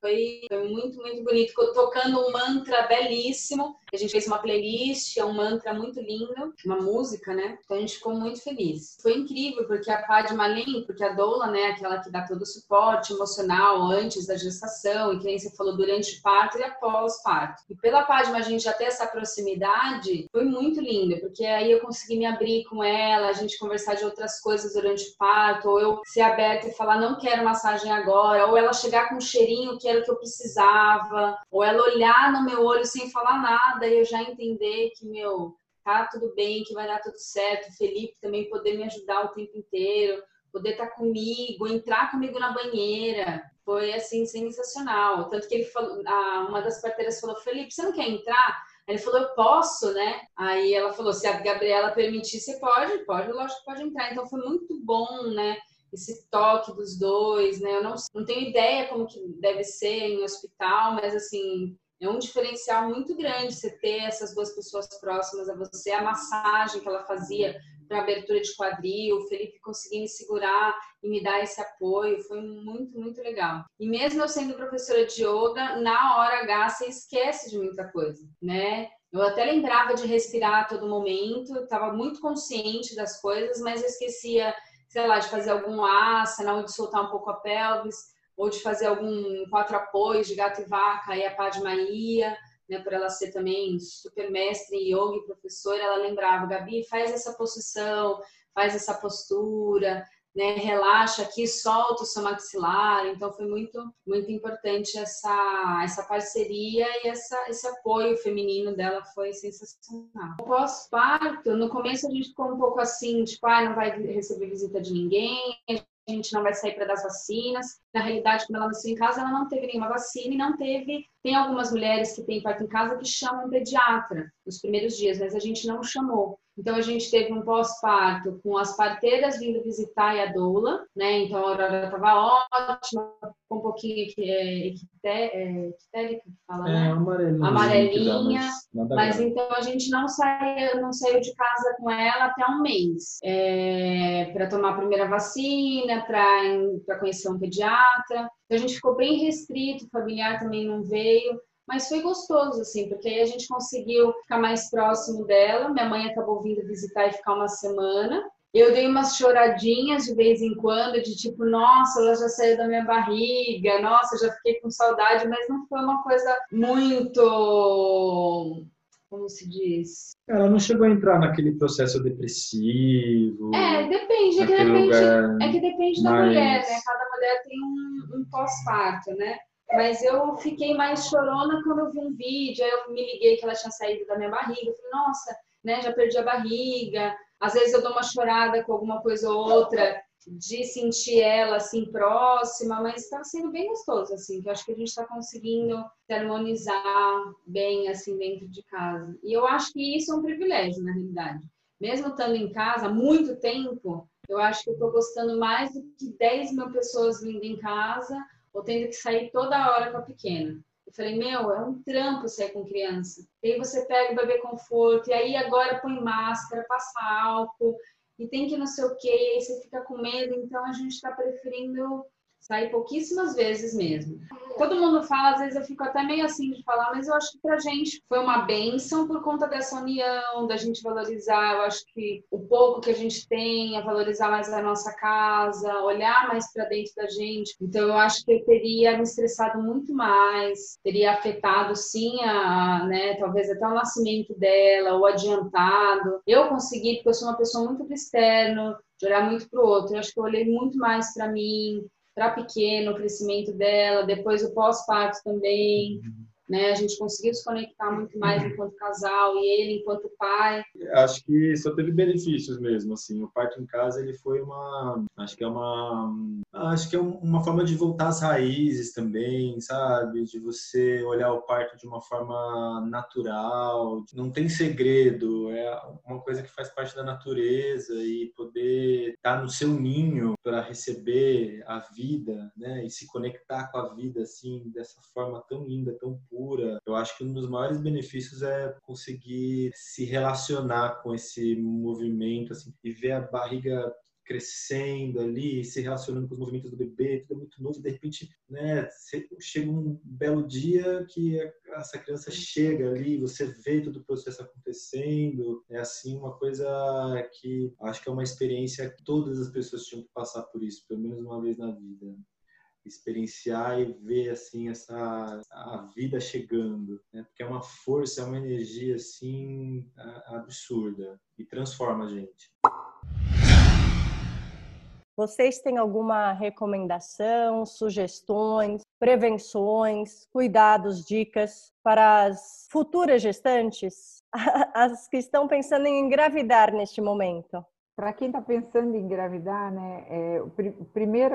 foi, 0.00 0.42
muito, 0.68 0.96
muito 0.98 1.24
bonito. 1.24 1.52
Tocando 1.74 2.20
um 2.20 2.32
mantra 2.32 2.86
belíssimo. 2.86 3.76
A 3.92 3.96
gente 3.96 4.12
fez 4.12 4.26
uma 4.26 4.38
playlist, 4.38 5.16
é 5.16 5.24
um 5.24 5.32
mantra 5.32 5.72
muito 5.72 5.98
lindo, 6.00 6.54
uma 6.64 6.76
música, 6.76 7.34
né? 7.34 7.58
Então 7.64 7.76
a 7.76 7.80
gente 7.80 7.96
ficou 7.96 8.12
muito 8.12 8.42
feliz. 8.42 8.98
Foi 9.00 9.14
incrível, 9.14 9.66
porque 9.66 9.90
a 9.90 10.02
Padma 10.02 10.46
Lim, 10.46 10.84
porque 10.84 11.02
a 11.02 11.14
doula, 11.14 11.46
né, 11.46 11.68
aquela 11.68 11.98
que 11.98 12.10
dá 12.10 12.26
todo 12.26 12.42
o 12.42 12.46
suporte 12.46 13.14
emocional 13.14 13.82
antes 13.82 14.26
da 14.26 14.36
gestação, 14.36 15.14
e 15.14 15.18
que 15.18 15.24
nem 15.24 15.38
você 15.38 15.50
falou, 15.56 15.74
durante 15.74 16.18
o 16.18 16.22
parto 16.22 16.58
e 16.58 16.62
após 16.62 17.14
o 17.14 17.22
parto. 17.22 17.62
E 17.70 17.74
pela 17.74 18.02
Padma 18.02 18.38
a 18.38 18.42
gente 18.42 18.64
já 18.64 18.74
ter 18.74 18.84
essa 18.84 19.06
proximidade, 19.06 20.28
foi 20.30 20.44
muito 20.44 20.80
lindo, 20.80 21.18
porque 21.20 21.46
aí 21.46 21.72
eu 21.72 21.80
consegui 21.80 22.18
me 22.18 22.26
abrir 22.26 22.64
com 22.64 22.84
ela, 22.84 23.28
a 23.28 23.32
gente 23.32 23.58
conversar 23.58 23.94
de 23.94 24.04
outras 24.04 24.38
coisas 24.38 24.74
durante 24.74 25.08
o 25.08 25.16
parto, 25.16 25.70
ou 25.70 25.80
eu 25.80 26.00
ser 26.04 26.20
aberta 26.20 26.68
e 26.68 26.74
falar, 26.74 27.00
não 27.00 27.18
quero 27.18 27.42
massagem 27.42 27.90
agora, 27.90 28.46
ou 28.46 28.56
ela 28.56 28.72
chegar 28.74 29.07
com 29.08 29.16
um 29.16 29.20
cheirinho 29.20 29.78
que 29.78 29.88
era 29.88 30.00
o 30.00 30.04
que 30.04 30.10
eu 30.10 30.16
precisava, 30.16 31.38
ou 31.50 31.62
ela 31.64 31.82
olhar 31.82 32.32
no 32.32 32.44
meu 32.44 32.64
olho 32.64 32.84
sem 32.84 33.10
falar 33.10 33.40
nada 33.40 33.86
e 33.86 33.98
eu 33.98 34.04
já 34.04 34.22
entender 34.22 34.90
que, 34.96 35.06
meu, 35.06 35.56
tá 35.84 36.06
tudo 36.10 36.34
bem, 36.34 36.64
que 36.64 36.74
vai 36.74 36.86
dar 36.86 37.00
tudo 37.00 37.18
certo. 37.18 37.68
O 37.68 37.76
Felipe 37.76 38.16
também 38.20 38.48
poder 38.48 38.76
me 38.76 38.84
ajudar 38.84 39.24
o 39.24 39.28
tempo 39.28 39.56
inteiro, 39.56 40.22
poder 40.52 40.70
estar 40.70 40.88
tá 40.88 40.94
comigo, 40.94 41.66
entrar 41.66 42.10
comigo 42.10 42.38
na 42.38 42.52
banheira. 42.52 43.42
Foi 43.64 43.92
assim 43.92 44.24
sensacional. 44.26 45.28
Tanto 45.28 45.48
que 45.48 45.54
ele 45.54 45.64
falou, 45.64 46.00
uma 46.48 46.60
das 46.60 46.80
parteiras 46.80 47.20
falou: 47.20 47.36
"Felipe, 47.36 47.72
você 47.72 47.82
não 47.82 47.92
quer 47.92 48.08
entrar?" 48.08 48.66
Ele 48.88 48.96
falou, 48.96 49.20
eu 49.20 49.28
posso, 49.34 49.92
né? 49.92 50.22
Aí 50.34 50.72
ela 50.72 50.94
falou, 50.94 51.12
se 51.12 51.26
a 51.26 51.38
Gabriela 51.40 51.90
permitir, 51.90 52.40
você 52.40 52.58
pode, 52.58 53.04
pode, 53.04 53.30
lógico 53.30 53.60
que 53.60 53.66
pode 53.66 53.82
entrar. 53.82 54.10
Então 54.10 54.26
foi 54.26 54.40
muito 54.40 54.80
bom, 54.82 55.24
né? 55.34 55.58
Esse 55.92 56.26
toque 56.30 56.72
dos 56.74 56.98
dois, 56.98 57.60
né? 57.60 57.76
Eu 57.76 57.82
não, 57.82 57.94
não 58.14 58.24
tenho 58.24 58.48
ideia 58.48 58.88
como 58.88 59.06
que 59.06 59.20
deve 59.40 59.64
ser 59.64 59.88
em 59.88 60.20
um 60.20 60.24
hospital, 60.24 60.94
mas 60.94 61.14
assim, 61.14 61.76
é 62.00 62.08
um 62.08 62.18
diferencial 62.18 62.88
muito 62.88 63.16
grande 63.16 63.54
você 63.54 63.70
ter 63.78 64.04
essas 64.04 64.34
duas 64.34 64.54
pessoas 64.54 64.88
próximas 65.00 65.48
a 65.48 65.56
você. 65.56 65.90
A 65.90 66.02
massagem 66.02 66.80
que 66.80 66.88
ela 66.88 67.04
fazia 67.04 67.58
para 67.88 68.00
abertura 68.00 68.40
de 68.40 68.54
quadril, 68.54 69.16
o 69.16 69.26
Felipe 69.28 69.58
conseguir 69.60 70.00
me 70.00 70.08
segurar 70.08 70.76
e 71.02 71.08
me 71.08 71.22
dar 71.22 71.42
esse 71.42 71.60
apoio, 71.60 72.22
foi 72.24 72.40
muito, 72.40 72.98
muito 73.00 73.20
legal. 73.22 73.64
E 73.80 73.88
mesmo 73.88 74.20
eu 74.20 74.28
sendo 74.28 74.54
professora 74.54 75.06
de 75.06 75.24
yoga, 75.24 75.76
na 75.80 76.18
hora 76.18 76.42
H 76.42 76.68
você 76.68 76.86
esquece 76.86 77.50
de 77.50 77.58
muita 77.58 77.90
coisa, 77.90 78.22
né? 78.40 78.88
Eu 79.10 79.22
até 79.22 79.42
lembrava 79.44 79.94
de 79.94 80.06
respirar 80.06 80.60
a 80.60 80.64
todo 80.64 80.86
momento, 80.86 81.56
estava 81.56 81.94
muito 81.94 82.20
consciente 82.20 82.94
das 82.94 83.20
coisas, 83.22 83.58
mas 83.60 83.80
eu 83.80 83.88
esquecia, 83.88 84.54
sei 84.88 85.06
lá, 85.06 85.18
de 85.18 85.28
fazer 85.28 85.50
algum 85.50 85.84
asana 85.84 86.54
ou 86.54 86.64
de 86.64 86.72
soltar 86.72 87.04
um 87.04 87.10
pouco 87.10 87.30
a 87.30 87.34
pelvis, 87.34 88.12
ou 88.36 88.48
de 88.48 88.60
fazer 88.60 88.86
algum 88.86 89.48
quatro 89.50 89.76
apoios 89.76 90.26
de 90.26 90.34
gato 90.34 90.62
e 90.62 90.64
vaca 90.64 91.16
e 91.16 91.24
a 91.26 91.34
Padmaia 91.34 92.36
né, 92.68 92.80
por 92.80 92.92
ela 92.92 93.08
ser 93.08 93.32
também 93.32 93.78
super 93.80 94.30
mestre 94.30 94.76
em 94.76 94.94
yoga 94.94 95.16
e 95.16 95.24
professora, 95.24 95.82
ela 95.82 95.96
lembrava, 95.96 96.46
Gabi, 96.46 96.84
faz 96.84 97.10
essa 97.10 97.32
posição, 97.32 98.20
faz 98.54 98.74
essa 98.74 98.94
postura, 98.94 100.04
né, 100.34 100.54
relaxa 100.54 101.22
aqui, 101.22 101.46
solta 101.46 102.02
o 102.02 102.06
seu 102.06 102.22
maxilar. 102.22 103.06
Então 103.06 103.32
foi 103.32 103.46
muito 103.46 103.92
muito 104.06 104.30
importante 104.30 104.98
essa 104.98 105.80
essa 105.82 106.02
parceria 106.04 106.86
e 107.04 107.08
essa 107.08 107.48
esse 107.48 107.66
apoio 107.66 108.16
feminino 108.18 108.76
dela 108.76 109.04
foi 109.14 109.32
sensacional. 109.32 110.36
Pós-parto, 110.38 111.56
no 111.56 111.68
começo 111.68 112.06
a 112.06 112.10
gente 112.10 112.28
ficou 112.28 112.52
um 112.52 112.58
pouco 112.58 112.80
assim, 112.80 113.24
tipo, 113.24 113.46
ah, 113.46 113.64
não 113.64 113.74
vai 113.74 113.90
receber 114.00 114.46
visita 114.46 114.80
de 114.80 114.92
ninguém, 114.92 115.56
a 116.08 116.12
gente 116.12 116.32
não 116.32 116.42
vai 116.42 116.54
sair 116.54 116.74
para 116.74 116.86
dar 116.86 116.94
as 116.94 117.02
vacinas. 117.02 117.80
Na 117.92 118.00
realidade, 118.00 118.46
quando 118.46 118.56
ela 118.56 118.68
nasceu 118.68 118.90
em 118.90 118.94
casa, 118.94 119.20
ela 119.20 119.30
não 119.30 119.46
teve 119.46 119.66
nenhuma 119.66 119.88
vacina 119.88 120.34
e 120.34 120.38
não 120.38 120.56
teve. 120.56 121.04
Tem 121.22 121.34
algumas 121.34 121.70
mulheres 121.70 122.14
que 122.14 122.22
têm 122.22 122.42
parto 122.42 122.64
em 122.64 122.68
casa 122.68 122.96
que 122.96 123.04
chamam 123.04 123.50
pediatra 123.50 124.32
nos 124.46 124.58
primeiros 124.58 124.96
dias, 124.96 125.18
mas 125.18 125.34
a 125.34 125.38
gente 125.38 125.66
não 125.66 125.82
chamou. 125.82 126.38
Então 126.58 126.74
a 126.74 126.80
gente 126.80 127.08
teve 127.08 127.32
um 127.32 127.42
pós-parto 127.42 128.40
com 128.42 128.56
as 128.58 128.76
parteiras 128.76 129.38
vindo 129.38 129.62
visitar 129.62 130.16
e 130.16 130.20
a 130.20 130.32
doula, 130.32 130.84
né? 130.94 131.20
Então 131.20 131.38
a 131.38 131.50
Aurora 131.50 131.84
estava 131.84 132.42
ótima, 132.66 133.12
com 133.48 133.58
um 133.58 133.60
pouquinho 133.60 134.12
que 134.12 134.28
é, 134.28 134.68
é, 135.04 136.08
que 136.08 136.22
fala, 136.46 136.68
é, 136.68 136.72
né? 136.72 136.90
Amarelinha. 136.90 137.48
Amarelinha. 137.48 138.40
Mas, 138.74 138.88
mas 138.88 139.20
então 139.20 139.52
a 139.52 139.60
gente 139.60 139.88
não 139.88 140.08
saiu, 140.08 140.82
não 140.82 140.92
saiu 140.92 141.20
de 141.20 141.32
casa 141.34 141.76
com 141.78 141.88
ela 141.88 142.24
até 142.24 142.44
um 142.46 142.60
mês 142.60 143.18
é, 143.22 144.30
para 144.32 144.48
tomar 144.48 144.70
a 144.70 144.76
primeira 144.78 145.08
vacina, 145.08 146.04
para 146.04 146.98
conhecer 146.98 147.30
um 147.30 147.38
pediatra. 147.38 148.28
Então 148.46 148.56
a 148.56 148.58
gente 148.58 148.74
ficou 148.74 148.96
bem 148.96 149.24
restrito, 149.24 149.84
o 149.84 149.90
familiar 149.90 150.40
também 150.40 150.66
não 150.66 150.82
veio. 150.82 151.40
Mas 151.68 151.86
foi 151.86 152.00
gostoso, 152.00 152.62
assim, 152.62 152.88
porque 152.88 153.06
aí 153.06 153.20
a 153.20 153.26
gente 153.26 153.46
conseguiu 153.46 154.10
ficar 154.22 154.38
mais 154.38 154.70
próximo 154.70 155.26
dela. 155.26 155.68
Minha 155.68 155.86
mãe 155.86 156.06
acabou 156.06 156.40
vindo 156.40 156.66
visitar 156.66 157.08
e 157.08 157.12
ficar 157.12 157.34
uma 157.34 157.46
semana. 157.46 158.24
Eu 158.54 158.72
dei 158.72 158.86
umas 158.86 159.16
choradinhas 159.16 160.04
de 160.04 160.14
vez 160.14 160.40
em 160.40 160.54
quando, 160.54 161.02
de 161.02 161.14
tipo, 161.14 161.44
nossa, 161.44 162.00
ela 162.00 162.14
já 162.14 162.28
saiu 162.30 162.56
da 162.56 162.66
minha 162.66 162.82
barriga, 162.86 163.82
nossa, 163.82 164.16
já 164.16 164.32
fiquei 164.32 164.54
com 164.60 164.70
saudade, 164.70 165.28
mas 165.28 165.46
não 165.50 165.66
foi 165.66 165.80
uma 165.80 166.02
coisa 166.02 166.34
muito. 166.50 167.20
Como 169.10 169.28
se 169.28 169.46
diz? 169.46 170.12
Ela 170.26 170.48
não 170.48 170.58
chegou 170.58 170.86
a 170.86 170.90
entrar 170.90 171.18
naquele 171.18 171.52
processo 171.52 172.02
depressivo. 172.02 173.54
É, 173.54 173.86
depende, 173.86 174.40
é 174.40 174.46
que 174.46 174.56
depende, 174.56 174.96
é 175.42 175.52
que 175.52 175.60
depende 175.60 176.02
da 176.02 176.12
mulher, 176.12 176.60
né? 176.60 176.80
Cada 176.84 177.10
mulher 177.10 177.42
tem 177.42 177.60
um, 177.62 178.20
um 178.20 178.24
pós-parto, 178.30 179.10
né? 179.16 179.38
Mas 179.72 180.02
eu 180.02 180.36
fiquei 180.36 180.74
mais 180.74 181.06
chorona 181.06 181.62
quando 181.62 181.80
eu 181.80 181.90
vi 181.90 181.98
um 181.98 182.14
vídeo, 182.14 182.64
aí 182.64 182.70
eu 182.70 182.92
me 182.92 183.04
liguei 183.04 183.36
que 183.36 183.44
ela 183.44 183.54
tinha 183.54 183.70
saído 183.70 184.06
da 184.06 184.16
minha 184.16 184.30
barriga. 184.30 184.70
Eu 184.70 184.74
falei, 184.74 184.90
nossa, 184.92 185.36
né, 185.62 185.82
já 185.82 185.92
perdi 185.92 186.16
a 186.16 186.22
barriga. 186.22 187.16
Às 187.38 187.52
vezes 187.52 187.72
eu 187.72 187.82
dou 187.82 187.92
uma 187.92 188.02
chorada 188.02 188.64
com 188.64 188.72
alguma 188.72 189.02
coisa 189.02 189.30
ou 189.30 189.50
outra 189.50 190.02
de 190.26 190.64
sentir 190.64 191.20
ela 191.20 191.56
assim 191.56 191.90
próxima, 191.90 192.82
mas 192.82 193.04
está 193.04 193.22
sendo 193.24 193.50
bem 193.50 193.68
gostoso 193.68 194.12
assim, 194.12 194.42
que 194.42 194.48
eu 194.48 194.52
acho 194.52 194.64
que 194.64 194.72
a 194.72 194.76
gente 194.76 194.88
está 194.88 195.06
conseguindo 195.06 195.82
harmonizar 196.10 197.24
bem 197.46 197.88
assim 197.88 198.18
dentro 198.18 198.48
de 198.48 198.62
casa. 198.64 199.16
E 199.22 199.32
eu 199.32 199.46
acho 199.46 199.72
que 199.72 199.96
isso 199.96 200.12
é 200.12 200.16
um 200.16 200.22
privilégio 200.22 200.82
na 200.82 200.92
realidade. 200.92 201.46
Mesmo 201.80 202.08
estando 202.08 202.34
em 202.34 202.52
casa 202.52 202.86
há 202.86 202.92
muito 202.92 203.36
tempo, 203.36 204.08
eu 204.28 204.38
acho 204.38 204.64
que 204.64 204.70
eu 204.70 204.74
estou 204.74 204.90
gostando 204.90 205.38
mais 205.38 205.72
do 205.72 205.82
que 205.98 206.12
10 206.18 206.52
mil 206.52 206.70
pessoas 206.72 207.22
vindo 207.22 207.44
em 207.44 207.56
casa 207.56 208.18
ou 208.52 208.62
tendo 208.62 208.86
que 208.86 208.94
sair 208.94 209.30
toda 209.30 209.70
hora 209.70 209.90
com 209.90 209.98
a 209.98 210.02
pequena. 210.02 210.60
Eu 210.86 210.92
falei, 210.92 211.18
meu, 211.18 211.52
é 211.52 211.60
um 211.60 211.82
trampo 211.82 212.28
sair 212.28 212.50
com 212.52 212.64
criança. 212.64 213.26
E 213.42 213.52
aí 213.52 213.58
você 213.58 213.84
pega 213.86 214.12
o 214.12 214.16
bebê 214.16 214.38
conforto, 214.38 215.10
e 215.10 215.12
aí 215.12 215.36
agora 215.36 215.80
põe 215.80 216.00
máscara, 216.00 216.64
passa 216.66 216.98
álcool, 217.22 217.76
e 218.18 218.26
tem 218.26 218.48
que 218.48 218.56
não 218.56 218.66
sei 218.66 218.84
o 218.84 218.96
quê, 218.96 219.08
e 219.08 219.34
aí 219.34 219.40
você 219.40 219.60
fica 219.60 219.82
com 219.82 219.98
medo. 219.98 220.34
Então 220.34 220.64
a 220.64 220.72
gente 220.72 220.92
está 220.92 221.12
preferindo 221.12 222.04
sair 222.40 222.70
pouquíssimas 222.70 223.34
vezes 223.34 223.74
mesmo. 223.74 224.18
Todo 224.56 224.76
mundo 224.76 225.04
fala, 225.04 225.34
às 225.34 225.40
vezes 225.40 225.56
eu 225.56 225.62
fico 225.62 225.84
até 225.84 226.02
meio 226.02 226.24
assim 226.24 226.50
de 226.50 226.62
falar, 226.64 226.90
mas 226.92 227.06
eu 227.06 227.14
acho 227.14 227.32
que 227.32 227.38
pra 227.40 227.58
gente 227.58 228.02
foi 228.08 228.18
uma 228.18 228.38
benção 228.38 229.06
por 229.06 229.22
conta 229.22 229.46
dessa 229.46 229.80
união, 229.80 230.46
da 230.48 230.56
gente 230.56 230.82
valorizar. 230.82 231.54
Eu 231.54 231.62
acho 231.62 231.84
que 231.94 232.24
o 232.30 232.40
pouco 232.40 232.80
que 232.80 232.90
a 232.90 232.94
gente 232.94 233.28
tem, 233.28 233.76
a 233.76 233.82
valorizar 233.82 234.30
mais 234.30 234.52
a 234.52 234.60
nossa 234.60 234.92
casa, 234.94 235.82
olhar 235.82 236.26
mais 236.26 236.52
para 236.52 236.64
dentro 236.64 236.92
da 236.96 237.06
gente. 237.08 237.54
Então 237.60 237.82
eu 237.82 237.94
acho 237.94 238.24
que 238.24 238.32
eu 238.32 238.44
teria 238.44 238.96
me 238.96 239.04
estressado 239.04 239.62
muito 239.62 239.94
mais, 239.94 240.78
teria 240.82 241.12
afetado 241.12 241.76
sim 241.76 242.20
a, 242.24 242.84
né, 242.86 243.14
talvez 243.14 243.48
até 243.50 243.66
o 243.66 243.74
nascimento 243.74 244.34
dela, 244.36 244.98
o 244.98 245.06
adiantado. 245.06 246.20
Eu 246.26 246.48
consegui, 246.48 246.96
porque 246.96 247.10
eu 247.10 247.14
sou 247.14 247.28
uma 247.28 247.36
pessoa 247.36 247.64
muito 247.64 247.84
pro 247.84 247.94
externo, 247.94 248.76
de 248.98 249.06
olhar 249.06 249.28
muito 249.28 249.48
pro 249.48 249.64
outro. 249.64 249.94
Eu 249.94 250.00
acho 250.00 250.12
que 250.12 250.18
eu 250.18 250.24
olhei 250.24 250.44
muito 250.44 250.76
mais 250.78 251.14
para 251.14 251.30
mim, 251.30 251.86
para 252.18 252.32
pequeno, 252.32 252.90
o 252.90 252.94
crescimento 252.96 253.52
dela, 253.52 254.02
depois 254.02 254.42
o 254.42 254.52
pós-parto 254.52 255.22
também. 255.22 256.00
Uhum 256.04 256.27
né? 256.48 256.70
A 256.70 256.74
gente 256.74 256.98
conseguiu 256.98 257.34
se 257.34 257.44
conectar 257.44 257.90
muito 257.90 258.18
mais 258.18 258.42
enquanto 258.42 258.74
casal 258.76 259.36
e 259.36 259.46
ele 259.46 259.80
enquanto 259.80 260.10
pai. 260.18 260.62
Acho 260.94 261.22
que 261.24 261.56
só 261.56 261.74
teve 261.74 261.92
benefícios 261.92 262.58
mesmo, 262.58 262.94
assim. 262.94 263.22
O 263.22 263.28
parto 263.28 263.60
em 263.60 263.66
casa 263.66 264.00
ele 264.00 264.14
foi 264.14 264.40
uma, 264.40 265.04
acho 265.18 265.36
que 265.36 265.44
é 265.44 265.48
uma, 265.48 266.14
acho 266.52 266.88
que 266.88 266.96
é 266.96 267.00
uma 267.00 267.44
forma 267.44 267.64
de 267.64 267.74
voltar 267.74 268.08
às 268.08 268.22
raízes 268.22 268.92
também, 268.92 269.60
sabe? 269.60 270.24
De 270.24 270.38
você 270.38 271.02
olhar 271.04 271.32
o 271.32 271.42
parto 271.42 271.76
de 271.76 271.86
uma 271.86 272.00
forma 272.00 272.86
natural, 272.88 274.04
não 274.14 274.30
tem 274.30 274.48
segredo, 274.48 275.50
é 275.50 275.80
uma 276.06 276.20
coisa 276.20 276.42
que 276.42 276.54
faz 276.54 276.70
parte 276.70 276.94
da 276.96 277.02
natureza 277.02 277.94
e 277.94 278.32
poder 278.36 279.14
estar 279.14 279.42
no 279.42 279.48
seu 279.48 279.68
ninho 279.68 280.34
para 280.42 280.62
receber 280.62 281.62
a 281.66 281.80
vida, 281.94 282.50
né? 282.56 282.84
E 282.84 282.90
se 282.90 283.06
conectar 283.06 283.70
com 283.70 283.78
a 283.78 283.94
vida 283.94 284.22
assim 284.22 284.70
dessa 284.74 285.00
forma 285.12 285.44
tão 285.48 285.64
linda, 285.64 285.92
tão 285.98 286.18
pura 286.30 286.37
Eu 286.86 286.94
acho 286.94 287.16
que 287.16 287.24
um 287.24 287.32
dos 287.32 287.48
maiores 287.48 287.80
benefícios 287.80 288.42
é 288.42 288.74
conseguir 288.82 289.70
se 289.74 290.04
relacionar 290.04 291.02
com 291.02 291.14
esse 291.14 291.56
movimento, 291.56 292.52
assim, 292.52 292.72
e 292.82 292.90
ver 292.90 293.12
a 293.12 293.20
barriga 293.20 293.92
crescendo 294.28 295.20
ali, 295.20 295.64
se 295.64 295.80
relacionando 295.80 296.28
com 296.28 296.34
os 296.34 296.38
movimentos 296.38 296.70
do 296.70 296.76
bebê, 296.76 297.24
tudo 297.26 297.32
é 297.32 297.38
muito 297.38 297.62
novo, 297.62 297.80
de 297.80 297.88
repente, 297.88 298.28
né, 298.46 298.86
chega 299.40 299.70
um 299.70 299.98
belo 300.04 300.46
dia 300.46 301.06
que 301.08 301.38
essa 301.68 301.98
criança 301.98 302.30
chega 302.30 302.90
ali, 302.90 303.16
você 303.16 303.46
vê 303.46 303.80
todo 303.80 303.96
o 303.96 304.04
processo 304.04 304.42
acontecendo, 304.42 305.64
é 305.70 305.78
assim 305.78 306.18
uma 306.18 306.36
coisa 306.38 306.66
que 307.40 307.72
acho 307.80 308.02
que 308.02 308.08
é 308.10 308.12
uma 308.12 308.22
experiência 308.22 308.90
que 308.90 309.02
todas 309.02 309.40
as 309.40 309.48
pessoas 309.50 309.86
tinham 309.86 310.02
que 310.02 310.10
passar 310.12 310.42
por 310.42 310.62
isso, 310.62 310.86
pelo 310.86 311.00
menos 311.00 311.20
uma 311.20 311.40
vez 311.40 311.56
na 311.56 311.70
vida 311.70 312.14
experienciar 312.88 313.80
e 313.80 313.84
ver 313.84 314.30
assim 314.30 314.68
essa 314.68 315.40
a 315.50 315.90
vida 315.94 316.20
chegando, 316.20 317.00
né? 317.12 317.22
Porque 317.24 317.42
é 317.42 317.46
uma 317.46 317.62
força, 317.62 318.22
é 318.22 318.24
uma 318.24 318.38
energia 318.38 318.96
assim 318.96 319.90
absurda 320.26 321.20
e 321.38 321.44
transforma 321.44 322.04
a 322.04 322.08
gente. 322.08 322.52
Vocês 325.16 325.58
têm 325.60 325.76
alguma 325.78 326.32
recomendação, 326.32 327.66
sugestões 327.66 328.82
prevenções, 328.98 330.26
cuidados, 330.32 331.04
dicas 331.04 331.72
para 331.82 332.24
as 332.24 332.66
futuras 332.70 333.22
gestantes, 333.22 334.22
as 334.74 335.08
que 335.08 335.16
estão 335.16 335.46
pensando 335.46 335.86
em 335.86 336.00
engravidar 336.00 336.72
neste 336.72 337.00
momento? 337.00 337.64
Para 337.98 338.12
quem 338.12 338.28
está 338.28 338.40
pensando 338.40 338.94
em 338.94 339.00
engravidar, 339.00 339.72
né, 339.72 340.04
é, 340.08 340.40
o 340.40 340.48
pr 340.50 340.70
primeiro, 340.92 341.34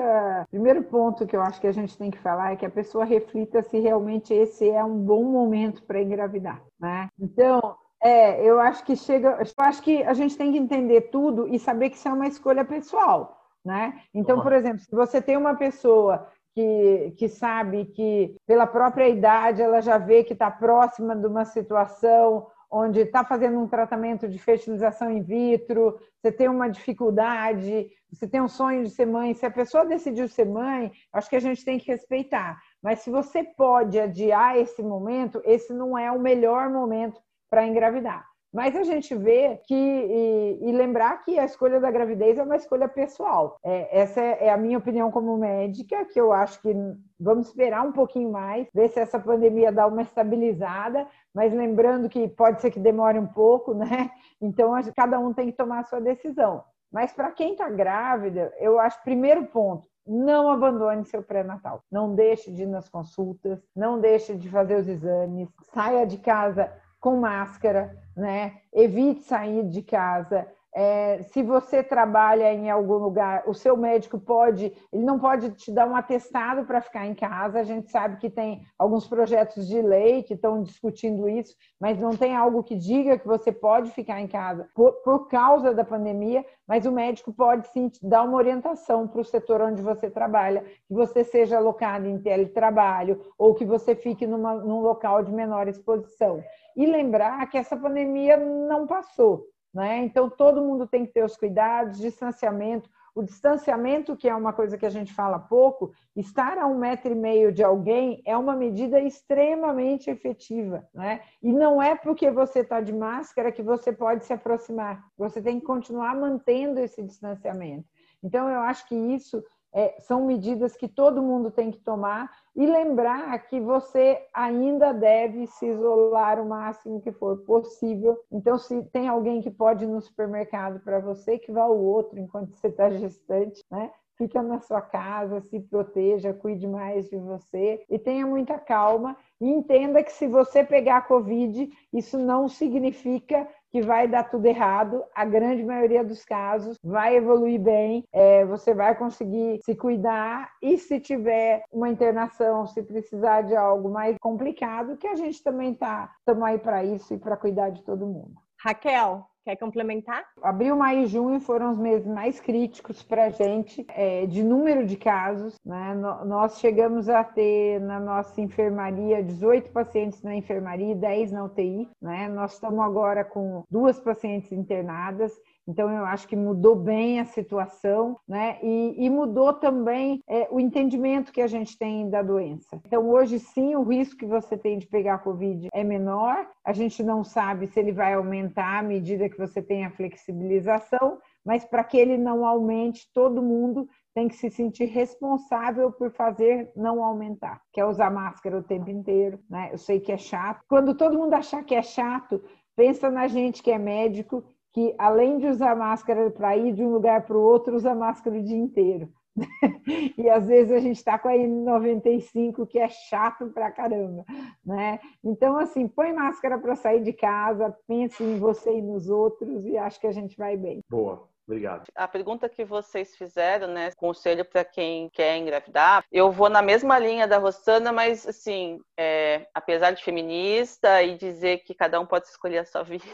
primeiro 0.50 0.82
ponto 0.84 1.26
que 1.26 1.36
eu 1.36 1.42
acho 1.42 1.60
que 1.60 1.66
a 1.66 1.72
gente 1.72 1.98
tem 1.98 2.10
que 2.10 2.16
falar 2.16 2.52
é 2.52 2.56
que 2.56 2.64
a 2.64 2.70
pessoa 2.70 3.04
reflita 3.04 3.60
se 3.60 3.78
realmente 3.78 4.32
esse 4.32 4.70
é 4.70 4.82
um 4.82 4.96
bom 4.96 5.24
momento 5.24 5.82
para 5.82 6.00
engravidar. 6.00 6.62
Né? 6.80 7.10
Então, 7.20 7.76
é, 8.02 8.42
eu 8.42 8.58
acho 8.58 8.82
que 8.82 8.96
chega. 8.96 9.36
Eu 9.38 9.64
acho 9.64 9.82
que 9.82 10.02
a 10.04 10.14
gente 10.14 10.38
tem 10.38 10.52
que 10.52 10.58
entender 10.58 11.10
tudo 11.10 11.46
e 11.48 11.58
saber 11.58 11.90
que 11.90 11.96
isso 11.96 12.08
é 12.08 12.12
uma 12.14 12.28
escolha 12.28 12.64
pessoal. 12.64 13.38
Né? 13.62 14.00
Então, 14.14 14.40
por 14.40 14.54
exemplo, 14.54 14.78
se 14.78 14.96
você 14.96 15.20
tem 15.20 15.36
uma 15.36 15.56
pessoa 15.56 16.26
que, 16.54 17.14
que 17.18 17.28
sabe 17.28 17.84
que, 17.84 18.36
pela 18.46 18.66
própria 18.66 19.06
idade, 19.06 19.60
ela 19.60 19.82
já 19.82 19.98
vê 19.98 20.24
que 20.24 20.32
está 20.32 20.50
próxima 20.50 21.14
de 21.14 21.26
uma 21.26 21.44
situação 21.44 22.46
onde 22.74 23.00
está 23.00 23.24
fazendo 23.24 23.56
um 23.60 23.68
tratamento 23.68 24.26
de 24.26 24.36
fertilização 24.36 25.08
in 25.08 25.22
vitro, 25.22 25.96
você 26.20 26.32
tem 26.32 26.48
uma 26.48 26.68
dificuldade, 26.68 27.88
você 28.12 28.26
tem 28.26 28.40
um 28.40 28.48
sonho 28.48 28.82
de 28.82 28.90
ser 28.90 29.06
mãe. 29.06 29.32
Se 29.32 29.46
a 29.46 29.50
pessoa 29.50 29.86
decidiu 29.86 30.26
ser 30.26 30.46
mãe, 30.46 30.90
acho 31.12 31.30
que 31.30 31.36
a 31.36 31.40
gente 31.40 31.64
tem 31.64 31.78
que 31.78 31.92
respeitar. 31.92 32.60
Mas 32.82 32.98
se 32.98 33.10
você 33.10 33.44
pode 33.44 34.00
adiar 34.00 34.58
esse 34.58 34.82
momento, 34.82 35.40
esse 35.44 35.72
não 35.72 35.96
é 35.96 36.10
o 36.10 36.18
melhor 36.18 36.68
momento 36.68 37.20
para 37.48 37.64
engravidar. 37.64 38.26
Mas 38.54 38.76
a 38.76 38.84
gente 38.84 39.12
vê 39.16 39.60
que, 39.66 39.74
e, 39.74 40.58
e, 40.62 40.72
lembrar 40.72 41.24
que 41.24 41.36
a 41.40 41.44
escolha 41.44 41.80
da 41.80 41.90
gravidez 41.90 42.38
é 42.38 42.42
uma 42.44 42.54
escolha 42.54 42.88
pessoal. 42.88 43.56
É, 43.64 44.00
essa 44.00 44.20
é, 44.20 44.46
é 44.46 44.52
a 44.52 44.56
minha 44.56 44.78
opinião 44.78 45.10
como 45.10 45.36
médica, 45.36 46.04
que 46.04 46.20
eu 46.20 46.32
acho 46.32 46.62
que 46.62 46.72
vamos 47.18 47.48
esperar 47.48 47.84
um 47.84 47.90
pouquinho 47.90 48.30
mais, 48.30 48.68
ver 48.72 48.90
se 48.90 49.00
essa 49.00 49.18
pandemia 49.18 49.72
dá 49.72 49.88
uma 49.88 50.02
estabilizada, 50.02 51.04
mas 51.34 51.52
lembrando 51.52 52.08
que 52.08 52.28
pode 52.28 52.60
ser 52.60 52.70
que 52.70 52.78
demore 52.78 53.18
um 53.18 53.26
pouco, 53.26 53.74
né? 53.74 54.10
Então, 54.40 54.72
cada 54.94 55.18
um 55.18 55.32
tem 55.32 55.46
que 55.46 55.56
tomar 55.56 55.80
a 55.80 55.84
sua 55.84 56.00
decisão. 56.00 56.62
Mas 56.92 57.12
para 57.12 57.32
quem 57.32 57.52
está 57.52 57.68
grávida, 57.68 58.52
eu 58.58 58.78
acho, 58.78 59.02
primeiro 59.02 59.46
ponto, 59.46 59.88
não 60.06 60.48
abandone 60.48 61.04
seu 61.04 61.22
pré-natal. 61.22 61.82
Não 61.90 62.14
deixe 62.14 62.52
de 62.52 62.62
ir 62.62 62.66
nas 62.66 62.88
consultas, 62.88 63.60
não 63.74 63.98
deixe 63.98 64.34
de 64.36 64.48
fazer 64.48 64.76
os 64.76 64.86
exames, 64.86 65.48
saia 65.72 66.06
de 66.06 66.18
casa 66.18 66.70
com 67.00 67.16
máscara, 67.16 67.98
né? 68.16 68.60
Evite 68.72 69.22
sair 69.24 69.68
de 69.68 69.82
casa. 69.82 70.46
É, 70.76 71.22
se 71.22 71.40
você 71.40 71.84
trabalha 71.84 72.52
em 72.52 72.68
algum 72.68 72.96
lugar, 72.96 73.44
o 73.46 73.54
seu 73.54 73.76
médico 73.76 74.18
pode, 74.18 74.72
ele 74.92 75.04
não 75.04 75.20
pode 75.20 75.52
te 75.52 75.70
dar 75.70 75.86
um 75.86 75.94
atestado 75.94 76.64
para 76.64 76.80
ficar 76.80 77.06
em 77.06 77.14
casa. 77.14 77.60
A 77.60 77.62
gente 77.62 77.92
sabe 77.92 78.16
que 78.16 78.28
tem 78.28 78.62
alguns 78.76 79.06
projetos 79.06 79.68
de 79.68 79.80
lei 79.80 80.24
que 80.24 80.34
estão 80.34 80.62
discutindo 80.62 81.28
isso, 81.28 81.54
mas 81.80 82.00
não 82.00 82.16
tem 82.16 82.34
algo 82.34 82.64
que 82.64 82.74
diga 82.74 83.16
que 83.16 83.26
você 83.26 83.52
pode 83.52 83.92
ficar 83.92 84.20
em 84.20 84.26
casa 84.26 84.68
por, 84.74 84.92
por 85.04 85.28
causa 85.28 85.72
da 85.72 85.84
pandemia. 85.84 86.44
Mas 86.66 86.86
o 86.86 86.92
médico 86.92 87.32
pode 87.32 87.68
sim 87.68 87.88
te 87.88 88.04
dar 88.04 88.24
uma 88.24 88.36
orientação 88.36 89.06
para 89.06 89.20
o 89.20 89.24
setor 89.24 89.60
onde 89.60 89.80
você 89.80 90.10
trabalha, 90.10 90.64
que 90.88 90.94
você 90.94 91.22
seja 91.22 91.58
alocado 91.58 92.08
em 92.08 92.18
teletrabalho 92.18 93.20
ou 93.38 93.54
que 93.54 93.64
você 93.64 93.94
fique 93.94 94.26
numa, 94.26 94.54
num 94.54 94.80
local 94.80 95.22
de 95.22 95.30
menor 95.30 95.68
exposição 95.68 96.42
e 96.76 96.86
lembrar 96.86 97.46
que 97.48 97.58
essa 97.58 97.76
pandemia 97.76 98.36
não 98.36 98.86
passou. 98.86 99.53
Né? 99.74 100.04
Então, 100.04 100.30
todo 100.30 100.62
mundo 100.62 100.86
tem 100.86 101.04
que 101.04 101.12
ter 101.12 101.24
os 101.24 101.36
cuidados, 101.36 101.98
distanciamento. 101.98 102.88
O 103.14 103.22
distanciamento, 103.22 104.16
que 104.16 104.28
é 104.28 104.34
uma 104.34 104.52
coisa 104.52 104.76
que 104.78 104.86
a 104.86 104.90
gente 104.90 105.12
fala 105.12 105.38
pouco, 105.38 105.92
estar 106.16 106.58
a 106.58 106.66
um 106.66 106.78
metro 106.78 107.12
e 107.12 107.14
meio 107.14 107.52
de 107.52 107.62
alguém 107.62 108.22
é 108.24 108.36
uma 108.36 108.56
medida 108.56 109.00
extremamente 109.00 110.10
efetiva. 110.10 110.86
Né? 110.92 111.20
E 111.42 111.52
não 111.52 111.82
é 111.82 111.94
porque 111.94 112.30
você 112.30 112.60
está 112.60 112.80
de 112.80 112.92
máscara 112.92 113.52
que 113.52 113.62
você 113.62 113.92
pode 113.92 114.24
se 114.24 114.32
aproximar. 114.32 115.04
Você 115.16 115.42
tem 115.42 115.60
que 115.60 115.66
continuar 115.66 116.14
mantendo 116.16 116.80
esse 116.80 117.02
distanciamento. 117.02 117.88
Então, 118.22 118.48
eu 118.48 118.60
acho 118.60 118.88
que 118.88 118.94
isso 118.94 119.44
é, 119.74 119.96
são 119.98 120.24
medidas 120.24 120.76
que 120.76 120.86
todo 120.86 121.20
mundo 121.20 121.50
tem 121.50 121.72
que 121.72 121.80
tomar 121.80 122.30
e 122.54 122.64
lembrar 122.64 123.36
que 123.46 123.60
você 123.60 124.24
ainda 124.32 124.92
deve 124.92 125.48
se 125.48 125.66
isolar 125.66 126.40
o 126.40 126.48
máximo 126.48 127.00
que 127.00 127.10
for 127.10 127.38
possível. 127.38 128.16
Então, 128.30 128.56
se 128.56 128.84
tem 128.84 129.08
alguém 129.08 129.42
que 129.42 129.50
pode 129.50 129.84
ir 129.84 129.88
no 129.88 130.00
supermercado 130.00 130.78
para 130.78 131.00
você, 131.00 131.36
que 131.36 131.50
vá 131.50 131.62
ao 131.62 131.76
outro 131.76 132.20
enquanto 132.20 132.54
você 132.54 132.68
está 132.68 132.88
gestante, 132.88 133.64
né? 133.68 133.90
Fica 134.16 134.40
na 134.40 134.60
sua 134.60 134.80
casa, 134.80 135.40
se 135.40 135.58
proteja, 135.58 136.32
cuide 136.32 136.68
mais 136.68 137.10
de 137.10 137.16
você 137.16 137.84
e 137.90 137.98
tenha 137.98 138.24
muita 138.24 138.56
calma. 138.56 139.16
E 139.40 139.48
entenda 139.50 140.04
que 140.04 140.12
se 140.12 140.28
você 140.28 140.62
pegar 140.62 141.08
Covid, 141.08 141.68
isso 141.92 142.16
não 142.16 142.48
significa 142.48 143.48
que 143.74 143.82
vai 143.82 144.06
dar 144.06 144.30
tudo 144.30 144.46
errado. 144.46 145.02
A 145.12 145.24
grande 145.24 145.64
maioria 145.64 146.04
dos 146.04 146.24
casos 146.24 146.78
vai 146.80 147.16
evoluir 147.16 147.60
bem, 147.60 148.06
é, 148.12 148.44
você 148.44 148.72
vai 148.72 148.94
conseguir 148.94 149.58
se 149.64 149.74
cuidar 149.74 150.52
e 150.62 150.78
se 150.78 151.00
tiver 151.00 151.64
uma 151.72 151.88
internação, 151.88 152.68
se 152.68 152.80
precisar 152.84 153.42
de 153.42 153.56
algo 153.56 153.90
mais 153.90 154.16
complicado, 154.20 154.96
que 154.96 155.08
a 155.08 155.16
gente 155.16 155.42
também 155.42 155.72
está 155.72 156.14
aí 156.44 156.56
para 156.56 156.84
isso 156.84 157.14
e 157.14 157.18
para 157.18 157.36
cuidar 157.36 157.70
de 157.70 157.82
todo 157.82 158.06
mundo. 158.06 158.36
Raquel, 158.60 159.26
Quer 159.44 159.56
complementar? 159.56 160.24
Abril, 160.42 160.74
maio 160.74 161.02
e 161.02 161.06
junho 161.06 161.38
foram 161.38 161.70
os 161.70 161.78
meses 161.78 162.06
mais 162.06 162.40
críticos 162.40 163.02
para 163.02 163.26
a 163.26 163.30
gente, 163.30 163.84
é, 163.90 164.24
de 164.24 164.42
número 164.42 164.86
de 164.86 164.96
casos. 164.96 165.60
Né? 165.62 165.94
Nós 166.24 166.58
chegamos 166.58 167.10
a 167.10 167.22
ter 167.22 167.78
na 167.80 168.00
nossa 168.00 168.40
enfermaria 168.40 169.22
18 169.22 169.70
pacientes 169.70 170.22
na 170.22 170.34
enfermaria 170.34 170.92
e 170.92 170.94
10 170.94 171.32
na 171.32 171.44
UTI. 171.44 171.90
Né? 172.00 172.26
Nós 172.28 172.54
estamos 172.54 172.80
agora 172.80 173.22
com 173.22 173.64
duas 173.70 174.00
pacientes 174.00 174.50
internadas 174.50 175.38
então, 175.66 175.90
eu 175.90 176.04
acho 176.04 176.28
que 176.28 176.36
mudou 176.36 176.76
bem 176.76 177.20
a 177.20 177.24
situação, 177.24 178.18
né? 178.28 178.58
E, 178.62 179.06
e 179.06 179.10
mudou 179.10 179.52
também 179.52 180.22
é, 180.28 180.46
o 180.50 180.60
entendimento 180.60 181.32
que 181.32 181.40
a 181.40 181.46
gente 181.46 181.78
tem 181.78 182.08
da 182.10 182.22
doença. 182.22 182.80
Então, 182.86 183.08
hoje 183.08 183.38
sim, 183.38 183.74
o 183.74 183.82
risco 183.82 184.18
que 184.18 184.26
você 184.26 184.58
tem 184.58 184.78
de 184.78 184.86
pegar 184.86 185.18
Covid 185.18 185.68
é 185.72 185.82
menor. 185.82 186.46
A 186.64 186.72
gente 186.72 187.02
não 187.02 187.24
sabe 187.24 187.66
se 187.66 187.80
ele 187.80 187.92
vai 187.92 188.14
aumentar 188.14 188.78
à 188.78 188.82
medida 188.82 189.28
que 189.28 189.38
você 189.38 189.62
tem 189.62 189.84
a 189.84 189.90
flexibilização, 189.90 191.18
mas 191.44 191.64
para 191.64 191.84
que 191.84 191.96
ele 191.96 192.18
não 192.18 192.46
aumente, 192.46 193.08
todo 193.12 193.42
mundo 193.42 193.88
tem 194.14 194.28
que 194.28 194.36
se 194.36 194.50
sentir 194.50 194.84
responsável 194.84 195.90
por 195.90 196.10
fazer 196.10 196.70
não 196.76 197.02
aumentar, 197.02 197.60
que 197.72 197.80
é 197.80 197.84
usar 197.84 198.10
máscara 198.10 198.58
o 198.58 198.62
tempo 198.62 198.88
inteiro, 198.90 199.40
né? 199.50 199.70
Eu 199.72 199.78
sei 199.78 199.98
que 199.98 200.12
é 200.12 200.18
chato. 200.18 200.62
Quando 200.68 200.94
todo 200.94 201.18
mundo 201.18 201.34
achar 201.34 201.64
que 201.64 201.74
é 201.74 201.82
chato, 201.82 202.40
pensa 202.76 203.10
na 203.10 203.26
gente 203.26 203.62
que 203.62 203.70
é 203.70 203.78
médico 203.78 204.44
que 204.74 204.94
além 204.98 205.38
de 205.38 205.46
usar 205.46 205.76
máscara 205.76 206.30
para 206.30 206.56
ir 206.56 206.74
de 206.74 206.84
um 206.84 206.92
lugar 206.92 207.22
para 207.24 207.36
o 207.36 207.40
outro, 207.40 207.76
usa 207.76 207.94
máscara 207.94 208.36
o 208.36 208.42
dia 208.42 208.58
inteiro. 208.58 209.08
e 210.18 210.28
às 210.28 210.46
vezes 210.46 210.72
a 210.72 210.78
gente 210.78 210.96
está 210.96 211.18
com 211.18 211.28
a 211.28 211.32
N95 211.32 212.66
que 212.66 212.78
é 212.78 212.88
chato 212.88 213.48
pra 213.50 213.70
caramba, 213.70 214.24
né? 214.64 215.00
Então 215.24 215.56
assim, 215.58 215.88
põe 215.88 216.12
máscara 216.12 216.58
para 216.58 216.76
sair 216.76 217.02
de 217.02 217.12
casa, 217.12 217.76
pense 217.86 218.22
em 218.22 218.38
você 218.38 218.78
e 218.78 218.82
nos 218.82 219.08
outros 219.08 219.64
e 219.64 219.76
acho 219.76 220.00
que 220.00 220.06
a 220.06 220.12
gente 220.12 220.36
vai 220.36 220.56
bem. 220.56 220.80
Boa. 220.90 221.28
Obrigado. 221.46 221.84
A 221.94 222.08
pergunta 222.08 222.48
que 222.48 222.64
vocês 222.64 223.14
fizeram, 223.16 223.68
né, 223.68 223.90
conselho 223.96 224.46
para 224.46 224.64
quem 224.64 225.10
quer 225.10 225.36
engravidar, 225.36 226.02
eu 226.10 226.32
vou 226.32 226.48
na 226.48 226.62
mesma 226.62 226.98
linha 226.98 227.28
da 227.28 227.36
Rosana, 227.36 227.92
mas 227.92 228.26
assim, 228.26 228.80
é, 228.98 229.46
apesar 229.52 229.90
de 229.90 230.02
feminista 230.02 231.02
e 231.02 231.18
dizer 231.18 231.58
que 231.58 231.74
cada 231.74 232.00
um 232.00 232.06
pode 232.06 232.28
escolher 232.28 232.58
a 232.58 232.64
sua 232.64 232.82
vida, 232.82 233.04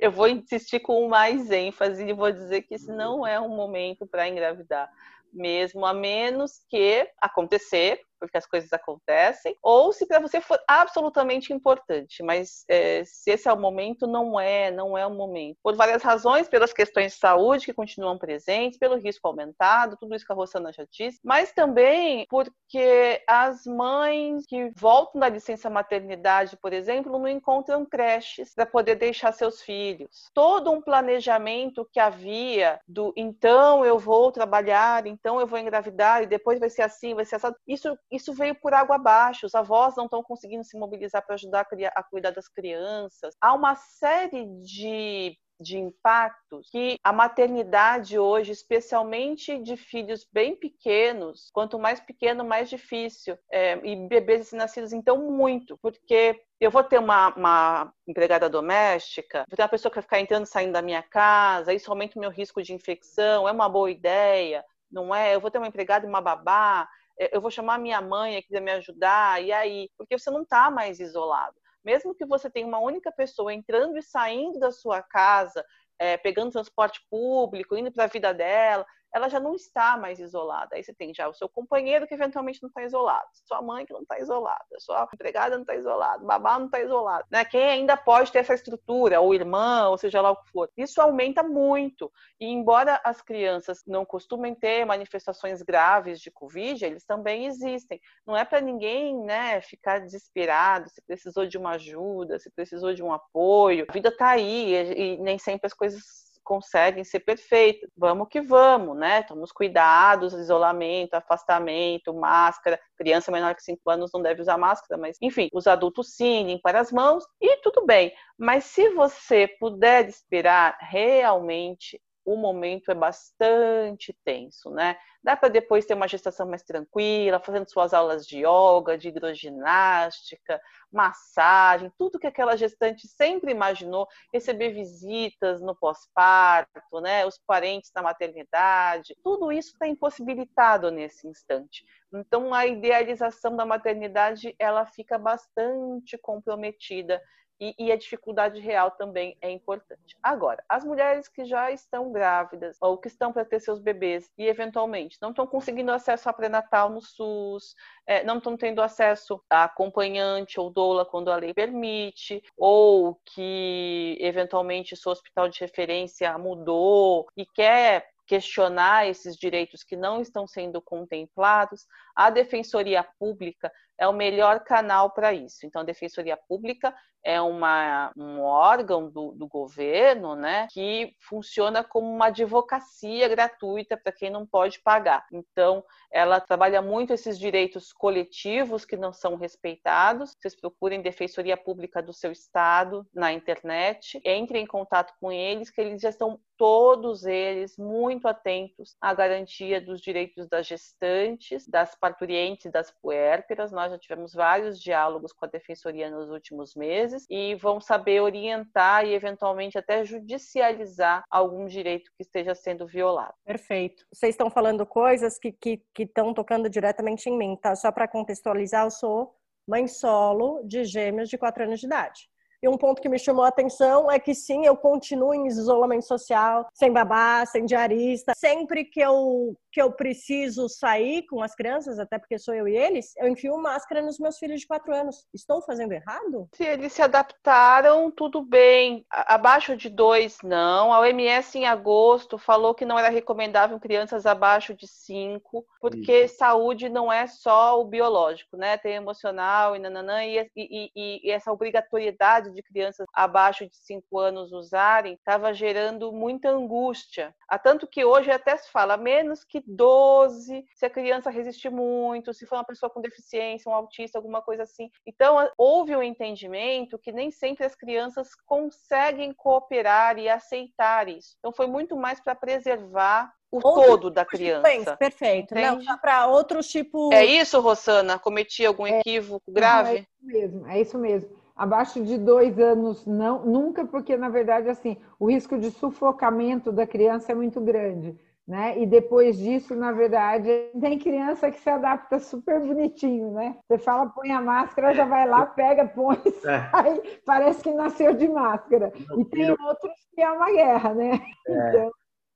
eu 0.00 0.10
vou 0.10 0.28
insistir 0.28 0.80
com 0.80 1.08
mais 1.08 1.50
ênfase 1.50 2.04
e 2.04 2.12
vou 2.12 2.30
dizer 2.30 2.62
que 2.62 2.74
esse 2.74 2.90
não 2.92 3.26
é 3.26 3.40
um 3.40 3.48
momento 3.48 4.06
para 4.06 4.28
engravidar. 4.28 4.90
Mesmo, 5.32 5.84
a 5.84 5.92
menos 5.92 6.64
que 6.70 7.06
acontecer, 7.20 8.00
porque 8.18 8.36
as 8.36 8.46
coisas 8.46 8.72
acontecem, 8.72 9.56
ou 9.62 9.92
se 9.92 10.06
para 10.06 10.20
você 10.20 10.40
for 10.40 10.58
absolutamente 10.66 11.52
importante, 11.52 12.22
mas 12.22 12.64
é, 12.68 13.02
se 13.04 13.30
esse 13.30 13.48
é 13.48 13.52
o 13.52 13.58
momento, 13.58 14.06
não 14.06 14.38
é, 14.38 14.70
não 14.70 14.96
é 14.96 15.06
o 15.06 15.14
momento. 15.14 15.58
Por 15.62 15.76
várias 15.76 16.02
razões, 16.02 16.48
pelas 16.48 16.72
questões 16.72 17.12
de 17.12 17.18
saúde 17.18 17.66
que 17.66 17.74
continuam 17.74 18.18
presentes, 18.18 18.78
pelo 18.78 18.96
risco 18.96 19.26
aumentado, 19.28 19.96
tudo 19.98 20.14
isso 20.14 20.26
que 20.26 20.32
a 20.32 20.36
Rosana 20.36 20.72
já 20.72 20.84
disse, 20.90 21.20
mas 21.24 21.52
também 21.52 22.26
porque 22.28 23.22
as 23.26 23.64
mães 23.64 24.44
que 24.46 24.70
voltam 24.76 25.20
da 25.20 25.28
licença 25.28 25.70
maternidade, 25.70 26.56
por 26.56 26.72
exemplo, 26.72 27.18
não 27.18 27.28
encontram 27.28 27.84
creches 27.84 28.54
para 28.54 28.66
poder 28.66 28.96
deixar 28.96 29.32
seus 29.32 29.62
filhos. 29.62 30.30
Todo 30.34 30.70
um 30.70 30.80
planejamento 30.80 31.88
que 31.92 32.00
havia 32.00 32.80
do 32.86 33.12
então 33.16 33.84
eu 33.84 33.98
vou 33.98 34.30
trabalhar, 34.32 35.06
então 35.06 35.40
eu 35.40 35.46
vou 35.46 35.58
engravidar 35.58 36.22
e 36.22 36.26
depois 36.26 36.58
vai 36.58 36.70
ser 36.70 36.82
assim, 36.82 37.14
vai 37.14 37.24
ser 37.24 37.36
assim, 37.36 37.52
isso 37.66 37.96
isso 38.10 38.32
veio 38.32 38.54
por 38.54 38.74
água 38.74 38.96
abaixo. 38.96 39.46
Os 39.46 39.54
avós 39.54 39.96
não 39.96 40.04
estão 40.04 40.22
conseguindo 40.22 40.64
se 40.64 40.78
mobilizar 40.78 41.24
para 41.24 41.34
ajudar 41.34 41.66
a, 41.66 42.00
a 42.00 42.02
cuidar 42.02 42.30
das 42.30 42.48
crianças. 42.48 43.34
Há 43.40 43.54
uma 43.54 43.74
série 43.76 44.46
de 44.62 45.36
de 45.60 45.76
impactos 45.76 46.68
que 46.70 46.96
a 47.02 47.12
maternidade 47.12 48.18
hoje, 48.18 48.52
especialmente 48.52 49.58
de 49.58 49.76
filhos 49.76 50.26
bem 50.32 50.54
pequenos, 50.54 51.50
quanto 51.52 51.78
mais 51.78 52.00
pequeno, 52.00 52.44
mais 52.44 52.70
difícil. 52.70 53.36
É, 53.50 53.78
e 53.84 53.96
bebês 54.08 54.52
nascidos, 54.52 54.92
então, 54.92 55.30
muito, 55.30 55.76
porque 55.78 56.40
eu 56.60 56.70
vou 56.70 56.84
ter 56.84 56.98
uma, 56.98 57.34
uma, 57.34 57.92
empregada 58.06 58.48
doméstica, 58.48 59.44
vou 59.48 59.56
ter 59.56 59.62
uma 59.62 59.68
pessoa 59.68 59.90
que 59.90 59.96
vai 59.96 60.02
ficar 60.02 60.20
entrando 60.20 60.44
e 60.44 60.48
saindo 60.48 60.72
da 60.72 60.82
minha 60.82 61.02
casa, 61.02 61.72
isso 61.72 61.90
aumenta 61.90 62.16
o 62.18 62.20
meu 62.20 62.30
risco 62.30 62.62
de 62.62 62.72
infecção, 62.72 63.48
é 63.48 63.52
uma 63.52 63.68
boa 63.68 63.90
ideia, 63.90 64.64
não 64.90 65.14
é? 65.14 65.34
Eu 65.34 65.40
vou 65.40 65.50
ter 65.50 65.58
uma 65.58 65.68
empregada 65.68 66.06
e 66.06 66.08
uma 66.08 66.20
babá, 66.20 66.88
eu 67.18 67.40
vou 67.40 67.50
chamar 67.50 67.78
minha 67.78 68.00
mãe 68.00 68.36
aqui 68.36 68.48
para 68.48 68.60
me 68.60 68.70
ajudar, 68.72 69.42
e 69.42 69.52
aí? 69.52 69.90
Porque 69.96 70.18
você 70.18 70.30
não 70.30 70.42
está 70.42 70.70
mais 70.70 71.00
isolado. 71.00 71.56
Mesmo 71.84 72.14
que 72.14 72.26
você 72.26 72.50
tenha 72.50 72.66
uma 72.66 72.78
única 72.78 73.10
pessoa 73.10 73.52
entrando 73.52 73.96
e 73.96 74.02
saindo 74.02 74.58
da 74.58 74.70
sua 74.70 75.02
casa, 75.02 75.64
é, 75.98 76.16
pegando 76.16 76.52
transporte 76.52 77.00
público, 77.10 77.76
indo 77.76 77.90
para 77.90 78.04
a 78.04 78.08
vida 78.08 78.32
dela, 78.32 78.86
ela 79.12 79.28
já 79.28 79.40
não 79.40 79.54
está 79.54 79.96
mais 79.96 80.18
isolada. 80.18 80.76
Aí 80.76 80.82
você 80.82 80.92
tem 80.92 81.12
já 81.14 81.28
o 81.28 81.34
seu 81.34 81.48
companheiro 81.48 82.06
que 82.06 82.14
eventualmente 82.14 82.62
não 82.62 82.68
está 82.68 82.82
isolado, 82.82 83.28
sua 83.46 83.62
mãe 83.62 83.86
que 83.86 83.92
não 83.92 84.02
está 84.02 84.18
isolada, 84.18 84.64
sua 84.78 85.08
empregada 85.12 85.56
não 85.56 85.62
está 85.62 85.74
isolada, 85.74 86.24
babá 86.24 86.58
não 86.58 86.66
está 86.66 86.80
isolado, 86.80 87.26
né? 87.30 87.44
Quem 87.44 87.62
ainda 87.62 87.96
pode 87.96 88.30
ter 88.32 88.38
essa 88.38 88.54
estrutura, 88.54 89.20
ou 89.20 89.34
irmã, 89.34 89.88
ou 89.88 89.98
seja 89.98 90.20
lá 90.20 90.30
o 90.30 90.36
que 90.36 90.50
for. 90.50 90.70
Isso 90.76 91.00
aumenta 91.00 91.42
muito. 91.42 92.10
E 92.40 92.46
embora 92.46 93.00
as 93.04 93.22
crianças 93.22 93.82
não 93.86 94.04
costumem 94.04 94.54
ter 94.54 94.84
manifestações 94.84 95.62
graves 95.62 96.20
de 96.20 96.30
Covid, 96.30 96.84
eles 96.84 97.04
também 97.04 97.46
existem. 97.46 98.00
Não 98.26 98.36
é 98.36 98.44
para 98.44 98.60
ninguém, 98.60 99.16
né, 99.24 99.60
ficar 99.60 100.00
desesperado 100.00 100.88
se 100.90 101.02
precisou 101.02 101.46
de 101.46 101.56
uma 101.58 101.70
ajuda, 101.70 102.38
se 102.38 102.50
precisou 102.50 102.94
de 102.94 103.02
um 103.02 103.12
apoio. 103.12 103.86
A 103.88 103.92
vida 103.92 104.08
está 104.08 104.30
aí 104.30 104.74
e, 104.74 105.14
e 105.14 105.18
nem 105.18 105.38
sempre 105.38 105.66
as 105.66 105.74
coisas 105.74 106.27
conseguem 106.48 107.04
ser 107.04 107.20
perfeitas. 107.20 107.90
Vamos 107.94 108.28
que 108.30 108.40
vamos, 108.40 108.96
né? 108.96 109.22
Tomamos 109.22 109.52
cuidados, 109.52 110.32
isolamento, 110.32 111.12
afastamento, 111.12 112.14
máscara. 112.14 112.80
Criança 112.96 113.30
menor 113.30 113.54
que 113.54 113.62
5 113.62 113.90
anos 113.90 114.10
não 114.14 114.22
deve 114.22 114.40
usar 114.40 114.56
máscara, 114.56 114.98
mas 114.98 115.18
enfim, 115.20 115.50
os 115.52 115.66
adultos 115.66 116.16
sim, 116.16 116.46
limpar 116.46 116.74
as 116.74 116.90
mãos 116.90 117.22
e 117.38 117.58
tudo 117.58 117.84
bem. 117.84 118.14
Mas 118.38 118.64
se 118.64 118.88
você 118.94 119.46
puder 119.60 120.08
esperar 120.08 120.78
realmente 120.80 122.00
o 122.28 122.36
momento 122.36 122.90
é 122.90 122.94
bastante 122.94 124.14
tenso, 124.22 124.70
né? 124.70 124.98
Dá 125.22 125.34
para 125.34 125.48
depois 125.48 125.86
ter 125.86 125.94
uma 125.94 126.06
gestação 126.06 126.46
mais 126.46 126.62
tranquila, 126.62 127.40
fazendo 127.40 127.68
suas 127.70 127.94
aulas 127.94 128.26
de 128.26 128.44
yoga, 128.44 128.98
de 128.98 129.08
hidroginástica, 129.08 130.60
massagem, 130.92 131.90
tudo 131.96 132.18
que 132.18 132.26
aquela 132.26 132.54
gestante 132.54 133.08
sempre 133.08 133.50
imaginou, 133.50 134.06
receber 134.30 134.74
visitas 134.74 135.62
no 135.62 135.74
pós-parto, 135.74 137.00
né? 137.00 137.24
Os 137.24 137.38
parentes 137.46 137.90
na 137.94 138.02
maternidade, 138.02 139.16
tudo 139.24 139.50
isso 139.50 139.70
está 139.70 139.88
impossibilitado 139.88 140.90
nesse 140.90 141.26
instante. 141.26 141.82
Então 142.12 142.52
a 142.52 142.66
idealização 142.66 143.56
da 143.56 143.64
maternidade 143.64 144.54
ela 144.58 144.84
fica 144.84 145.18
bastante 145.18 146.18
comprometida 146.18 147.22
e, 147.60 147.74
e, 147.78 147.92
a 147.92 147.96
dificuldade 147.96 148.60
real 148.60 148.90
também 148.92 149.36
é 149.40 149.50
importante. 149.50 150.16
Agora, 150.22 150.62
as 150.68 150.84
mulheres 150.84 151.28
que 151.28 151.44
já 151.44 151.70
estão 151.70 152.12
grávidas 152.12 152.76
ou 152.80 152.96
que 152.96 153.08
estão 153.08 153.32
para 153.32 153.44
ter 153.44 153.60
seus 153.60 153.80
bebês 153.80 154.30
e 154.38 154.46
eventualmente 154.46 155.18
não 155.20 155.30
estão 155.30 155.46
conseguindo 155.46 155.90
acesso 155.90 156.28
a 156.28 156.32
pré-natal 156.32 156.90
no 156.90 157.00
SUS, 157.00 157.74
é, 158.06 158.22
não 158.22 158.38
estão 158.38 158.56
tendo 158.56 158.80
acesso 158.80 159.42
a 159.50 159.64
acompanhante 159.64 160.60
ou 160.60 160.70
doula 160.70 161.04
quando 161.04 161.30
a 161.30 161.36
lei 161.36 161.52
permite, 161.52 162.42
ou 162.56 163.20
que 163.24 164.16
eventualmente 164.20 164.96
seu 164.96 165.12
hospital 165.12 165.48
de 165.48 165.60
referência 165.60 166.36
mudou 166.38 167.26
e 167.36 167.44
quer 167.44 168.08
questionar 168.28 169.08
esses 169.08 169.34
direitos 169.36 169.82
que 169.82 169.96
não 169.96 170.20
estão 170.20 170.46
sendo 170.46 170.82
contemplados, 170.82 171.86
a 172.14 172.28
Defensoria 172.28 173.02
Pública 173.18 173.72
é 173.98 174.06
o 174.06 174.12
melhor 174.12 174.60
canal 174.60 175.10
para 175.10 175.32
isso. 175.32 175.66
Então, 175.66 175.82
a 175.82 175.84
Defensoria 175.84 176.36
Pública 176.36 176.94
é 177.24 177.40
uma, 177.40 178.12
um 178.16 178.40
órgão 178.40 179.10
do, 179.10 179.32
do, 179.32 179.48
governo 179.48 180.36
né, 180.36 180.68
que 180.70 181.12
funciona 181.20 181.82
como 181.82 182.08
uma 182.08 182.26
advocacia 182.26 183.28
gratuita 183.28 183.96
para 183.96 184.12
quem 184.12 184.30
não 184.30 184.46
pode 184.46 184.80
pagar. 184.80 185.26
Então, 185.32 185.84
ela 186.10 186.40
trabalha 186.40 186.80
muito 186.80 187.12
esses 187.12 187.38
direitos 187.38 187.92
coletivos 187.92 188.84
que 188.84 188.96
não 188.96 189.12
são 189.12 189.36
respeitados. 189.36 190.34
Vocês 190.38 190.58
procurem 190.58 191.02
Defensoria 191.02 191.56
Pública 191.56 192.02
do 192.02 192.12
seu 192.12 192.32
estado 192.32 193.06
na 193.12 193.32
internet, 193.32 194.20
entrem 194.24 194.64
em 194.64 194.66
contato 194.66 195.12
com 195.20 195.32
eles, 195.32 195.70
que 195.70 195.80
eles 195.80 196.00
já 196.00 196.10
estão 196.10 196.40
todos 196.56 197.24
eles 197.24 197.76
muito 197.78 198.26
atentos 198.26 198.96
à 199.00 199.14
garantia 199.14 199.80
dos 199.80 200.00
direitos 200.00 200.48
das 200.48 200.66
gestantes, 200.66 201.66
das 201.68 201.94
parturientes, 201.94 202.70
das 202.72 202.90
puérperas. 202.90 203.70
Nós 203.70 203.87
já 203.88 203.98
tivemos 203.98 204.34
vários 204.34 204.80
diálogos 204.80 205.32
com 205.32 205.44
a 205.44 205.48
Defensoria 205.48 206.10
nos 206.10 206.30
últimos 206.30 206.74
meses 206.74 207.26
e 207.28 207.54
vão 207.54 207.80
saber 207.80 208.20
orientar 208.20 209.04
e 209.04 209.14
eventualmente 209.14 209.78
até 209.78 210.04
judicializar 210.04 211.24
algum 211.30 211.66
direito 211.66 212.10
que 212.16 212.22
esteja 212.22 212.54
sendo 212.54 212.86
violado. 212.86 213.34
Perfeito. 213.44 214.04
Vocês 214.12 214.34
estão 214.34 214.50
falando 214.50 214.86
coisas 214.86 215.38
que 215.38 215.82
estão 215.98 216.34
tocando 216.34 216.68
diretamente 216.68 217.28
em 217.28 217.36
mim, 217.36 217.56
tá? 217.56 217.74
Só 217.74 217.90
para 217.92 218.08
contextualizar, 218.08 218.84
eu 218.84 218.90
sou 218.90 219.34
mãe 219.66 219.86
solo 219.86 220.62
de 220.64 220.84
gêmeos 220.84 221.28
de 221.28 221.36
4 221.36 221.64
anos 221.64 221.80
de 221.80 221.86
idade. 221.86 222.28
E 222.60 222.68
um 222.68 222.76
ponto 222.76 223.00
que 223.00 223.08
me 223.08 223.20
chamou 223.20 223.44
a 223.44 223.48
atenção 223.48 224.10
é 224.10 224.18
que 224.18 224.34
sim, 224.34 224.66
eu 224.66 224.76
continuo 224.76 225.32
em 225.32 225.46
isolamento 225.46 226.04
social, 226.04 226.66
sem 226.74 226.92
babá, 226.92 227.46
sem 227.46 227.64
diarista. 227.64 228.32
Sempre 228.34 228.84
que 228.84 228.98
eu 228.98 229.56
que 229.78 229.82
eu 229.82 229.92
preciso 229.92 230.68
sair 230.68 231.24
com 231.26 231.40
as 231.40 231.54
crianças, 231.54 232.00
até 232.00 232.18
porque 232.18 232.36
sou 232.36 232.52
eu 232.52 232.66
e 232.66 232.76
eles, 232.76 233.14
eu 233.16 233.28
enfio 233.28 233.56
máscara 233.58 234.02
nos 234.02 234.18
meus 234.18 234.36
filhos 234.36 234.60
de 234.60 234.66
quatro 234.66 234.92
anos. 234.92 235.24
Estou 235.32 235.62
fazendo 235.62 235.92
errado? 235.92 236.48
Se 236.52 236.64
eles 236.64 236.92
se 236.92 237.00
adaptaram, 237.00 238.10
tudo 238.10 238.42
bem. 238.42 239.06
Abaixo 239.08 239.76
de 239.76 239.88
dois, 239.88 240.38
não. 240.42 240.92
A 240.92 240.98
OMS, 240.98 241.56
em 241.56 241.64
agosto, 241.64 242.36
falou 242.36 242.74
que 242.74 242.84
não 242.84 242.98
era 242.98 243.08
recomendável 243.08 243.78
crianças 243.78 244.26
abaixo 244.26 244.74
de 244.74 244.88
cinco, 244.88 245.64
porque 245.80 246.24
Isso. 246.24 246.38
saúde 246.38 246.88
não 246.88 247.12
é 247.12 247.28
só 247.28 247.80
o 247.80 247.84
biológico, 247.84 248.56
né? 248.56 248.76
Tem 248.78 248.94
emocional 248.94 249.76
e 249.76 249.78
nananã, 249.78 250.24
e, 250.24 250.40
e, 250.56 250.90
e, 250.96 251.20
e 251.22 251.30
essa 251.30 251.52
obrigatoriedade 251.52 252.50
de 252.52 252.64
crianças 252.64 253.06
abaixo 253.14 253.64
de 253.64 253.76
cinco 253.76 254.18
anos 254.18 254.50
usarem 254.50 255.14
estava 255.14 255.54
gerando 255.54 256.10
muita 256.10 256.50
angústia. 256.50 257.32
Há 257.48 257.60
tanto 257.60 257.86
que 257.86 258.04
hoje 258.04 258.32
até 258.32 258.56
se 258.56 258.68
fala 258.72 258.96
menos 258.96 259.44
que 259.44 259.62
12, 259.68 260.64
se 260.74 260.86
a 260.86 260.90
criança 260.90 261.30
resistir 261.30 261.70
muito, 261.70 262.32
se 262.32 262.46
for 262.46 262.56
uma 262.56 262.64
pessoa 262.64 262.88
com 262.88 263.00
deficiência, 263.00 263.70
um 263.70 263.74
autista, 263.74 264.18
alguma 264.18 264.40
coisa 264.40 264.62
assim. 264.62 264.90
Então, 265.06 265.36
houve 265.56 265.94
um 265.94 266.02
entendimento 266.02 266.98
que 266.98 267.12
nem 267.12 267.30
sempre 267.30 267.64
as 267.64 267.74
crianças 267.74 268.30
conseguem 268.46 269.32
cooperar 269.32 270.18
e 270.18 270.28
aceitar 270.28 271.08
isso. 271.08 271.36
Então, 271.38 271.52
foi 271.52 271.66
muito 271.66 271.96
mais 271.96 272.20
para 272.20 272.34
preservar 272.34 273.32
o 273.50 273.56
outro 273.56 273.82
todo 273.86 274.10
da 274.10 274.24
criança. 274.24 274.96
Perfeito. 274.96 275.52
Entende? 275.52 275.84
Não, 275.84 275.98
para 275.98 276.26
outros 276.26 276.68
tipos. 276.68 277.14
É 277.14 277.24
isso, 277.24 277.60
Rosana? 277.60 278.18
Cometi 278.18 278.64
algum 278.64 278.86
é, 278.86 279.00
equívoco 279.00 279.50
grave? 279.50 279.90
é 279.90 280.00
isso 280.00 280.08
mesmo, 280.22 280.66
é 280.66 280.80
isso 280.80 280.98
mesmo. 280.98 281.38
Abaixo 281.56 282.04
de 282.04 282.16
dois 282.16 282.58
anos, 282.58 283.04
não, 283.04 283.44
nunca, 283.44 283.84
porque 283.84 284.16
na 284.16 284.28
verdade, 284.28 284.68
assim, 284.68 284.96
o 285.18 285.28
risco 285.28 285.58
de 285.58 285.72
sufocamento 285.72 286.70
da 286.70 286.86
criança 286.86 287.32
é 287.32 287.34
muito 287.34 287.60
grande. 287.60 288.16
Né? 288.48 288.80
E 288.80 288.86
depois 288.86 289.36
disso, 289.36 289.76
na 289.76 289.92
verdade, 289.92 290.48
tem 290.80 290.98
criança 290.98 291.50
que 291.50 291.60
se 291.60 291.68
adapta 291.68 292.18
super 292.18 292.58
bonitinho, 292.58 293.32
né? 293.32 293.58
Você 293.68 293.76
fala, 293.76 294.08
põe 294.08 294.32
a 294.32 294.40
máscara, 294.40 294.94
já 294.94 295.04
vai 295.04 295.28
lá, 295.28 295.44
pega, 295.44 295.86
põe, 295.86 296.16
é. 296.46 296.68
aí 296.72 297.20
parece 297.26 297.62
que 297.62 297.70
nasceu 297.70 298.14
de 298.14 298.26
máscara. 298.26 298.90
e 298.96 299.24
tem 299.26 299.44
filho... 299.48 299.56
outros 299.60 299.92
que 300.14 300.22
é 300.22 300.32
uma 300.32 300.50
guerra, 300.50 300.94
né? 300.94 301.20
É. 301.46 301.68
Então... 301.68 301.90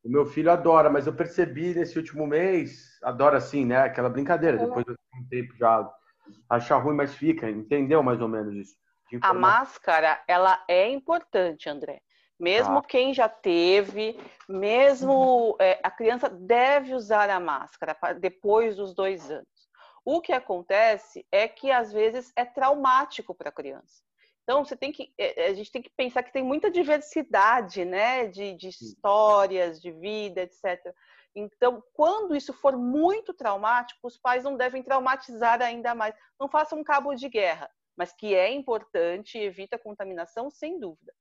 O 0.05 0.11
meu 0.11 0.27
filho 0.27 0.51
adora, 0.51 0.91
mas 0.91 1.07
eu 1.07 1.15
percebi 1.15 1.75
nesse 1.75 1.97
último 1.97 2.27
mês, 2.27 2.99
adora 3.03 3.39
assim, 3.39 3.65
né? 3.65 3.79
Aquela 3.79 4.11
brincadeira, 4.11 4.59
é. 4.59 4.67
depois 4.67 4.85
de 4.85 4.93
um 4.93 5.29
tempo 5.31 5.57
já 5.57 5.91
achar 6.51 6.77
ruim, 6.77 6.95
mas 6.95 7.15
fica, 7.15 7.49
entendeu 7.49 8.03
mais 8.03 8.21
ou 8.21 8.29
menos 8.29 8.55
isso? 8.55 8.77
A 9.23 9.33
máscara, 9.33 10.23
ela 10.29 10.63
é 10.69 10.91
importante, 10.91 11.71
André. 11.71 12.03
Mesmo 12.39 12.79
ah. 12.79 12.83
quem 12.83 13.15
já 13.15 13.29
teve, 13.29 14.19
mesmo 14.49 15.51
uhum. 15.51 15.57
é, 15.61 15.79
a 15.83 15.91
criança 15.91 16.29
deve 16.29 16.95
usar 16.95 17.31
a 17.31 17.39
máscara 17.39 17.97
depois 18.19 18.77
dos 18.77 18.95
dois 18.95 19.31
anos. 19.31 19.47
O 20.05 20.21
que 20.21 20.33
acontece 20.33 21.25
é 21.31 21.47
que 21.47 21.71
às 21.71 21.93
vezes 21.93 22.33
é 22.37 22.45
traumático 22.45 23.35
para 23.35 23.51
a 23.51 23.53
criança. 23.53 24.03
Então 24.43 24.65
você 24.65 24.77
tem 24.77 24.91
que, 24.91 25.13
é, 25.17 25.45
é, 25.45 25.47
a 25.49 25.55
gente 25.55 25.71
tem 25.71 25.81
que 25.81 25.91
pensar 25.97 26.23
que 26.23 26.33
tem 26.33 26.43
muita 26.43 26.71
diversidade, 26.71 27.85
né, 27.85 28.27
de, 28.27 28.55
de 28.55 28.69
histórias, 28.69 29.81
de 29.81 29.93
vida, 29.93 30.43
etc. 30.43 30.93
Então, 31.35 31.83
quando 31.95 32.37
isso 32.37 32.53
for 32.53 32.77
muito 32.77 33.33
traumático, 33.33 34.01
os 34.07 34.19
pais 34.19 34.45
não 34.45 34.57
devem 34.57 34.83
traumatizar 34.83 35.63
ainda 35.63 35.95
mais. 35.95 36.15
Não 36.39 36.49
façam 36.49 36.79
um 36.79 36.85
cabo 36.85 37.15
de 37.15 37.29
guerra, 37.29 37.71
mas 37.97 38.13
que 38.13 38.35
é 38.35 38.51
importante, 38.51 39.39
evita 39.39 39.77
a 39.77 39.79
contaminação, 39.79 40.51
sem 40.51 40.79
dúvida. 40.79 41.13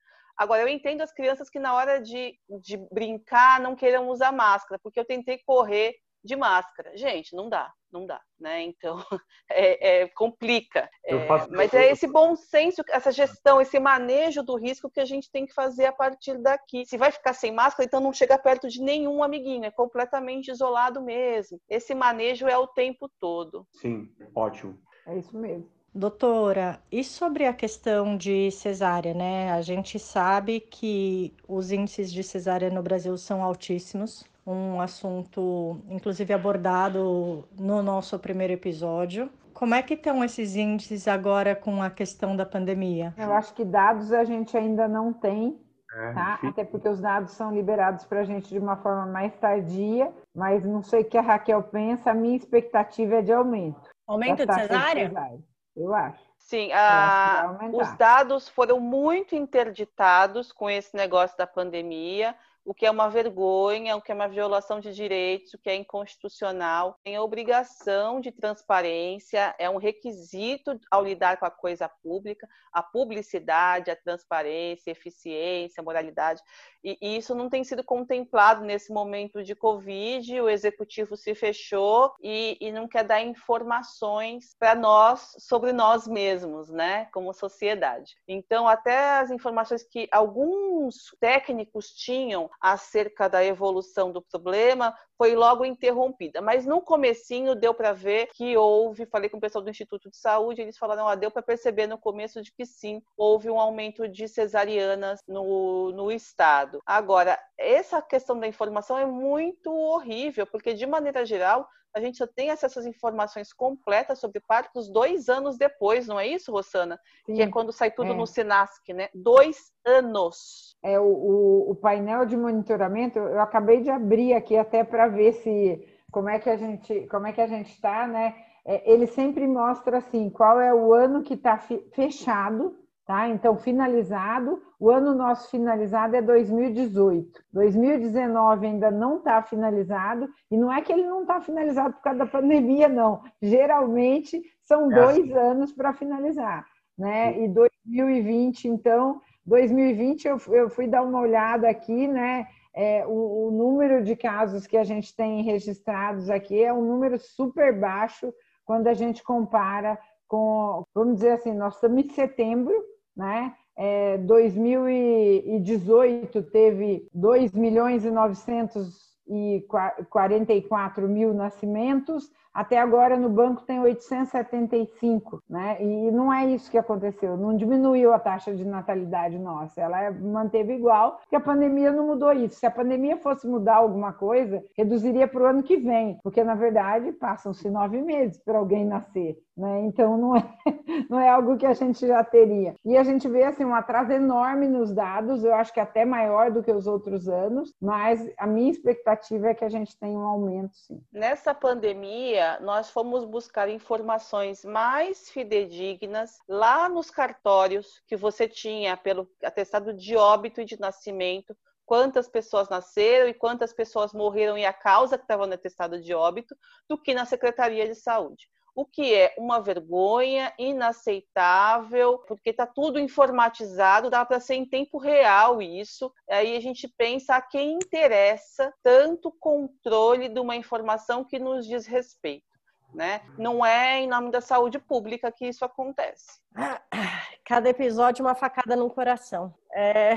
Agora, 0.41 0.63
eu 0.63 0.67
entendo 0.67 1.01
as 1.01 1.13
crianças 1.13 1.51
que 1.51 1.59
na 1.59 1.75
hora 1.75 2.01
de, 2.01 2.33
de 2.63 2.75
brincar 2.91 3.59
não 3.59 3.75
queiram 3.75 4.09
usar 4.09 4.31
máscara, 4.31 4.79
porque 4.81 4.99
eu 4.99 5.05
tentei 5.05 5.37
correr 5.45 5.93
de 6.23 6.35
máscara. 6.35 6.97
Gente, 6.97 7.35
não 7.35 7.47
dá, 7.47 7.71
não 7.91 8.07
dá, 8.07 8.19
né? 8.39 8.63
Então, 8.63 8.97
é, 9.51 10.01
é 10.01 10.07
complica. 10.07 10.89
É, 11.05 11.13
mas 11.51 11.71
é 11.75 11.91
esse 11.91 12.07
bom 12.07 12.36
senso, 12.36 12.82
essa 12.89 13.11
gestão, 13.11 13.61
esse 13.61 13.79
manejo 13.79 14.41
do 14.41 14.55
risco 14.57 14.89
que 14.89 14.99
a 14.99 15.05
gente 15.05 15.29
tem 15.29 15.45
que 15.45 15.53
fazer 15.53 15.86
a 15.86 15.93
partir 15.93 16.39
daqui. 16.39 16.87
Se 16.87 16.97
vai 16.97 17.11
ficar 17.11 17.33
sem 17.33 17.51
máscara, 17.51 17.86
então 17.86 17.99
não 17.99 18.11
chega 18.11 18.36
perto 18.36 18.67
de 18.67 18.82
nenhum 18.82 19.21
amiguinho, 19.21 19.66
é 19.66 19.71
completamente 19.71 20.49
isolado 20.49 21.03
mesmo. 21.03 21.61
Esse 21.70 21.93
manejo 21.93 22.47
é 22.47 22.57
o 22.57 22.66
tempo 22.66 23.07
todo. 23.20 23.67
Sim, 23.74 24.11
ótimo. 24.33 24.82
É 25.05 25.16
isso 25.20 25.37
mesmo. 25.37 25.70
Doutora, 25.93 26.80
e 26.92 27.04
sobre 27.04 27.46
a 27.46 27.54
questão 27.54 28.16
de 28.16 28.50
cesárea, 28.51 29.13
né? 29.13 29.51
A 29.51 29.62
gente 29.62 30.00
sabe 30.00 30.62
que 30.62 31.34
os 31.47 31.72
índices 31.72 32.12
de 32.12 32.24
cesárea 32.24 32.70
no 32.70 32.82
Brasil 32.82 33.18
são 33.18 33.43
altíssimos 33.43 34.24
um 34.46 34.82
assunto, 34.82 35.80
inclusive, 35.89 36.34
abordado 36.34 37.47
no 37.58 37.84
nosso 37.84 38.18
primeiro 38.18 38.54
episódio. 38.54 39.30
Como 39.54 39.76
é 39.76 39.82
que 39.82 39.93
estão 39.93 40.24
esses 40.24 40.55
índices 40.55 41.08
agora 41.08 41.55
com 41.55 41.82
a 41.84 41.89
questão 41.89 42.36
da 42.36 42.46
pandemia? 42.46 43.13
Eu 43.18 43.32
acho 43.34 43.54
que 43.54 43.63
dados 43.63 44.12
a 44.12 44.24
gente 44.24 44.58
ainda 44.58 44.88
não 44.88 45.13
tem, 45.13 45.59
é, 45.93 46.13
tá? 46.13 46.39
Até 46.43 46.63
porque 46.63 46.89
os 46.89 47.00
dados 47.00 47.34
são 47.34 47.54
liberados 47.54 48.05
para 48.05 48.22
a 48.22 48.24
gente 48.24 48.50
de 48.50 48.58
uma 48.58 48.78
forma 48.78 49.05
mais 49.05 49.36
tardia, 49.36 50.12
mas 50.36 50.63
não 50.63 50.82
sei 50.82 51.01
o 51.01 51.05
que 51.05 51.18
a 51.18 51.22
Raquel 51.22 51.62
pensa, 51.63 52.12
a 52.12 52.16
minha 52.16 52.38
expectativa 52.38 53.16
é 53.16 53.22
de 53.22 53.32
aumento. 53.32 53.89
Aumento 54.08 54.46
de 54.46 54.54
cesárea? 54.54 55.09
de 55.09 55.13
cesárea? 55.13 55.50
Eu 55.75 55.93
acho. 55.93 56.31
Sim, 56.37 56.71
a... 56.73 57.57
os 57.71 57.97
dados 57.97 58.49
foram 58.49 58.79
muito 58.79 59.35
interditados 59.35 60.51
com 60.51 60.69
esse 60.69 60.95
negócio 60.95 61.37
da 61.37 61.47
pandemia 61.47 62.35
o 62.63 62.73
que 62.73 62.85
é 62.85 62.91
uma 62.91 63.09
vergonha, 63.09 63.95
o 63.95 64.01
que 64.01 64.11
é 64.11 64.15
uma 64.15 64.27
violação 64.27 64.79
de 64.79 64.93
direitos, 64.93 65.53
o 65.53 65.57
que 65.57 65.69
é 65.69 65.75
inconstitucional. 65.75 66.99
Tem 67.03 67.15
a 67.15 67.23
obrigação 67.23 68.21
de 68.21 68.31
transparência, 68.31 69.55
é 69.57 69.69
um 69.69 69.77
requisito 69.77 70.79
ao 70.89 71.03
lidar 71.03 71.37
com 71.37 71.45
a 71.45 71.51
coisa 71.51 71.89
pública, 71.89 72.47
a 72.71 72.83
publicidade, 72.83 73.89
a 73.89 73.95
transparência, 73.95 74.91
a 74.91 74.95
eficiência, 74.95 75.81
a 75.81 75.83
moralidade. 75.83 76.41
E, 76.83 76.97
isso 77.17 77.36
não 77.36 77.49
tem 77.49 77.63
sido 77.63 77.83
contemplado 77.83 78.63
nesse 78.63 78.91
momento 78.91 79.43
de 79.43 79.55
Covid, 79.55 80.41
o 80.41 80.49
executivo 80.49 81.16
se 81.16 81.36
fechou 81.36 82.13
e, 82.21 82.58
e 82.59 82.71
não 82.71 82.87
quer 82.87 83.03
dar 83.03 83.21
informações 83.21 84.55
para 84.58 84.75
nós 84.75 85.36
sobre 85.37 85.71
nós 85.71 86.08
mesmos, 86.08 86.70
né, 86.70 87.05
como 87.13 87.33
sociedade. 87.33 88.16
Então, 88.28 88.67
até 88.67 89.20
as 89.20 89.32
informações 89.32 89.83
que 89.83 90.08
alguns 90.12 91.16
técnicos 91.20 91.89
tinham 91.89 92.49
acerca 92.59 93.28
da 93.28 93.43
evolução 93.43 94.12
do 94.12 94.21
problema 94.21 94.95
foi 95.17 95.36
logo 95.36 95.63
interrompida. 95.63 96.41
Mas 96.41 96.66
no 96.66 96.82
comecinho 96.82 97.53
deu 97.53 97.75
para 97.75 97.93
ver 97.93 98.28
que 98.33 98.58
houve, 98.58 99.05
falei 99.05 99.29
com 99.29 99.37
o 99.37 99.41
pessoal 99.41 99.63
do 99.63 99.70
Instituto 99.70 100.09
de 100.09 100.17
Saúde, 100.17 100.62
eles 100.62 100.79
falaram, 100.79 101.08
ah, 101.08 101.13
deu 101.13 101.29
para 101.29 101.43
perceber 101.43 101.86
no 101.86 101.97
começo 101.97 102.41
de 102.41 102.51
que 102.51 102.66
sim, 102.66 103.03
houve 103.16 103.47
um 103.47 103.59
aumento 103.59 104.08
de 104.08 104.28
cesarianas 104.28 105.20
no, 105.28 105.91
no 105.91 106.12
estado. 106.12 106.70
Agora, 106.85 107.37
essa 107.57 108.01
questão 108.01 108.39
da 108.39 108.47
informação 108.47 108.97
é 108.97 109.05
muito 109.05 109.71
horrível, 109.71 110.45
porque 110.47 110.73
de 110.73 110.85
maneira 110.85 111.25
geral, 111.25 111.67
a 111.93 111.99
gente 111.99 112.17
só 112.17 112.27
tem 112.27 112.49
acesso 112.49 112.79
às 112.79 112.85
informações 112.85 113.51
completas 113.51 114.19
sobre 114.19 114.39
partos 114.39 114.89
dois 114.89 115.27
anos 115.27 115.57
depois, 115.57 116.07
não 116.07 116.19
é 116.19 116.27
isso, 116.27 116.51
Rosana? 116.51 116.99
Sim, 117.25 117.33
que 117.33 117.41
é 117.41 117.47
quando 117.47 117.71
sai 117.71 117.91
tudo 117.91 118.13
é. 118.13 118.15
no 118.15 118.25
Sinasc, 118.25 118.87
né? 118.93 119.09
Dois 119.13 119.71
anos. 119.85 120.75
É 120.83 120.99
o, 120.99 121.03
o, 121.03 121.71
o 121.71 121.75
painel 121.75 122.25
de 122.25 122.37
monitoramento. 122.37 123.19
Eu 123.19 123.41
acabei 123.41 123.81
de 123.81 123.89
abrir 123.89 124.33
aqui 124.33 124.57
até 124.57 124.83
para 124.83 125.07
ver 125.07 125.33
se 125.33 125.85
como 126.11 126.29
é 126.29 126.39
que 126.39 126.49
a 126.49 126.57
gente 126.57 127.07
como 127.07 127.27
é 127.27 127.33
que 127.33 127.41
a 127.41 127.47
gente 127.47 127.71
está, 127.71 128.07
né? 128.07 128.35
É, 128.65 128.91
ele 128.91 129.07
sempre 129.07 129.47
mostra 129.47 129.97
assim 129.97 130.29
qual 130.29 130.59
é 130.59 130.73
o 130.73 130.93
ano 130.93 131.23
que 131.23 131.33
está 131.33 131.57
fechado 131.93 132.77
Tá? 133.12 133.28
Então, 133.28 133.58
finalizado, 133.58 134.63
o 134.79 134.89
ano 134.89 135.13
nosso 135.13 135.51
finalizado 135.51 136.16
é 136.16 136.21
2018. 136.21 137.43
2019 137.51 138.66
ainda 138.66 138.89
não 138.89 139.17
está 139.17 139.43
finalizado, 139.43 140.29
e 140.50 140.55
não 140.55 140.71
é 140.71 140.82
que 140.82 140.93
ele 140.93 141.04
não 141.04 141.24
está 141.24 141.42
finalizado 141.42 141.96
por 141.96 142.04
causa 142.04 142.20
da 142.20 142.25
pandemia, 142.25 142.88
não. 142.88 143.21
Geralmente 143.42 144.42
são 144.62 144.89
é 144.89 144.96
dois 144.96 145.29
assim. 145.29 145.33
anos 145.33 145.74
para 145.74 145.92
finalizar. 145.92 146.66
Né? 146.97 147.38
E 147.43 147.50
2020, 147.50 148.70
então, 148.70 149.20
2020 149.46 150.29
eu, 150.29 150.38
eu 150.54 150.70
fui 150.70 150.88
dar 150.88 151.01
uma 151.01 151.20
olhada 151.20 151.67
aqui, 151.67 152.08
né? 152.08 152.47
É, 152.74 153.05
o, 153.05 153.47
o 153.47 153.51
número 153.51 154.01
de 154.05 154.16
casos 154.16 154.66
que 154.66 154.78
a 154.78 154.86
gente 154.86 155.13
tem 155.13 155.43
registrados 155.43 156.29
aqui 156.29 156.63
é 156.63 156.71
um 156.71 156.86
número 156.86 157.20
super 157.20 157.78
baixo 157.78 158.33
quando 158.63 158.88
a 158.88 158.93
gente 158.93 159.21
compara 159.21 160.00
com, 160.29 160.86
vamos 160.96 161.16
dizer 161.16 161.32
assim, 161.32 161.51
nós 161.51 161.75
estamos 161.75 162.05
em 162.05 162.09
setembro, 162.12 162.74
né? 163.21 163.53
É, 163.77 164.17
2018 164.17 166.43
teve 166.43 167.07
2 167.13 167.53
milhões 167.53 168.03
e 168.03 168.11
944 168.11 171.07
mil 171.07 171.33
nascimentos, 171.33 172.29
até 172.53 172.79
agora 172.79 173.17
no 173.17 173.29
banco 173.29 173.63
tem 173.63 173.79
875, 173.79 175.41
né? 175.49 175.78
E 175.82 176.11
não 176.11 176.32
é 176.32 176.45
isso 176.45 176.69
que 176.69 176.78
aconteceu, 176.78 177.37
não 177.37 177.55
diminuiu 177.55 178.13
a 178.13 178.19
taxa 178.19 178.53
de 178.53 178.65
natalidade 178.65 179.37
nossa, 179.37 179.82
ela 179.82 180.01
é, 180.01 180.11
manteve 180.11 180.73
igual, 180.73 181.17
porque 181.21 181.36
a 181.36 181.39
pandemia 181.39 181.91
não 181.91 182.07
mudou 182.07 182.32
isso. 182.33 182.59
Se 182.59 182.65
a 182.65 182.71
pandemia 182.71 183.17
fosse 183.17 183.47
mudar 183.47 183.75
alguma 183.75 184.13
coisa, 184.13 184.63
reduziria 184.75 185.28
para 185.28 185.43
o 185.43 185.45
ano 185.45 185.63
que 185.63 185.78
vem, 185.78 186.19
porque 186.23 186.43
na 186.43 186.55
verdade 186.55 187.11
passam-se 187.13 187.69
nove 187.69 188.01
meses 188.01 188.41
para 188.43 188.57
alguém 188.57 188.86
nascer. 188.86 189.37
Né? 189.55 189.82
Então 189.82 190.17
não 190.17 190.36
é, 190.36 190.43
não 191.09 191.19
é 191.19 191.29
algo 191.29 191.57
que 191.57 191.65
a 191.65 191.73
gente 191.73 192.05
já 192.05 192.23
teria. 192.23 192.75
E 192.83 192.97
a 192.97 193.03
gente 193.03 193.28
vê 193.28 193.43
assim 193.43 193.63
um 193.63 193.75
atraso 193.75 194.11
enorme 194.11 194.67
nos 194.67 194.93
dados, 194.93 195.43
eu 195.43 195.53
acho 195.53 195.73
que 195.73 195.79
até 195.79 196.03
maior 196.03 196.51
do 196.51 196.63
que 196.63 196.71
os 196.71 196.87
outros 196.87 197.29
anos, 197.29 197.73
mas 197.82 198.28
a 198.37 198.47
minha 198.47 198.71
expectativa 198.71 199.49
é 199.49 199.53
que 199.53 199.63
a 199.65 199.69
gente 199.69 199.97
tenha 199.99 200.17
um 200.17 200.25
aumento 200.25 200.75
sim. 200.75 201.01
Nessa 201.11 201.53
pandemia, 201.53 202.41
nós 202.62 202.89
fomos 202.89 203.26
buscar 203.26 203.70
informações 203.70 204.63
mais 204.66 205.30
fidedignas 205.30 206.39
lá 206.47 206.88
nos 206.88 207.09
cartórios 207.09 208.01
que 208.08 208.16
você 208.16 208.47
tinha 208.47 208.96
pelo 208.97 209.30
atestado 209.43 209.93
de 209.93 210.16
óbito 210.16 210.62
e 210.62 210.66
de 210.66 210.80
nascimento 210.80 211.55
quantas 211.86 212.28
pessoas 212.28 212.70
nasceram 212.70 213.28
e 213.28 213.34
quantas 213.34 213.74
pessoas 213.74 214.13
morreram 214.13 214.58
e 214.58 214.66
a 214.66 214.72
causa 214.72 215.18
que 215.18 215.24
estava 215.24 215.46
no 215.46 215.54
atestado 215.54 216.01
de 216.01 216.13
óbito 216.13 216.55
do 216.88 216.97
que 216.97 217.13
na 217.13 217.26
Secretaria 217.26 217.88
de 217.88 217.96
Saúde 217.96 218.47
o 218.73 218.85
que 218.85 219.13
é 219.13 219.33
uma 219.37 219.59
vergonha, 219.61 220.53
inaceitável, 220.57 222.19
porque 222.19 222.51
está 222.51 222.65
tudo 222.65 222.99
informatizado, 222.99 224.09
dá 224.09 224.25
para 224.25 224.39
ser 224.39 224.55
em 224.55 224.65
tempo 224.65 224.97
real 224.97 225.61
isso. 225.61 226.11
Aí 226.29 226.55
a 226.55 226.59
gente 226.59 226.87
pensa 226.87 227.35
a 227.35 227.41
quem 227.41 227.73
interessa 227.73 228.73
tanto 228.81 229.31
controle 229.39 230.29
de 230.29 230.39
uma 230.39 230.55
informação 230.55 231.23
que 231.23 231.37
nos 231.37 231.65
diz 231.67 231.85
respeito. 231.85 232.49
Né? 232.93 233.21
Não 233.37 233.65
é 233.65 233.99
em 233.99 234.07
nome 234.07 234.31
da 234.31 234.41
saúde 234.41 234.77
pública 234.77 235.31
que 235.31 235.47
isso 235.47 235.63
acontece. 235.63 236.41
Cada 237.45 237.69
episódio 237.69 238.25
uma 238.25 238.35
facada 238.35 238.75
no 238.75 238.89
coração. 238.89 239.53
É, 239.73 240.15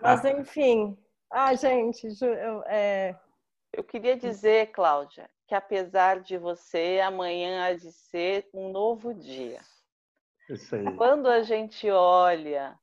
mas 0.00 0.24
ah. 0.24 0.30
enfim, 0.30 0.96
ah, 1.30 1.54
gente, 1.54 2.06
eu, 2.20 2.62
é... 2.66 3.16
eu 3.72 3.84
queria 3.84 4.16
dizer, 4.16 4.72
Cláudia, 4.72 5.28
que 5.46 5.54
apesar 5.54 6.20
de 6.20 6.36
você, 6.36 7.00
amanhã 7.04 7.64
há 7.64 7.72
de 7.72 7.92
ser 7.92 8.48
um 8.52 8.70
novo 8.70 9.14
dia. 9.14 9.60
Isso 10.48 10.74
aí. 10.74 10.96
Quando 10.96 11.28
a 11.28 11.42
gente 11.42 11.90
olha 11.90 12.78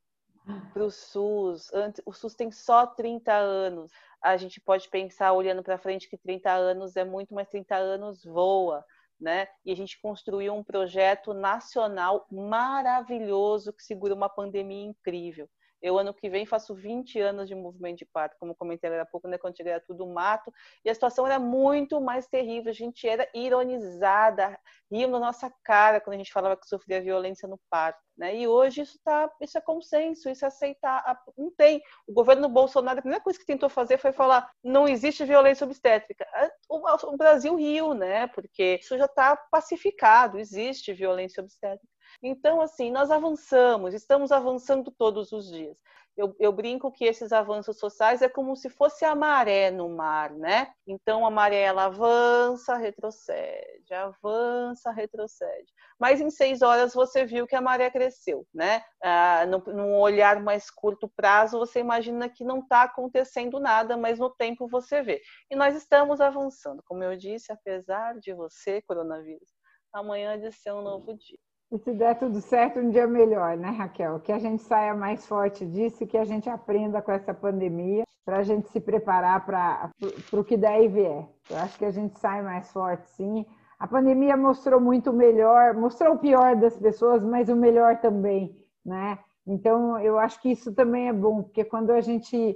para 0.74 0.84
o 0.84 0.92
SUS, 0.92 1.72
o 2.06 2.14
SUS 2.14 2.36
tem 2.36 2.52
só 2.52 2.86
30 2.86 3.34
anos, 3.34 3.92
a 4.22 4.38
gente 4.38 4.60
pode 4.62 4.90
pensar, 4.90 5.34
olhando 5.34 5.64
para 5.64 5.78
frente, 5.78 6.10
que 6.10 6.18
30 6.18 6.52
anos 6.52 6.96
é 6.96 7.04
muito, 7.04 7.34
mas 7.34 7.50
30 7.50 7.76
anos 7.76 8.24
voa. 8.24 8.86
Né? 9.20 9.48
E 9.64 9.72
a 9.72 9.76
gente 9.76 10.02
construiu 10.02 10.54
um 10.54 10.64
projeto 10.64 11.34
nacional 11.34 12.26
maravilhoso 12.30 13.72
que 13.72 13.84
segura 13.84 14.14
uma 14.14 14.28
pandemia 14.28 14.86
incrível. 14.86 15.50
Eu, 15.84 16.00
ano 16.00 16.14
que 16.14 16.30
vem, 16.30 16.46
faço 16.46 16.74
20 16.74 17.20
anos 17.20 17.50
de 17.50 17.54
movimento 17.54 17.98
de 17.98 18.06
parto, 18.06 18.38
como 18.40 18.56
comentei 18.56 18.88
agora 18.88 19.04
há 19.04 19.06
pouco, 19.06 19.28
né, 19.28 19.38
quando 19.38 19.60
era 19.60 19.82
tudo 19.82 20.08
mato, 20.08 20.52
e 20.86 20.90
a 20.90 20.94
situação 20.94 21.28
era 21.28 21.38
muito 21.38 22.00
mais 22.00 22.26
terrível, 22.26 22.72
a 22.72 22.74
gente 22.74 23.06
era 23.06 23.30
ironizada, 23.36 24.58
riam 24.90 25.12
na 25.12 25.20
nossa 25.20 25.54
cara 25.62 26.00
quando 26.00 26.16
a 26.16 26.18
gente 26.18 26.32
falava 26.32 26.56
que 26.56 26.68
sofria 26.70 27.02
violência 27.02 27.50
no 27.50 27.60
parto. 27.70 28.00
Né? 28.18 28.38
E 28.38 28.48
hoje 28.48 28.82
isso, 28.82 29.00
tá, 29.04 29.30
isso 29.42 29.58
é 29.58 29.62
consenso, 29.62 30.30
isso 30.30 30.46
é 30.46 30.48
aceitar. 30.48 31.04
Não 31.38 31.52
tem. 31.52 31.82
O 32.08 32.14
governo 32.14 32.48
Bolsonaro, 32.48 33.00
a 33.00 33.02
primeira 33.02 33.24
coisa 33.24 33.40
que 33.40 33.46
tentou 33.46 33.70
fazer 33.70 33.98
foi 33.98 34.12
falar: 34.14 34.50
não 34.64 34.88
existe 34.88 35.26
violência 35.26 35.66
obstétrica. 35.66 36.26
O 36.70 37.18
Brasil 37.18 37.56
riu, 37.56 37.94
né? 37.96 38.28
Porque 38.28 38.78
isso 38.80 38.98
já 38.98 39.06
está 39.06 39.36
pacificado, 39.36 40.38
existe 40.38 40.94
violência 40.94 41.42
obstétrica. 41.42 41.93
Então, 42.26 42.62
assim, 42.62 42.90
nós 42.90 43.12
avançamos, 43.12 43.94
estamos 43.94 44.32
avançando 44.32 44.90
todos 44.92 45.34
os 45.34 45.50
dias. 45.52 45.78
eu, 46.16 46.34
eu, 46.40 46.54
brinco 46.54 46.92
que 46.92 47.04
esses 47.06 47.34
avanços 47.34 47.78
sociais 47.78 48.22
é 48.22 48.30
como 48.30 48.56
se 48.56 48.70
fosse 48.70 49.04
a 49.04 49.14
maré 49.16 49.70
no 49.72 49.90
mar, 49.90 50.32
né? 50.32 50.74
Então 50.88 51.26
a 51.26 51.32
maré 51.32 51.62
ela 51.64 51.86
avança, 51.86 52.78
retrocede, 52.78 53.94
avança, 53.94 54.92
retrocede. 54.92 55.74
Mas 56.00 56.22
em 56.22 56.30
seis 56.30 56.62
horas 56.62 56.94
você 56.94 57.26
viu 57.26 57.46
que 57.48 57.56
a 57.56 57.62
maré 57.62 57.90
cresceu, 57.90 58.48
né? 58.54 58.84
Ah, 59.04 59.46
no, 59.46 59.60
num 59.74 60.00
olhar 60.00 60.42
mais 60.42 60.70
curto 60.70 61.10
prazo 61.16 61.60
você 61.60 61.80
imagina 61.80 62.30
que 62.30 62.46
não 62.46 62.60
está 62.60 62.84
acontecendo 62.84 63.60
nada, 63.60 63.98
mas 63.98 64.20
no 64.20 64.30
tempo 64.30 64.68
você 64.68 65.02
vê. 65.02 65.22
E 65.52 65.56
nós 65.56 65.76
estamos 65.76 66.22
avançando, 66.22 66.82
como 66.86 67.04
eu 67.04 67.18
disse, 67.18 67.52
apesar 67.52 68.18
de 68.20 68.34
você, 68.34 68.82
coronavírus, 68.84 69.50
amanhã 69.92 70.40
de 70.40 70.52
ser 70.54 70.72
um 70.74 70.82
novo 70.82 71.14
dia. 71.16 71.38
E 71.74 71.80
se 71.80 71.92
der 71.92 72.20
tudo 72.20 72.40
certo, 72.40 72.80
um 72.80 72.92
dia 72.92 73.08
melhor, 73.08 73.58
né, 73.58 73.70
Raquel? 73.70 74.20
Que 74.20 74.32
a 74.32 74.38
gente 74.38 74.62
saia 74.62 74.94
mais 74.94 75.26
forte 75.26 75.66
disso 75.66 76.04
e 76.04 76.06
que 76.06 76.20
a 76.20 76.24
gente 76.24 76.48
aprenda 76.48 77.02
com 77.02 77.12
essa 77.12 77.34
pandemia 77.34 78.04
para 78.24 78.38
a 78.38 78.44
gente 78.44 78.70
se 78.70 78.80
preparar 78.80 79.44
para 79.44 79.90
o 80.32 80.44
que 80.44 80.56
der 80.56 80.84
e 80.84 80.88
vier. 80.88 81.28
Eu 81.50 81.58
acho 81.58 81.76
que 81.80 81.86
a 81.86 81.90
gente 81.90 82.20
sai 82.20 82.44
mais 82.44 82.72
forte, 82.72 83.10
sim. 83.10 83.44
A 83.80 83.88
pandemia 83.88 84.38
mostrou 84.38 84.80
muito 84.80 85.12
melhor, 85.12 85.74
mostrou 85.74 86.14
o 86.14 86.20
pior 86.20 86.56
das 86.56 86.78
pessoas, 86.78 87.24
mas 87.24 87.50
o 87.50 87.56
melhor 87.56 87.98
também, 87.98 88.56
né? 88.86 89.18
Então, 89.48 90.00
eu 90.00 90.20
acho 90.20 90.40
que 90.44 90.52
isso 90.52 90.76
também 90.76 91.10
é 91.10 91.14
bom, 91.14 91.42
porque 91.42 91.64
quando 91.64 91.90
a 91.90 92.02
gente 92.02 92.56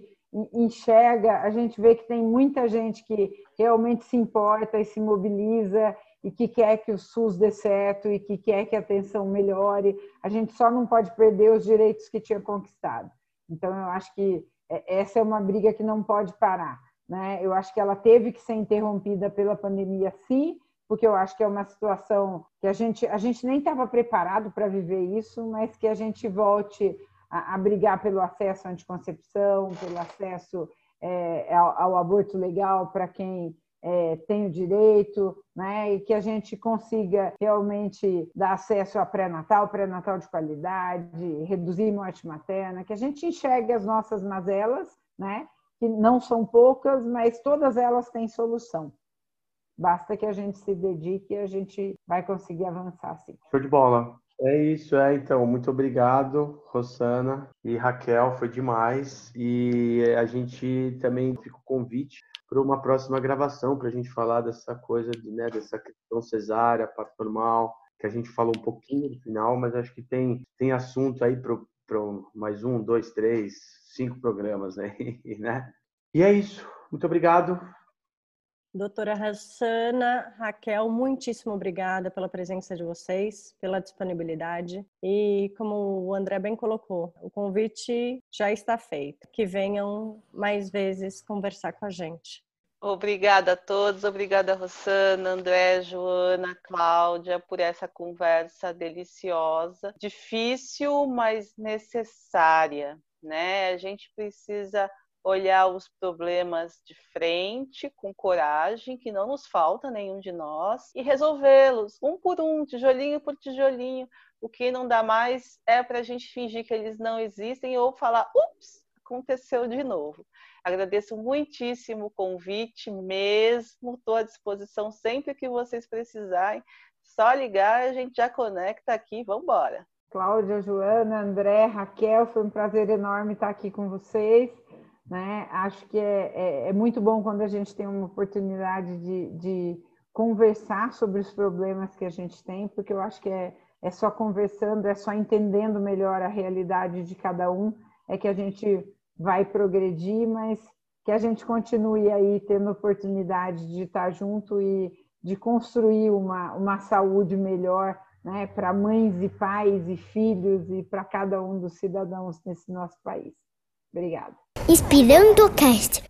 enxerga, 0.53 1.41
a 1.41 1.49
gente 1.49 1.81
vê 1.81 1.95
que 1.95 2.07
tem 2.07 2.22
muita 2.22 2.68
gente 2.68 3.03
que 3.03 3.31
realmente 3.57 4.06
se 4.06 4.15
importa 4.15 4.80
e 4.80 4.85
se 4.85 5.02
mobiliza 5.02 5.95
e 6.23 6.31
que 6.31 6.48
quer 6.48 6.77
que 6.77 6.91
o 6.91 6.98
SUS 6.98 7.38
dê 7.38 7.52
certo 7.52 8.07
e 8.07 8.19
que 8.19 8.38
quer 8.38 8.65
que 8.65 8.76
a 8.76 8.80
atenção 8.80 9.26
melhore. 9.27 9.95
A 10.22 10.30
gente 10.30 10.53
só 10.53 10.69
não 10.69 10.85
pode 10.85 11.15
perder 11.15 11.52
os 11.52 11.64
direitos 11.64 12.10
que 12.10 12.19
tinha 12.19 12.41
conquistado. 12.41 13.10
Então, 13.49 13.69
eu 13.69 13.85
acho 13.85 14.14
que 14.14 14.45
é, 14.69 14.99
essa 14.99 15.19
é 15.19 15.22
uma 15.22 15.39
briga 15.39 15.73
que 15.73 15.84
não 15.84 16.03
pode 16.03 16.34
parar. 16.38 16.80
Né? 17.07 17.39
Eu 17.41 17.53
acho 17.53 17.73
que 17.73 17.80
ela 17.80 17.95
teve 17.95 18.31
que 18.31 18.41
ser 18.41 18.53
interrompida 18.53 19.30
pela 19.30 19.56
pandemia, 19.56 20.14
sim, 20.27 20.60
porque 20.88 21.06
eu 21.06 21.15
acho 21.15 21.35
que 21.35 21.44
é 21.44 21.48
uma 21.48 21.64
situação 21.65 22.45
que 22.60 22.68
a 22.68 22.73
gente, 22.73 23.06
a 23.07 23.18
gente 23.18 23.45
nem 23.45 23.60
estava 23.60 23.88
preparado 23.88 24.52
para 24.52 24.68
viver 24.68 25.02
isso, 25.18 25.45
mas 25.49 25.76
que 25.77 25.88
a 25.88 25.94
gente 25.94 26.27
volte 26.27 26.98
a, 27.30 27.56
a 27.56 27.57
brigar 27.57 28.02
pelo 28.02 28.22
acesso 28.22 28.68
à 28.68 28.72
anticoncepção, 28.72 29.72
pelo 29.80 29.99
acesso 29.99 30.69
é, 31.02 31.53
ao, 31.53 31.81
ao 31.81 31.98
aborto 31.98 32.38
legal 32.38 32.88
para 32.88 33.07
quem 33.07 33.56
é, 33.88 34.18
tem 34.28 34.48
o 34.48 34.52
direito, 34.52 35.42
né, 35.56 35.94
e 35.94 36.02
que 36.02 36.14
a 36.14 36.20
gente 36.20 36.58
consiga 36.58 37.34
realmente 37.40 38.30
dar 38.36 38.54
acesso 38.54 39.00
a 39.00 39.06
pré-natal, 39.06 39.70
pré-natal 39.70 40.20
de 40.20 40.30
qualidade, 40.30 41.44
reduzir 41.44 41.92
morte 41.92 42.28
materna, 42.28 42.84
que 42.84 42.92
a 42.92 42.98
gente 42.98 43.26
enxergue 43.26 43.72
as 43.72 43.86
nossas 43.86 44.22
mazelas, 44.22 44.90
né, 45.18 45.48
que 45.80 45.88
não 45.88 46.20
são 46.20 46.46
poucas, 46.46 47.06
mas 47.06 47.40
todas 47.40 47.78
elas 47.78 48.10
têm 48.10 48.28
solução. 48.28 48.92
Basta 49.78 50.18
que 50.18 50.26
a 50.26 50.34
gente 50.34 50.58
se 50.58 50.76
dedique 50.76 51.34
e 51.34 51.38
a 51.38 51.46
gente 51.46 51.96
vai 52.06 52.26
conseguir 52.26 52.66
avançar 52.66 53.16
sim. 53.20 53.38
Show 53.50 53.60
de 53.60 53.68
bola. 53.70 54.18
É 54.42 54.64
isso, 54.64 54.96
é. 54.96 55.16
Então, 55.16 55.46
muito 55.46 55.70
obrigado, 55.72 56.62
Rosana 56.68 57.50
e 57.64 57.78
Raquel, 57.78 58.34
foi 58.38 58.50
demais. 58.50 59.32
E 59.36 60.04
a 60.18 60.26
gente 60.26 60.98
também 61.00 61.36
fica 61.38 61.56
o 61.56 61.64
convite 61.64 62.20
para 62.48 62.61
uma 62.61 62.82
próxima 62.82 63.19
gravação, 63.19 63.78
para 63.78 63.90
a 63.90 63.91
gente 63.91 64.10
falar 64.10 64.41
dessa 64.41 64.74
coisa, 64.76 65.11
de, 65.11 65.32
né, 65.32 65.49
dessa 65.49 65.78
questão 65.78 66.22
cesárea, 66.22 66.88
parto 66.88 67.14
normal, 67.19 67.76
que 67.99 68.07
a 68.07 68.10
gente 68.10 68.30
falou 68.30 68.53
um 68.56 68.61
pouquinho 68.61 69.10
no 69.10 69.19
final, 69.19 69.57
mas 69.57 69.76
acho 69.76 69.94
que 69.94 70.02
tem, 70.02 70.45
tem 70.57 70.72
assunto 70.72 71.24
aí 71.24 71.36
para 71.36 71.57
mais 72.34 72.64
um, 72.64 72.82
dois, 72.82 73.11
três, 73.11 73.56
cinco 73.94 74.19
programas, 74.19 74.78
né? 74.78 74.95
né? 75.40 75.74
E 76.14 76.22
é 76.22 76.32
isso. 76.32 76.68
Muito 76.91 77.06
obrigado. 77.06 77.60
Doutora 78.73 79.14
Hassana, 79.14 80.35
Raquel, 80.38 80.89
muitíssimo 80.89 81.53
obrigada 81.53 82.11
pela 82.11 82.30
presença 82.30 82.76
de 82.76 82.84
vocês, 82.84 83.56
pela 83.60 83.80
disponibilidade. 83.80 84.85
E 85.02 85.52
como 85.57 86.06
o 86.06 86.14
André 86.14 86.38
bem 86.38 86.56
colocou, 86.56 87.14
o 87.22 87.30
convite 87.30 88.23
já 88.31 88.52
está 88.52 88.77
feito. 88.77 89.27
Que 89.31 89.45
venham 89.45 90.22
mais 90.31 90.69
vezes 90.69 91.22
conversar 91.22 91.73
com 91.73 91.85
a 91.85 91.89
gente. 91.89 92.45
Obrigada 92.80 93.53
a 93.53 93.57
todos, 93.57 94.03
obrigada 94.03 94.53
Rosana, 94.53 95.31
André, 95.31 95.81
Joana, 95.81 96.56
Cláudia, 96.64 97.39
por 97.39 97.60
essa 97.60 97.88
conversa 97.88 98.72
deliciosa, 98.72 99.95
difícil, 99.98 101.07
mas 101.07 101.57
necessária, 101.57 102.99
né? 103.22 103.69
A 103.69 103.77
gente 103.77 104.11
precisa 104.15 104.91
olhar 105.23 105.68
os 105.68 105.89
problemas 105.99 106.81
de 106.85 106.95
frente, 107.11 107.91
com 107.95 108.14
coragem, 108.14 108.98
que 108.98 109.11
não 109.11 109.27
nos 109.27 109.45
falta 109.48 109.91
nenhum 109.91 110.19
de 110.19 110.31
nós, 110.31 110.91
e 110.95 111.02
resolvê-los, 111.02 111.98
um 112.02 112.18
por 112.18 112.39
um, 112.39 112.65
tijolinho 112.65 113.19
por 113.19 113.35
tijolinho. 113.35 114.07
O 114.39 114.48
que 114.48 114.72
não 114.72 114.88
dá 114.88 115.02
mais 115.03 115.60
é 115.65 115.81
para 115.84 115.99
a 115.99 116.03
gente 116.03 116.31
fingir 116.31 116.65
que 116.65 116.73
eles 116.73 116.98
não 116.98 117.19
existem 117.19 117.77
ou 117.77 117.91
falar, 117.91 118.30
ups, 118.35 118.84
aconteceu 119.03 119.68
de 119.68 119.84
novo. 119.84 120.26
Agradeço 120.64 121.15
muitíssimo 121.15 122.06
o 122.06 122.11
convite 122.11 122.91
mesmo, 122.91 123.95
estou 123.95 124.15
à 124.15 124.23
disposição 124.23 124.91
sempre 124.91 125.34
que 125.34 125.48
vocês 125.48 125.88
precisarem. 125.88 126.61
Só 127.02 127.34
ligar, 127.34 127.84
a 127.84 127.94
gente 127.94 128.15
já 128.18 128.30
conecta 128.30 128.94
aqui, 128.94 129.23
vamos 129.23 129.44
embora. 129.44 129.88
Cláudia, 130.10 130.61
Joana, 130.61 131.22
André, 131.22 131.65
Raquel, 131.65 132.27
foi 132.27 132.44
um 132.44 132.49
prazer 132.49 132.89
enorme 132.89 133.34
estar 133.34 133.49
aqui 133.49 133.69
com 133.69 133.89
vocês. 133.89 134.49
Né? 135.10 135.48
Acho 135.52 135.88
que 135.88 135.98
é, 135.98 136.32
é, 136.36 136.70
é, 136.70 136.74
muito 136.74 137.00
bom 137.00 137.24
quando 137.24 137.42
a 137.42 137.48
gente 137.48 137.74
tem 137.74 137.88
uma 137.88 138.08
oportunidade 138.08 138.98
de, 138.98 139.32
de, 139.38 139.84
conversar 140.12 140.92
sobre 140.94 141.22
os 141.22 141.32
problemas 141.32 141.96
que 141.96 142.04
a 142.04 142.10
gente 142.10 142.44
tem, 142.44 142.68
porque 142.68 142.92
eu 142.92 143.00
acho 143.00 143.22
que 143.22 143.30
é, 143.30 143.56
é 143.84 143.92
só 143.92 144.10
conversando, 144.10 144.88
é 144.88 144.96
só 144.96 145.14
entendendo 145.14 145.80
melhor 145.80 146.22
a 146.24 146.28
realidade 146.28 147.04
de 147.04 147.16
cada 147.16 147.52
um, 147.52 147.72
é 148.10 148.18
que 148.18 148.28
a 148.28 148.34
gente 148.34 148.84
vai 149.18 149.46
progredir, 149.46 150.28
mas 150.28 150.60
que 151.06 151.12
a 151.12 151.18
gente 151.18 151.46
continue 151.46 152.12
aí 152.12 152.40
tendo 152.42 152.72
oportunidade 152.72 153.66
de 153.68 153.84
estar 153.84 154.10
junto 154.10 154.60
e 154.60 154.92
de 155.24 155.36
construir 155.36 156.10
uma, 156.10 156.54
uma 156.54 156.80
saúde 156.80 157.38
melhor 157.38 157.98
né, 158.24 158.48
para 158.48 158.74
mães 158.74 159.22
e 159.22 159.30
pais 159.30 159.88
e 159.88 159.96
filhos 159.96 160.70
e 160.70 160.84
para 160.84 161.06
cada 161.06 161.42
um 161.42 161.60
dos 161.60 161.78
cidadãos 161.78 162.44
nesse 162.44 162.72
nosso 162.72 162.98
país. 163.04 163.34
Obrigada. 163.98 164.38
Inspirando 164.69 165.49
Cast. 165.56 166.03